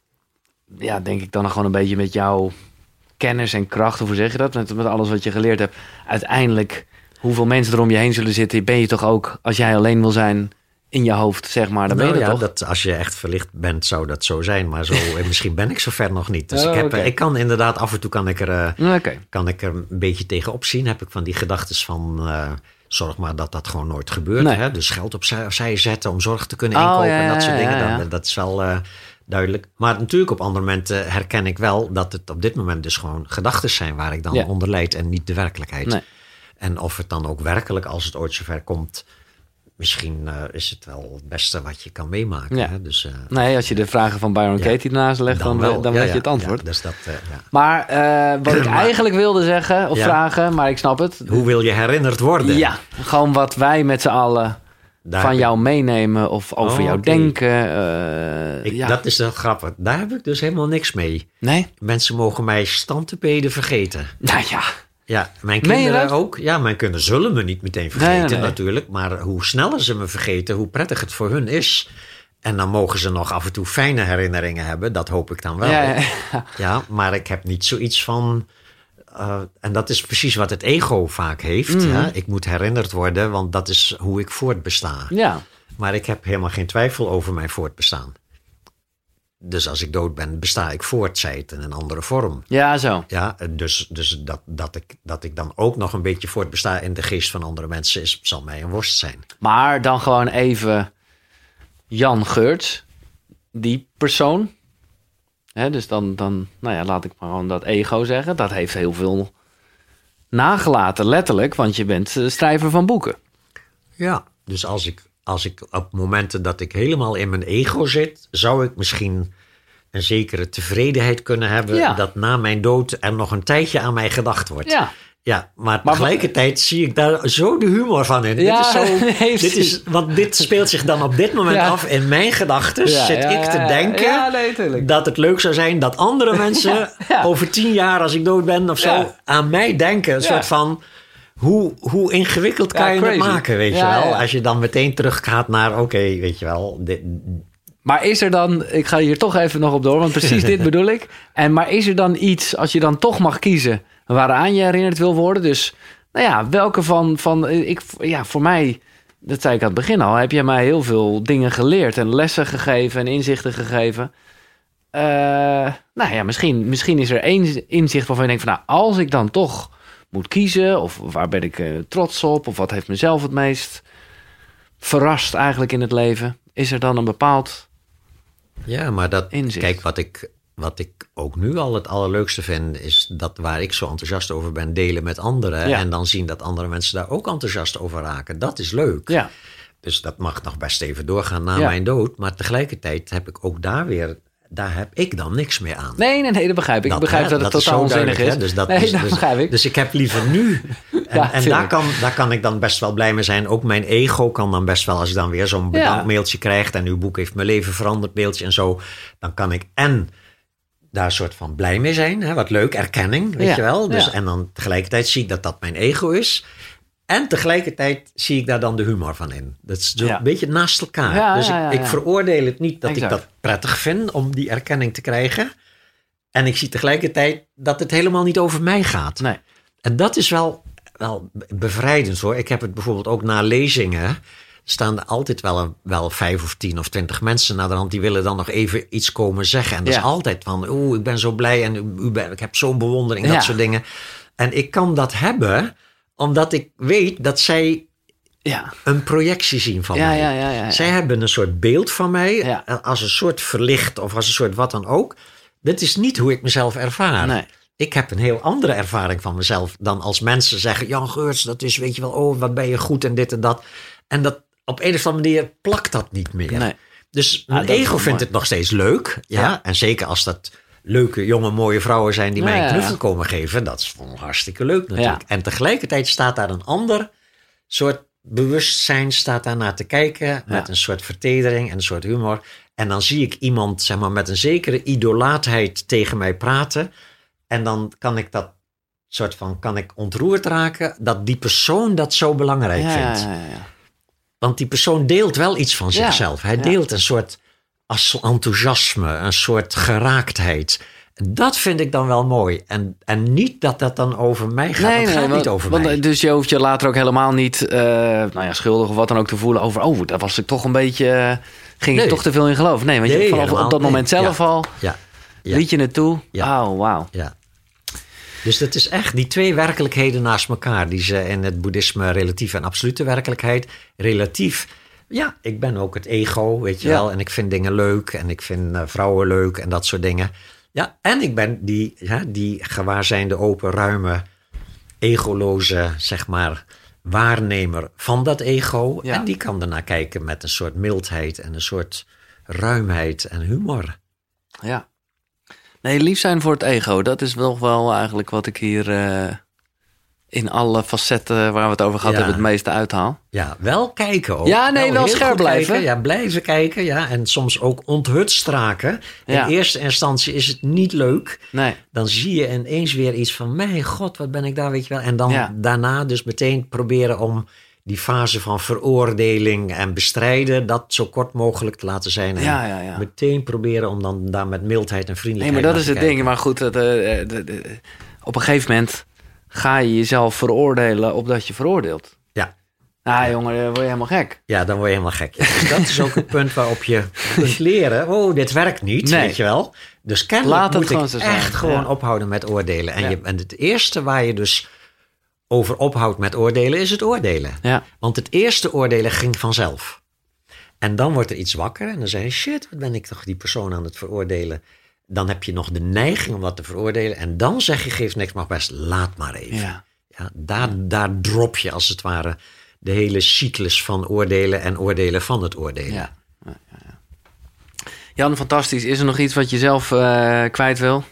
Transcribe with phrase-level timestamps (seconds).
[0.77, 2.51] ja, denk ik dan nog gewoon een beetje met jouw
[3.17, 4.53] kennis en kracht, of hoe zeg je dat?
[4.53, 5.75] Met, met alles wat je geleerd hebt.
[6.07, 6.85] Uiteindelijk,
[7.19, 10.01] hoeveel mensen er om je heen zullen zitten, ben je toch ook, als jij alleen
[10.01, 10.49] wil zijn,
[10.89, 11.87] in je hoofd, zeg maar.
[11.87, 12.47] Dan ben je Nou er ja, toch?
[12.47, 14.69] dat, als je echt verlicht bent, zou dat zo zijn.
[14.69, 16.49] Maar zo, eh, misschien ben ik zover nog niet.
[16.49, 16.97] Dus Oh, ik, heb, oké.
[16.97, 18.95] ik kan inderdaad af en toe kan ik er, eh,
[19.29, 20.87] kan ik er een beetje tegenop zien.
[20.87, 22.27] Heb ik van die gedachten van...
[22.27, 22.51] eh,
[22.87, 24.43] zorg maar dat dat gewoon nooit gebeurt.
[24.43, 24.55] Nee.
[24.55, 24.71] Hè?
[24.71, 27.57] Dus geld opzij, opzij zetten om zorg te kunnen Oh, inkopen ja, en dat soort
[27.57, 27.77] dingen.
[27.77, 28.03] ja, ja.
[28.05, 28.63] Dat, is wel...
[28.63, 28.77] eh,
[29.25, 29.67] duidelijk.
[29.75, 33.25] Maar natuurlijk op andere momenten herken ik wel dat het op dit moment dus gewoon
[33.27, 35.87] gedachten zijn waar ik dan onder lijd en niet de werkelijkheid.
[35.87, 36.01] Nee.
[36.57, 39.05] En of het dan ook werkelijk, als het ooit zover komt,
[39.77, 42.57] misschien eh, is het wel het beste wat je kan meemaken.
[42.57, 42.67] Ja.
[42.67, 42.81] Hè?
[42.81, 44.63] Dus, eh, Nee, als je de vragen van Byron Ja.
[44.63, 46.59] Katie ernaast legt, dan, dan, Ja, weet je het antwoord.
[46.59, 47.41] ja, dus dat, eh, ja.
[47.51, 47.85] Maar
[48.43, 51.21] wat ik eigenlijk wilde zeggen, of vragen, maar ik snap het.
[51.27, 52.57] Hoe wil je herinnerd worden?
[52.57, 54.57] Ja, gewoon wat wij met z'n allen
[55.03, 58.65] Daar van jou meenemen of over Oh, jou denken.
[58.65, 58.87] ik, ja.
[58.87, 59.71] Dat is wel grappig.
[59.77, 61.29] Daar heb ik dus helemaal niks mee.
[61.39, 61.67] Nee?
[61.79, 64.07] Mensen mogen mij standtepeden vergeten.
[64.19, 64.61] Nou ja.
[65.07, 66.37] Ja, mijn kinderen ook.
[66.37, 68.39] Ja, mijn kinderen zullen me niet meteen vergeten Nee, nee, nee.
[68.47, 68.87] natuurlijk.
[68.87, 71.89] Maar hoe sneller ze me vergeten, hoe prettig het voor hun is.
[72.41, 74.93] En dan mogen ze nog af en toe fijne herinneringen hebben.
[74.93, 75.69] Dat hoop ik dan wel.
[75.69, 75.95] Ja, ja,
[76.31, 76.81] Ja, ja.
[76.87, 78.47] maar ik heb niet zoiets van...
[79.15, 81.83] eh, en dat is precies wat het ego vaak heeft.
[81.83, 82.11] Hè.
[82.11, 85.05] Ik moet herinnerd worden, want dat is hoe ik voortbesta.
[85.09, 85.41] Ja.
[85.77, 88.13] Maar ik heb helemaal geen twijfel over mijn voortbestaan.
[89.39, 92.43] Dus als ik dood ben, besta ik voort, het in een andere vorm.
[92.47, 93.03] Ja, zo.
[93.07, 96.93] Ja, dus, dus dat, dat, ik, dat ik dan ook nog een beetje voortbesta in
[96.93, 99.25] de geest van andere mensen, is, zal mij een worst zijn.
[99.39, 100.93] Maar dan gewoon even
[101.87, 102.85] Jan Geurts,
[103.51, 104.51] die persoon.
[105.51, 108.35] Hè, dus dan, dan, nou ja, laat ik maar gewoon dat ego zeggen.
[108.35, 109.33] Dat heeft heel veel
[110.29, 113.15] nagelaten, letterlijk, want je bent eh, schrijver van boeken.
[113.95, 114.23] Ja.
[114.45, 118.65] Dus als ik, als ik op momenten dat ik helemaal in mijn ego zit, zou
[118.65, 119.33] ik misschien
[119.91, 121.93] een zekere tevredenheid kunnen hebben Ja.
[121.93, 124.71] dat na mijn dood er nog een tijdje aan mij gedacht wordt.
[124.71, 124.91] Ja.
[125.21, 128.39] Ja, maar Maar- tegelijkertijd zie ik daar zo de humor van in.
[128.41, 128.71] Ja, dit is
[129.19, 131.69] zo, dit is, want dit speelt zich dan op dit moment Ja.
[131.69, 132.89] af in mijn gedachten.
[132.89, 134.31] Ja, zit ik te denken
[134.71, 136.89] nee, dat het leuk zou zijn dat andere mensen
[137.23, 140.15] over tien jaar, als ik dood ben of zo, aan mij denken.
[140.15, 140.81] Een soort van.
[141.37, 143.17] Hoe, hoe ingewikkeld kan Ja, je crazy.
[143.17, 144.09] het maken, weet Ja, je wel?
[144.13, 144.21] ja.
[144.21, 146.77] Als je dan meteen teruggaat naar, oké, weet je wel.
[146.79, 147.01] Dit,
[147.81, 150.63] Maar is er dan, ik ga hier toch even nog op door, want precies dit
[150.69, 151.07] bedoel ik.
[151.33, 154.97] En maar is er dan iets, als je dan toch mag kiezen, waaraan je herinnerd
[154.97, 155.41] wil worden?
[155.43, 155.75] Dus,
[156.11, 158.79] nou ja, welke van, van ik, ja, voor mij,
[159.19, 162.15] dat zei ik aan het begin al, heb jij mij heel veel dingen geleerd en
[162.15, 164.11] lessen gegeven en inzichten gegeven.
[164.89, 165.01] Eh,
[165.93, 169.11] nou ja, misschien, misschien is er één inzicht waarvan je denkt van, nou, als ik
[169.11, 169.69] dan toch
[170.09, 173.81] moet kiezen, of waar ben ik eh, trots op, of wat heeft mezelf het meest
[174.77, 177.67] verrast eigenlijk in het leven, is er dan een bepaald
[178.65, 179.31] ja, maar dat.
[179.31, 179.65] Inzicht.
[179.65, 183.73] Kijk, wat ik, wat ik ook nu al het allerleukste vind, is dat waar ik
[183.73, 185.69] zo enthousiast over ben, delen met anderen.
[185.69, 185.79] Ja.
[185.79, 188.39] En dan zien dat andere mensen daar ook enthousiast over raken.
[188.39, 189.09] Dat is leuk.
[189.09, 189.29] Ja,
[189.79, 191.67] Dus dat mag nog best even doorgaan na Ja.
[191.67, 192.17] mijn dood.
[192.17, 194.17] Maar tegelijkertijd heb ik ook daar weer,
[194.49, 195.93] daar heb ik dan niks meer aan.
[195.97, 196.93] nee, nee, nee, dat begrijp ik.
[196.93, 198.33] ik begrijp hè, dat het is totaal zo onzinnig is.
[198.33, 198.37] hè.
[198.37, 199.51] Dus dat, nee, dus, dat dus- begrijp ik.
[199.51, 200.61] Dus ik heb liever nu.
[201.07, 203.47] En, Ja, en daar, kan, daar kan ik dan best wel blij mee zijn.
[203.47, 206.71] Ook mijn ego kan dan best wel, als ik dan weer zo'n bedankmailtje krijg.
[206.71, 208.79] En uw boek heeft mijn leven veranderd, mailtje en zo.
[209.19, 210.09] Dan kan ik en
[210.91, 212.21] daar een soort van blij mee zijn.
[212.21, 213.89] Hè, wat leuk, erkenning, weet Ja, je wel.
[213.89, 214.11] Dus, ja.
[214.11, 216.45] En dan tegelijkertijd zie ik dat dat mijn ego is.
[217.07, 219.55] En tegelijkertijd zie ik daar dan de humor van in.
[219.61, 220.17] Dat is zo Ja.
[220.17, 221.15] een beetje naast elkaar.
[221.15, 221.85] Ja, dus ja, ja, ik, ik ja.
[221.87, 223.11] veroordeel het niet dat Exact.
[223.11, 225.51] ik dat prettig vind om die erkenning te krijgen.
[226.31, 229.19] En ik zie tegelijkertijd dat het helemaal niet over mij gaat.
[229.19, 229.37] Nee.
[229.81, 230.63] En dat is wel,
[230.97, 232.35] wel bevrijdend hoor.
[232.35, 234.17] Ik heb het bijvoorbeeld ook na lezingen.
[234.63, 237.91] Staan er altijd wel, een, wel vijf of tien of twintig mensen naar de hand.
[237.91, 239.77] Die willen dan nog even iets komen zeggen.
[239.77, 239.99] En dat Ja.
[239.99, 242.77] is altijd van, oeh, ik ben zo blij en u, u ben, ik heb zo'n
[242.77, 243.25] bewondering.
[243.25, 243.41] Dat Ja.
[243.41, 243.83] soort dingen.
[244.35, 245.75] En ik kan dat hebben,
[246.17, 247.85] omdat ik weet dat zij
[248.41, 250.17] Ja, een projectie zien van ja, mij.
[250.17, 250.71] ja.
[250.71, 254.55] Zij hebben een soort beeld van mij, als een soort verlicht of als een soort
[254.55, 255.15] wat dan ook.
[255.61, 257.27] Dat is niet hoe ik mezelf ervaar.
[257.27, 257.45] Nee.
[257.75, 261.61] Ik heb een heel andere ervaring van mezelf dan als mensen zeggen: Jan Geurts, dat
[261.61, 263.63] is, weet je wel, oh, wat ben je goed en dit en dat.
[264.07, 266.57] En dat op een of andere manier plakt dat niet meer.
[266.57, 266.75] Nee.
[267.11, 268.23] Dus mijn ego vindt mooi.
[268.23, 269.19] het nog steeds leuk.
[269.27, 269.63] Ja.
[269.63, 270.51] En zeker als dat
[270.87, 273.63] leuke, jonge, mooie vrouwen zijn die mij een knuffel komen geven.
[273.63, 275.23] Dat is gewoon hartstikke leuk natuurlijk.
[275.27, 277.09] En tegelijkertijd staat daar een ander
[277.67, 280.43] soort bewustzijn staat daar naar te kijken.
[280.45, 280.69] Met Ja.
[280.69, 282.41] een soort vertedering en een soort humor.
[282.75, 286.93] En dan zie ik iemand zeg maar, met een zekere idolaatheid tegen mij praten.
[287.47, 288.51] En dan kan ik dat
[289.07, 293.21] soort van, kan ik ontroerd raken dat die persoon dat zo belangrijk ja, vindt.
[293.21, 293.67] ja, ja, ja.
[294.39, 296.41] Want die persoon deelt wel iets van zichzelf.
[296.41, 297.39] Hij deelt een soort
[297.87, 300.79] as- enthousiasme, een soort geraaktheid.
[301.23, 302.61] Dat vind ik dan wel mooi.
[302.67, 305.05] En, en niet dat dat dan over mij gaat.
[305.05, 305.99] dat gaat niet over want, mij.
[305.99, 309.17] Dus je hoeft je later ook helemaal niet eh, nou ja, schuldig of wat dan
[309.17, 309.81] ook te voelen over...
[309.81, 311.09] oh, daar was ik toch een beetje...
[311.11, 311.37] eh,
[311.77, 312.83] ging ik toch te veel in geloof.
[312.83, 314.43] Nee, want je, Nee, vanaf helemaal op dat moment zelf Ja.
[314.45, 314.95] al Ja,
[315.43, 315.57] Ja.
[315.57, 316.19] liet je het toe.
[316.31, 316.65] Ja.
[316.67, 317.07] Oh, wauw.
[317.11, 317.35] ja.
[318.43, 320.89] Dus dat is echt die twee werkelijkheden naast elkaar.
[320.89, 323.67] Die ze in het boeddhisme relatieve en absolute werkelijkheid.
[323.95, 324.67] Relatief,
[325.07, 326.93] Ja, ik ben ook het ego, weet je Ja.
[326.93, 327.11] wel.
[327.11, 330.31] En ik vind dingen leuk en ik vind eh, vrouwen leuk en dat soort dingen.
[330.71, 334.21] Ja, en ik ben die, ja, die gewaarzijnde, open, ruime,
[334.99, 336.65] egoloze, zeg maar,
[337.01, 338.99] waarnemer van dat ego.
[339.01, 339.13] Ja.
[339.13, 342.05] En die kan ernaar kijken met een soort mildheid en een soort
[342.43, 343.97] ruimheid en humor.
[344.61, 344.87] Ja.
[345.81, 347.01] Nee, lief zijn voor het ego.
[347.01, 349.35] Dat is wel wel eigenlijk wat ik hier eh,
[350.29, 352.21] in alle facetten waar we het over gehad Ja.
[352.21, 353.19] hebben het meeste uithaal.
[353.29, 354.47] Ja, wel kijken ook.
[354.47, 355.65] Ja, nee, wel scherp blijven.
[355.73, 355.83] kijken.
[355.85, 356.83] Ja, blijven kijken.
[356.83, 359.01] Ja, en soms ook onthutst raken.
[359.25, 359.45] Ja.
[359.45, 361.39] In eerste instantie is het niet leuk.
[361.51, 361.75] Nee.
[361.91, 363.55] Dan zie je ineens weer iets van...
[363.55, 365.03] Mijn god, wat ben ik daar, weet je wel.
[365.03, 365.53] En dan Ja.
[365.55, 367.47] daarna dus meteen proberen om
[367.83, 370.65] die fase van veroordeling en bestrijden...
[370.65, 372.37] dat zo kort mogelijk te laten zijn.
[372.37, 372.97] En Ja, ja, ja.
[372.97, 376.23] meteen proberen om dan daar met mildheid en Nee, vriendelijkheid maar dat is het ding.
[376.23, 377.19] Maar goed, het, eh,
[378.23, 379.05] op een gegeven moment
[379.47, 382.17] ga je jezelf veroordelen opdat je veroordeelt.
[382.33, 382.55] Ja.
[383.03, 384.41] Nou, jongen, dan word je helemaal gek.
[384.45, 385.35] Ja, dan word je helemaal gek.
[385.37, 387.03] Dus dat is ook het punt waarop je
[387.35, 388.07] kunt leren.
[388.07, 389.21] Oh, dit werkt niet, Nee.
[389.27, 389.75] weet je wel.
[390.01, 391.87] Dus kennelijk Laat het moet gewoon ik echt gewoon ja.
[391.87, 392.93] ophouden met oordelen.
[392.93, 393.09] En, Ja.
[393.09, 394.69] je, en het eerste waar je dus
[395.47, 397.51] over ophoudt met oordelen is het oordelen.
[397.61, 397.83] Ja.
[397.99, 400.01] Want het eerste oordelen ging vanzelf.
[400.79, 402.29] En dan wordt er iets wakker en dan zeg je...
[402.29, 404.63] shit, wat ben ik toch die persoon aan het veroordelen.
[405.07, 407.17] Dan heb je nog de neiging om dat te veroordelen.
[407.17, 409.57] En dan zeg je, geeft niks, mag best, laat maar even.
[409.57, 409.85] Ja.
[410.17, 412.37] Ja, daar, daar drop je als het ware
[412.79, 415.93] de hele cyclus van oordelen en oordelen van het oordelen.
[415.93, 416.15] Ja.
[416.45, 416.99] Ja, ja, ja.
[418.13, 418.83] Jan, fantastisch.
[418.83, 421.03] Is er nog iets wat je zelf eh, kwijt wil?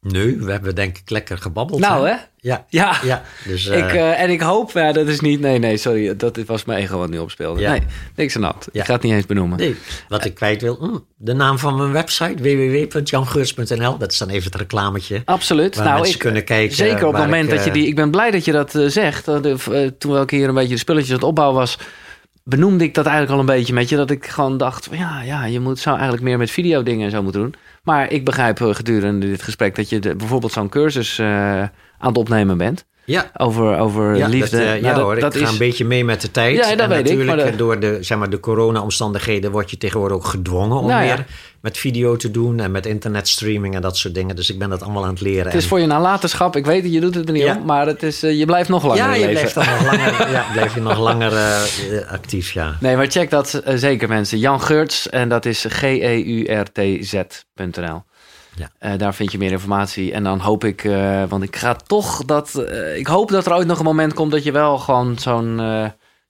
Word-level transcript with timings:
Nu, 0.00 0.38
we 0.40 0.50
hebben 0.50 0.74
denk 0.74 0.98
ik 0.98 1.10
lekker 1.10 1.38
gebabbeld. 1.38 1.80
Nou, 1.80 2.08
hè? 2.08 2.16
Ja. 2.46 2.64
Ja. 2.68 2.96
ja. 3.04 3.22
Dus, 3.44 3.68
eh, 3.68 3.78
Ik, 3.78 3.92
eh, 3.92 4.20
en 4.20 4.30
ik 4.30 4.40
hoop, 4.40 4.70
ja, 4.70 4.92
dat 4.92 5.06
is 5.08 5.20
niet. 5.20 5.40
Nee, 5.40 5.58
nee, 5.58 5.76
sorry. 5.76 6.16
Dat 6.16 6.38
was 6.46 6.64
mijn 6.64 6.78
ego 6.82 6.98
wat 6.98 7.10
nu 7.10 7.18
opspeelde. 7.18 7.60
Ja. 7.60 7.70
Nee, 7.70 7.82
niks 8.16 8.34
aan 8.34 8.40
de 8.40 8.46
hand. 8.46 8.68
Ja. 8.72 8.80
Ik 8.80 8.86
ga 8.86 8.92
het 8.92 9.02
niet 9.02 9.12
eens 9.12 9.26
benoemen. 9.26 9.58
Nee, 9.58 9.76
wat 10.08 10.24
ik 10.24 10.34
kwijt 10.34 10.62
wil. 10.62 10.78
mm, 10.80 11.04
de 11.16 11.32
naam 11.32 11.58
van 11.58 11.76
mijn 11.76 11.92
website, 11.92 12.42
www.jangeurts.nl. 12.42 13.98
Dat 13.98 14.12
is 14.12 14.18
dan 14.18 14.28
even 14.28 14.44
het 14.44 14.60
reclametje. 14.60 15.22
Absoluut. 15.24 15.76
Nou, 15.76 16.08
ik, 16.08 16.18
kunnen 16.18 16.44
kijken 16.44 16.76
Zeker 16.76 17.06
op 17.06 17.12
het 17.12 17.22
moment 17.22 17.44
ik, 17.44 17.50
dat 17.50 17.62
je 17.64 17.70
eh, 17.70 17.74
die. 17.76 17.86
Ik 17.86 17.94
ben 17.94 18.10
blij 18.10 18.30
dat 18.30 18.44
je 18.44 18.52
dat 18.52 18.74
eh, 18.74 18.86
zegt. 18.86 19.28
Eh, 19.28 19.42
de- 19.42 19.56
eh, 19.70 19.90
toen 19.98 20.12
welke 20.12 20.36
hier 20.36 20.48
een 20.48 20.54
beetje 20.54 20.74
de 20.74 20.78
spulletjes 20.80 21.10
aan 21.10 21.16
het 21.18 21.26
opbouwen 21.26 21.58
was, 21.58 21.78
benoemde 22.44 22.84
ik 22.84 22.94
dat 22.94 23.06
eigenlijk 23.06 23.34
al 23.34 23.40
een 23.40 23.56
beetje 23.58 23.74
met 23.74 23.88
je. 23.88 23.96
Dat 23.96 24.10
ik 24.10 24.26
gewoon 24.26 24.56
dacht: 24.58 24.88
ja, 24.90 25.22
ja, 25.22 25.44
je 25.44 25.60
moet, 25.60 25.78
zou 25.78 25.94
eigenlijk 25.96 26.24
meer 26.26 26.38
met 26.38 26.50
videodingen 26.50 27.04
en 27.04 27.10
zo 27.10 27.22
moeten 27.22 27.40
doen. 27.40 27.54
Maar 27.82 28.10
ik 28.12 28.24
begrijp 28.24 28.60
eh, 28.60 28.74
gedurende 28.74 29.26
dit 29.26 29.42
gesprek 29.42 29.74
dat 29.76 29.88
je 29.88 29.98
de, 29.98 30.14
bijvoorbeeld 30.16 30.52
zo'n 30.52 30.68
cursus 30.68 31.18
eh, 31.18 31.62
aan 31.98 32.08
het 32.08 32.18
opnemen 32.18 32.58
bent. 32.58 32.84
Ja, 33.04 33.30
Over, 33.36 33.78
over 33.78 34.16
ja, 34.16 34.28
liefde. 34.28 34.56
Dat, 34.56 34.66
eh, 34.66 34.72
Nou, 34.72 34.82
ja 34.84 34.94
dat, 34.94 35.02
hoor, 35.02 35.20
dat 35.20 35.34
ik 35.34 35.42
ga 35.44 35.48
een 35.52 35.58
beetje 35.58 35.84
mee 35.84 36.04
met 36.04 36.20
de 36.20 36.30
tijd. 36.30 36.56
Ja, 36.56 36.70
dat 36.70 36.78
en 36.80 36.88
weet 36.88 36.98
ik, 36.98 37.04
natuurlijk 37.04 37.36
maar 37.42 37.50
de- 37.50 37.56
door 37.56 37.80
de, 37.80 37.98
zeg 38.00 38.18
maar, 38.18 38.30
de 38.30 38.40
corona-omstandigheden 38.40 39.50
word 39.50 39.70
je 39.70 39.76
tegenwoordig 39.78 40.16
ook 40.16 40.24
gedwongen 40.26 40.76
om 40.78 40.86
Nou 40.86 41.04
ja. 41.04 41.14
meer 41.14 41.24
met 41.60 41.78
video 41.78 42.16
te 42.16 42.30
doen 42.30 42.60
en 42.60 42.70
met 42.70 42.86
internetstreaming 42.86 43.74
en 43.74 43.80
dat 43.82 43.96
soort 43.96 44.14
dingen. 44.14 44.36
Dus 44.36 44.50
ik 44.50 44.58
ben 44.58 44.68
dat 44.70 44.82
allemaal 44.82 45.02
aan 45.04 45.10
het 45.10 45.20
leren. 45.20 45.44
het 45.44 45.54
is 45.54 45.62
En- 45.62 45.68
voor 45.68 45.80
je 45.80 45.86
nalatenschap. 45.86 46.56
Ik 46.56 46.66
weet 46.66 46.82
het, 46.82 46.92
je 46.92 47.00
doet 47.00 47.14
het 47.14 47.26
er 47.26 47.32
niet 47.32 47.44
om. 47.44 47.64
Maar 47.64 47.86
het 47.86 48.02
is, 48.02 48.22
eh, 48.22 48.38
je 48.38 48.44
blijft 48.46 48.68
nog 48.68 48.82
langer 48.82 48.96
ja, 49.04 49.14
je 49.14 49.26
leven. 49.26 49.32
blijft 49.32 49.54
dan 49.54 49.64
nog 49.64 49.82
langer, 49.84 50.30
ja, 50.36 50.44
blijf 50.52 50.74
je 50.74 50.80
nog 50.80 50.98
langer 50.98 51.32
eh, 51.32 51.62
eh, 51.98 52.10
actief, 52.10 52.50
ja. 52.52 52.76
Nee, 52.80 52.96
maar 52.96 53.06
check 53.06 53.30
dat 53.30 53.54
eh, 53.54 53.74
zeker 53.76 54.08
mensen. 54.08 54.38
Jan 54.38 54.60
Geurts 54.60 55.08
en 55.08 55.28
dat 55.28 55.44
is 55.44 55.64
G-E-U-R-T-Z.nl. 56.76 58.02
Ja. 58.56 58.70
Eh, 58.78 58.98
daar 58.98 59.14
vind 59.14 59.32
je 59.32 59.38
meer 59.38 59.50
informatie. 59.50 60.12
En 60.12 60.22
dan 60.24 60.38
hoop 60.40 60.64
ik, 60.64 60.84
eh, 60.84 61.22
want 61.28 61.42
ik 61.42 61.56
ga 61.56 61.74
toch 61.74 62.24
dat. 62.24 62.54
eh, 62.54 62.96
ik 62.96 63.06
hoop 63.06 63.28
dat 63.30 63.46
er 63.46 63.54
ooit 63.54 63.66
nog 63.66 63.78
een 63.78 63.84
moment 63.84 64.14
komt 64.14 64.30
dat 64.30 64.44
je 64.44 64.52
wel 64.52 64.78
gewoon 64.78 65.18
zo'n. 65.18 65.56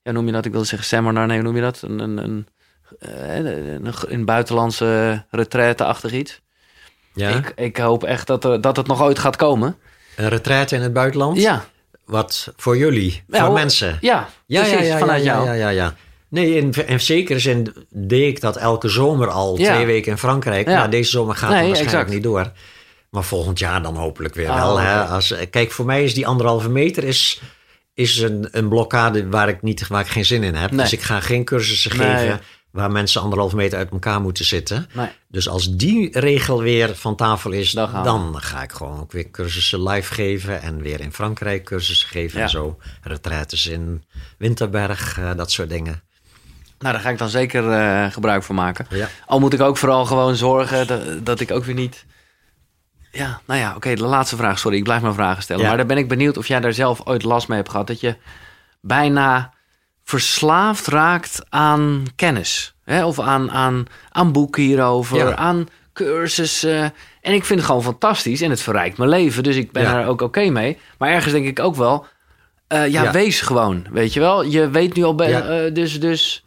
ja, 0.02 0.12
noem 0.12 0.26
je 0.26 0.32
dat? 0.32 0.44
Ik 0.44 0.52
wilde 0.52 0.66
zeggen 0.66 0.88
seminar. 0.88 1.26
Nee, 1.26 1.36
hoe 1.36 1.46
noem 1.46 1.56
je 1.56 1.62
dat? 1.62 1.82
Een, 1.82 1.98
een, 1.98 2.18
een, 2.18 2.46
een, 3.86 3.94
een 4.08 4.24
buitenlandse 4.24 5.24
retraite-achtig 5.30 6.12
iets. 6.12 6.40
ja. 7.14 7.28
Ik, 7.28 7.52
ik 7.56 7.76
hoop 7.76 8.04
echt 8.04 8.26
dat, 8.26 8.44
er, 8.44 8.60
dat 8.60 8.76
het 8.76 8.86
nog 8.86 9.02
ooit 9.02 9.18
gaat 9.18 9.36
komen. 9.36 9.76
Een 10.16 10.28
retraite 10.28 10.74
in 10.74 10.82
het 10.82 10.92
buitenland? 10.92 11.40
Ja, 11.40 11.64
Wat 12.04 12.52
voor 12.56 12.76
jullie, 12.76 13.22
Ja, 13.28 13.44
voor 13.44 13.54
mensen? 13.54 13.98
ja, 14.00 14.28
Ja, 14.46 14.60
precies, 14.62 14.78
ja, 14.86 14.92
ja, 14.92 14.98
vanuit 14.98 15.24
jou. 15.24 15.44
Ja, 15.46 15.52
ja, 15.52 15.68
ja. 15.68 15.94
Nee, 16.28 16.54
in, 16.54 16.72
in 16.86 17.00
zekere 17.00 17.38
zin 17.38 17.74
deed 17.90 18.28
ik 18.28 18.40
dat 18.40 18.56
elke 18.56 18.88
zomer 18.88 19.28
al, 19.28 19.58
Ja. 19.58 19.74
twee 19.74 19.86
weken 19.86 20.12
in 20.12 20.18
Frankrijk. 20.18 20.68
Ja. 20.68 20.78
Maar 20.78 20.90
deze 20.90 21.10
zomer 21.10 21.34
gaat 21.34 21.50
Nee, 21.50 21.58
het 21.58 21.66
waarschijnlijk 21.68 21.98
exact. 22.08 22.14
niet 22.14 22.32
door. 22.32 22.52
Maar 23.10 23.24
volgend 23.24 23.58
jaar 23.58 23.82
dan 23.82 23.96
hopelijk 23.96 24.34
weer 24.34 24.48
Oh, 24.48 24.56
wel. 24.56 24.80
Hè? 24.80 25.04
Als, 25.04 25.34
kijk, 25.50 25.70
voor 25.72 25.84
mij 25.86 26.04
is 26.04 26.14
die 26.14 26.26
anderhalve 26.26 26.68
meter 26.68 27.04
is, 27.04 27.40
is 27.94 28.18
een, 28.18 28.48
een 28.50 28.68
blokkade 28.68 29.28
waar 29.28 29.48
ik, 29.48 29.62
niet, 29.62 29.86
waar 29.86 30.00
ik 30.00 30.06
geen 30.06 30.24
zin 30.24 30.42
in 30.42 30.54
heb. 30.54 30.70
Nee. 30.70 30.80
Dus 30.80 30.92
ik 30.92 31.02
ga 31.02 31.20
geen 31.20 31.44
cursussen 31.44 31.96
Nee. 31.96 32.16
geven 32.16 32.40
waar 32.70 32.90
mensen 32.90 33.20
anderhalve 33.20 33.56
meter 33.56 33.78
uit 33.78 33.90
elkaar 33.90 34.20
moeten 34.20 34.44
zitten. 34.44 34.86
Nee. 34.92 35.08
Dus 35.28 35.48
als 35.48 35.76
die 35.76 36.18
regel 36.20 36.62
weer 36.62 36.94
van 36.96 37.16
tafel 37.16 37.50
is, 37.50 37.70
Dan 37.70 38.36
ga 38.40 38.62
ik 38.62 38.72
gewoon 38.72 39.00
ook 39.00 39.12
weer 39.12 39.30
cursussen 39.30 39.82
live 39.88 40.14
geven. 40.14 40.62
En 40.62 40.82
weer 40.82 41.00
in 41.00 41.12
Frankrijk 41.12 41.64
cursussen 41.64 42.08
geven 42.08 42.38
Ja. 42.38 42.44
en 42.44 42.50
zo. 42.50 42.78
Retraites 43.02 43.66
in 43.66 44.04
Winterberg, 44.38 45.18
eh, 45.18 45.30
dat 45.36 45.50
soort 45.50 45.68
dingen. 45.68 46.02
Nou, 46.78 46.92
daar 46.92 47.02
ga 47.02 47.10
ik 47.10 47.18
dan 47.18 47.28
zeker 47.28 47.70
eh, 47.72 48.12
gebruik 48.12 48.42
van 48.42 48.54
maken. 48.54 48.86
Ja. 48.90 49.08
Al 49.26 49.40
moet 49.40 49.52
ik 49.52 49.60
ook 49.60 49.76
vooral 49.76 50.04
gewoon 50.04 50.36
zorgen 50.36 50.86
dat, 50.86 51.24
dat 51.26 51.40
ik 51.40 51.50
ook 51.50 51.64
weer 51.64 51.74
niet. 51.74 52.04
Ja, 53.12 53.40
nou 53.44 53.60
ja, 53.60 53.72
oké, 53.76 53.94
de 53.94 54.04
laatste 54.04 54.36
vraag. 54.36 54.58
Sorry, 54.58 54.76
ik 54.76 54.84
blijf 54.84 55.02
maar 55.02 55.14
vragen 55.14 55.42
stellen. 55.42 55.62
Ja. 55.62 55.68
Maar 55.68 55.76
daar 55.76 55.86
ben 55.86 55.96
ik 55.98 56.08
benieuwd 56.08 56.36
of 56.36 56.46
jij 56.48 56.60
daar 56.60 56.72
zelf 56.72 57.00
ooit 57.06 57.22
last 57.22 57.48
mee 57.48 57.58
hebt 57.58 57.70
gehad. 57.70 57.86
Dat 57.86 58.00
je 58.00 58.16
bijna 58.80 59.52
verslaafd 60.04 60.86
raakt 60.86 61.42
aan 61.48 62.02
kennis. 62.16 62.74
Hè? 62.84 63.04
Of 63.04 63.20
aan, 63.20 63.50
aan, 63.50 63.84
aan 64.10 64.32
boeken 64.32 64.62
hierover, 64.62 65.16
Ja. 65.16 65.34
aan 65.36 65.68
cursussen. 65.92 66.94
En 67.20 67.32
ik 67.34 67.44
vind 67.44 67.58
het 67.58 67.68
gewoon 67.68 67.82
fantastisch 67.82 68.40
en 68.40 68.50
het 68.50 68.62
verrijkt 68.62 68.98
mijn 68.98 69.10
leven. 69.10 69.42
Dus 69.42 69.56
ik 69.56 69.72
ben 69.72 69.82
Ja. 69.82 70.00
er 70.00 70.06
ook 70.06 70.20
oké 70.20 70.48
mee. 70.50 70.78
Maar 70.98 71.08
ergens 71.10 71.32
denk 71.32 71.46
ik 71.46 71.60
ook 71.60 71.76
wel... 71.76 72.06
eh, 72.66 72.88
ja, 72.88 73.12
wees 73.12 73.40
gewoon, 73.40 73.86
weet 73.90 74.12
je 74.12 74.20
wel. 74.20 74.42
Je 74.44 74.70
weet 74.70 74.94
nu 74.94 75.02
al... 75.04 75.16
eh, 75.18 75.74
dus, 75.74 76.00
dus 76.00 76.44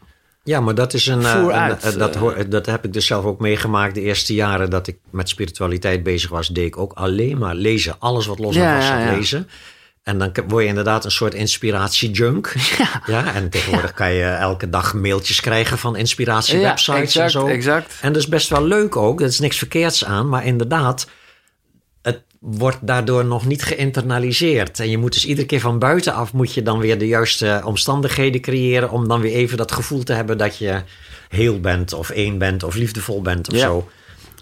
Ja, 0.49 0.59
maar 0.59 0.75
dat 0.75 0.93
is 0.93 1.05
een. 1.07 1.25
eh, 1.25 1.31
een- 1.33 1.51
eh, 1.81 1.97
dat, 1.97 2.15
eh. 2.15 2.21
hoor- 2.21 2.49
dat 2.49 2.65
heb 2.65 2.85
ik 2.85 2.93
dus 2.93 3.05
zelf 3.05 3.25
ook 3.25 3.39
meegemaakt. 3.39 3.95
De 3.95 4.01
eerste 4.01 4.33
jaren 4.33 4.69
dat 4.69 4.87
ik 4.87 4.97
met 5.11 5.29
spiritualiteit 5.29 6.03
bezig 6.03 6.29
was, 6.29 6.47
deed 6.47 6.65
ik 6.65 6.77
ook 6.77 6.93
alleen 6.93 7.37
maar 7.37 7.55
lezen. 7.55 7.95
Alles 7.99 8.25
wat 8.25 8.39
los 8.39 8.55
en 8.55 8.61
Ja, 8.61 8.79
ja, 8.79 8.99
ja. 9.05 9.15
lezen. 9.15 9.49
En 10.03 10.17
dan 10.17 10.31
word 10.47 10.63
je 10.63 10.69
inderdaad 10.69 11.05
een 11.05 11.11
soort 11.11 11.33
inspiratiejunk. 11.33 12.53
Ja. 12.77 13.01
Ja, 13.05 13.33
en 13.33 13.49
tegenwoordig 13.49 13.93
kan 13.93 14.11
je 14.13 14.23
elke 14.23 14.69
dag 14.69 14.93
mailtjes 14.93 15.41
krijgen 15.41 15.77
van 15.77 15.95
inspiratiewebsites 15.95 16.95
en 16.95 17.01
exact, 17.01 17.31
zo. 17.31 17.47
exact. 17.47 17.93
En 18.01 18.13
dat 18.13 18.21
is 18.21 18.27
best 18.27 18.49
wel 18.49 18.63
leuk 18.65 18.95
ook. 18.95 19.19
Er 19.21 19.27
is 19.27 19.39
niks 19.39 19.57
verkeerds 19.57 20.05
aan. 20.05 20.29
Maar 20.29 20.45
inderdaad, 20.45 21.07
wordt 22.39 22.77
daardoor 22.81 23.25
nog 23.25 23.45
niet 23.45 23.63
geïnternaliseerd. 23.63 24.79
En 24.79 24.89
je 24.89 24.97
moet 24.97 25.13
dus 25.13 25.25
iedere 25.25 25.47
keer 25.47 25.59
van 25.59 25.79
buitenaf... 25.79 26.33
moet 26.33 26.53
je 26.53 26.61
dan 26.61 26.79
weer 26.79 26.97
de 26.97 27.07
juiste 27.07 27.61
omstandigheden 27.65 28.41
creëren... 28.41 28.89
om 28.89 29.07
dan 29.07 29.21
weer 29.21 29.33
even 29.33 29.57
dat 29.57 29.71
gevoel 29.71 30.03
te 30.03 30.13
hebben 30.13 30.37
dat 30.37 30.57
je 30.57 30.81
heel 31.29 31.59
bent... 31.59 31.93
of 31.93 32.09
één 32.09 32.37
bent 32.37 32.63
of 32.63 32.75
liefdevol 32.75 33.21
bent 33.21 33.49
of 33.49 33.55
Ja. 33.55 33.61
zo. 33.65 33.89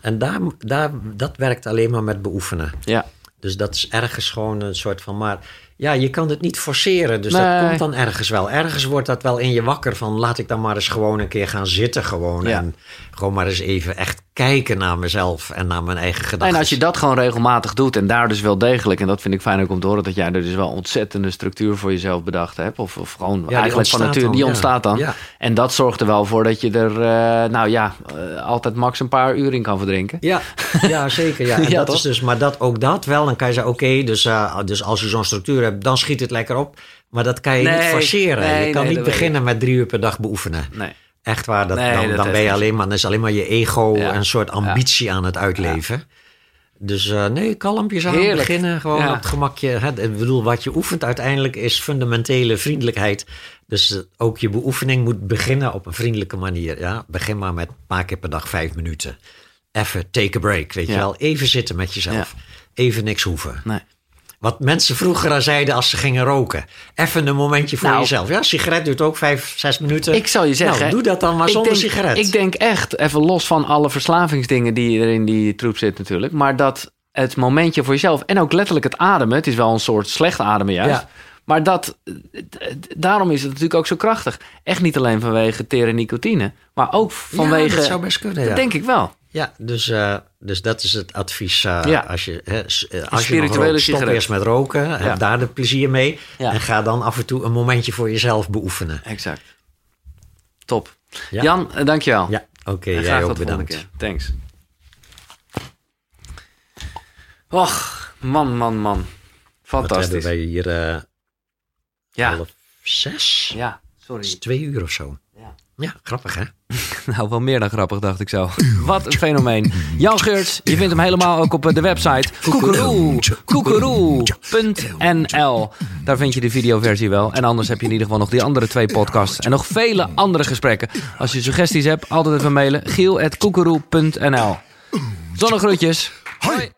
En 0.01 0.17
daar, 0.17 0.39
daar, 0.59 0.91
dat 1.03 1.37
werkt 1.37 1.65
alleen 1.65 1.91
maar 1.91 2.03
met 2.03 2.21
beoefenen. 2.21 2.71
Ja, 2.81 3.05
Dus 3.39 3.57
dat 3.57 3.75
is 3.75 3.89
ergens 3.89 4.29
gewoon 4.29 4.61
een 4.61 4.75
soort 4.75 5.01
van... 5.01 5.17
maar 5.17 5.39
ja, 5.75 5.91
je 5.91 6.09
kan 6.09 6.29
het 6.29 6.41
niet 6.41 6.59
forceren. 6.59 7.21
Dus 7.21 7.33
Nee. 7.33 7.41
dat 7.59 7.67
komt 7.67 7.79
dan 7.79 7.93
ergens 7.93 8.29
wel. 8.29 8.51
Ergens 8.51 8.83
wordt 8.83 9.07
dat 9.07 9.23
wel 9.23 9.37
in 9.37 9.51
je 9.51 9.63
wakker 9.63 9.95
van... 9.95 10.19
laat 10.19 10.37
ik 10.37 10.47
dan 10.47 10.61
maar 10.61 10.75
eens 10.75 10.87
gewoon 10.87 11.19
een 11.19 11.27
keer 11.27 11.47
gaan 11.47 11.67
zitten 11.67 12.03
gewoon. 12.03 12.43
Ja. 12.43 12.57
En 12.57 12.75
gewoon 13.11 13.33
maar 13.33 13.47
eens 13.47 13.59
even 13.59 13.97
echt 13.97 14.21
kijken 14.37 14.77
naar 14.77 14.99
mezelf 14.99 15.49
en 15.49 15.67
naar 15.67 15.83
mijn 15.83 15.97
eigen 15.97 16.23
gedachten. 16.23 16.55
En 16.55 16.59
als 16.59 16.69
je 16.69 16.77
dat 16.77 16.97
gewoon 16.97 17.19
regelmatig 17.19 17.73
doet 17.73 17.95
en 17.95 18.07
daar 18.07 18.27
dus 18.27 18.41
wel 18.41 18.57
degelijk, 18.57 18.99
en 18.99 19.07
dat 19.07 19.21
vind 19.21 19.33
ik 19.33 19.41
fijn 19.41 19.61
ook 19.61 19.69
om 19.69 19.79
te 19.79 19.87
horen, 19.87 20.03
dat 20.03 20.15
jij 20.15 20.25
er 20.25 20.41
dus 20.41 20.55
wel 20.55 20.69
ontzettende 20.69 21.31
structuur 21.31 21.77
voor 21.77 21.91
jezelf 21.91 22.23
bedacht 22.23 22.57
hebt. 22.57 22.79
Of, 22.79 22.97
of 22.97 23.13
gewoon 23.13 23.49
eigenlijk 23.49 23.87
van 23.87 23.99
dan, 23.99 24.11
die 24.11 24.35
ja. 24.35 24.45
ontstaat 24.45 24.83
dan. 24.83 24.97
Ja. 24.97 25.15
En 25.37 25.53
dat 25.53 25.73
zorgt 25.73 25.99
er 25.99 26.07
wel 26.07 26.25
voor 26.25 26.43
dat 26.43 26.61
je 26.61 26.71
er, 26.71 26.91
eh, 26.91 27.49
nou 27.49 27.69
ja, 27.69 27.95
eh, 28.15 28.45
altijd 28.45 28.75
max 28.75 28.99
een 28.99 29.09
paar 29.09 29.35
uur 29.35 29.53
in 29.53 29.61
kan 29.61 29.77
verdrinken. 29.77 30.17
Ja, 30.21 30.41
ja 30.87 31.09
zeker. 31.09 31.47
Ja. 31.47 31.57
En 31.59 31.69
dat 31.69 31.93
is 31.93 32.01
dus, 32.01 32.21
maar 32.21 32.37
dat, 32.37 32.59
ook 32.59 32.79
dat 32.79 33.05
wel, 33.05 33.25
dan 33.25 33.35
kan 33.35 33.47
je 33.47 33.53
zeggen, 33.53 33.71
oké, 33.71 34.03
dus, 34.03 34.25
eh, 34.25 34.59
dus 34.65 34.83
als 34.83 35.01
je 35.01 35.07
zo'n 35.07 35.25
structuur 35.25 35.63
hebt, 35.63 35.83
dan 35.83 35.97
schiet 35.97 36.19
het 36.19 36.31
lekker 36.31 36.55
op. 36.55 36.79
Maar 37.09 37.23
dat 37.23 37.41
kan 37.41 37.57
je 37.57 37.63
Nee, 37.63 37.77
niet 37.77 37.83
forceren. 37.83 38.43
nee, 38.43 38.67
je 38.67 38.73
kan 38.73 38.85
nee, 38.85 38.95
niet 38.95 39.03
beginnen 39.03 39.43
met 39.43 39.59
drie 39.59 39.73
uur 39.73 39.85
per 39.85 39.99
dag 39.99 40.19
beoefenen. 40.19 40.65
Nee. 40.71 40.93
Echt 41.27 41.45
waar, 41.45 41.67
dat, 41.67 41.77
Nee, 41.77 41.93
dan, 41.93 42.07
dat 42.07 42.15
dan 42.17 42.31
ben 42.31 42.41
je 42.41 42.51
alleen 42.51 42.75
maar, 42.75 42.85
dan 42.85 42.93
is 42.95 43.05
alleen 43.05 43.19
maar 43.19 43.31
je 43.31 43.47
ego 43.47 43.95
Ja. 43.97 44.09
en 44.11 44.15
een 44.15 44.25
soort 44.25 44.51
ambitie 44.51 45.11
aan 45.11 45.23
het 45.23 45.37
uitleven. 45.37 46.03
Dus 46.79 47.09
eh, 47.09 47.25
nee, 47.25 47.55
kalmpjes 47.55 48.07
aan 48.07 48.13
Heerlijk. 48.13 48.37
beginnen. 48.37 48.81
Gewoon 48.81 48.99
Ja. 48.99 49.09
op 49.09 49.15
het 49.15 49.25
gemakje. 49.25 49.67
Hè. 49.67 50.01
Ik 50.01 50.17
bedoel, 50.17 50.43
wat 50.43 50.63
je 50.63 50.75
oefent 50.75 51.03
uiteindelijk 51.03 51.55
is 51.55 51.79
fundamentele 51.79 52.57
vriendelijkheid. 52.57 53.25
Dus 53.67 53.91
eh, 53.91 53.99
ook 54.17 54.37
je 54.37 54.49
beoefening 54.49 55.03
moet 55.03 55.27
beginnen 55.27 55.73
op 55.73 55.85
een 55.85 55.93
vriendelijke 55.93 56.35
manier. 56.37 56.79
Ja? 56.79 57.05
Begin 57.07 57.37
maar 57.37 57.53
met 57.53 57.67
een 57.67 57.75
paar 57.87 58.05
keer 58.05 58.17
per 58.17 58.29
dag 58.29 58.49
vijf 58.49 58.75
minuten. 58.75 59.17
Even 59.71 60.09
take 60.11 60.37
a 60.37 60.39
break, 60.39 60.73
weet 60.73 60.87
je 60.87 60.95
wel. 60.95 61.15
Even 61.15 61.47
zitten 61.47 61.75
met 61.75 61.93
jezelf. 61.93 62.35
Even 62.73 63.03
niks 63.03 63.23
hoeven. 63.23 63.61
Nee. 63.63 63.79
Wat 64.39 64.59
mensen 64.59 64.95
vroeger 64.95 65.31
al 65.31 65.41
zeiden 65.41 65.75
als 65.75 65.89
ze 65.89 65.97
gingen 65.97 66.23
roken. 66.23 66.65
Even 66.95 67.27
een 67.27 67.35
momentje 67.35 67.77
voor 67.77 67.87
Nou. 67.89 68.01
jezelf. 68.01 68.29
Ja, 68.29 68.41
sigaret 68.41 68.85
duurt 68.85 69.01
ook 69.01 69.17
vijf, 69.17 69.53
zes 69.57 69.79
minuten. 69.79 70.15
Ik 70.15 70.27
zal 70.27 70.43
je 70.45 70.53
zeggen. 70.53 70.79
Nou, 70.79 70.91
doe 70.91 71.01
dat 71.01 71.19
dan 71.19 71.37
maar 71.37 71.49
zonder 71.49 71.71
denk, 71.71 71.83
sigaret. 71.83 72.17
Ik 72.17 72.31
denk 72.31 72.53
echt, 72.53 72.99
even 72.99 73.19
los 73.25 73.47
van 73.47 73.65
alle 73.65 73.89
verslavingsdingen 73.89 74.73
die 74.73 75.01
er 75.01 75.13
in 75.13 75.25
die 75.25 75.55
troep 75.55 75.77
zit 75.77 75.97
natuurlijk. 75.97 76.33
Maar 76.33 76.55
dat 76.55 76.91
het 77.11 77.35
momentje 77.35 77.83
voor 77.83 77.93
jezelf 77.93 78.21
en 78.25 78.39
ook 78.39 78.51
letterlijk 78.51 78.85
het 78.85 78.97
ademen. 78.97 79.35
Het 79.35 79.47
is 79.47 79.55
wel 79.55 79.73
een 79.73 79.79
soort 79.79 80.09
slecht 80.09 80.39
ademen 80.39 80.73
juist. 80.73 81.01
Ja. 81.01 81.07
Maar 81.47 81.63
dat, 81.63 81.97
daarom 82.97 83.31
is 83.31 83.39
het 83.41 83.47
natuurlijk 83.47 83.79
ook 83.79 83.87
zo 83.87 83.95
krachtig. 83.95 84.39
Echt 84.63 84.81
niet 84.81 84.97
alleen 84.97 85.19
vanwege 85.19 85.67
tere 85.67 85.91
nicotine. 85.91 86.51
Maar 86.73 86.93
ook 86.93 87.11
vanwege... 87.11 87.75
dat 87.75 87.85
zou 87.85 88.01
best 88.01 88.19
kunnen, 88.19 88.43
ja. 88.43 88.55
Denk 88.55 88.73
ik 88.73 88.83
wel. 88.83 89.15
Ja, 89.27 89.53
dus, 89.57 89.89
eh, 89.89 90.17
dus 90.39 90.61
dat 90.61 90.83
is 90.83 90.93
het 90.93 91.13
advies. 91.13 91.63
eh, 91.63 91.81
Ja. 91.85 91.99
Als 91.99 92.25
je, 92.25 92.41
hè, 92.43 92.59
eh, 92.61 93.07
als 93.07 93.27
je 93.27 93.39
rookt, 93.39 93.53
stop 93.53 93.77
sigaret. 93.79 94.13
eerst 94.13 94.29
met 94.29 94.41
roken. 94.41 94.89
Heb 94.89 95.19
daar 95.19 95.39
de 95.39 95.47
plezier 95.47 95.89
mee. 95.89 96.19
Ja. 96.37 96.53
En 96.53 96.59
ga 96.59 96.81
dan 96.81 97.01
af 97.01 97.17
en 97.17 97.25
toe 97.25 97.43
een 97.43 97.51
momentje 97.51 97.91
voor 97.91 98.11
jezelf 98.11 98.49
beoefenen. 98.49 99.01
Exact. 99.03 99.41
Top. 100.65 100.95
Ja. 101.29 101.41
Jan, 101.43 101.71
dankjewel. 101.83 102.27
Ja, 102.29 102.45
oké. 102.65 102.89
Jij 102.89 103.03
graag 103.03 103.23
ook 103.23 103.37
bedankt. 103.37 103.69
keer. 103.69 103.87
Thanks. 103.97 104.31
Och, 107.49 108.13
man, 108.19 108.57
man, 108.57 108.77
man. 108.77 108.95
Wat 108.97 109.05
hebben 109.71 109.89
Fantastisch. 109.89 110.23
wij 110.23 110.35
hier? 110.35 111.05
Ja, 112.17 112.35
half 112.35 112.47
zes? 112.83 113.51
ja, 113.55 113.69
Dat 113.69 113.79
is 113.99 114.05
sorry. 114.05 114.35
twee 114.39 114.61
uur 114.61 114.83
of 114.83 114.91
zo. 114.91 115.17
Ja. 115.37 115.55
Ja, 115.77 115.95
grappig 116.03 116.35
hè? 116.35 116.43
Nou, 117.15 117.29
wel 117.29 117.39
meer 117.39 117.59
dan 117.59 117.69
grappig, 117.69 117.99
dacht 117.99 118.19
ik 118.19 118.29
zo. 118.29 118.49
Wat 118.85 119.05
een 119.05 119.11
fenomeen. 119.11 119.73
Jan 119.97 120.19
Geurts, 120.19 120.61
je 120.63 120.75
vindt 120.75 120.89
hem 120.91 120.99
helemaal 120.99 121.41
ook 121.41 121.53
op 121.53 121.65
eh, 121.65 121.73
de 121.73 121.81
website 121.81 122.27
koekeroe, 122.49 123.19
koekeroe.nl. 123.45 125.69
Daar 126.03 126.17
vind 126.17 126.33
je 126.33 126.39
de 126.39 126.49
videoversie 126.49 127.09
wel. 127.09 127.33
En 127.33 127.43
anders 127.43 127.67
heb 127.67 127.79
je 127.79 127.85
in 127.85 127.91
ieder 127.91 128.05
geval 128.07 128.21
nog 128.21 128.29
die 128.29 128.43
andere 128.43 128.67
twee 128.67 128.85
podcasts. 128.87 129.39
En 129.39 129.51
nog 129.51 129.65
vele 129.67 130.09
andere 130.15 130.43
gesprekken. 130.43 130.89
Als 131.17 131.31
je 131.31 131.41
suggesties 131.41 131.85
hebt, 131.85 132.09
altijd 132.09 132.39
even 132.39 132.53
mailen. 132.53 132.81
giel.koekeroe.nl 132.85 134.57
Zonnegroetjes. 135.35 136.11
Hoi. 136.39 136.69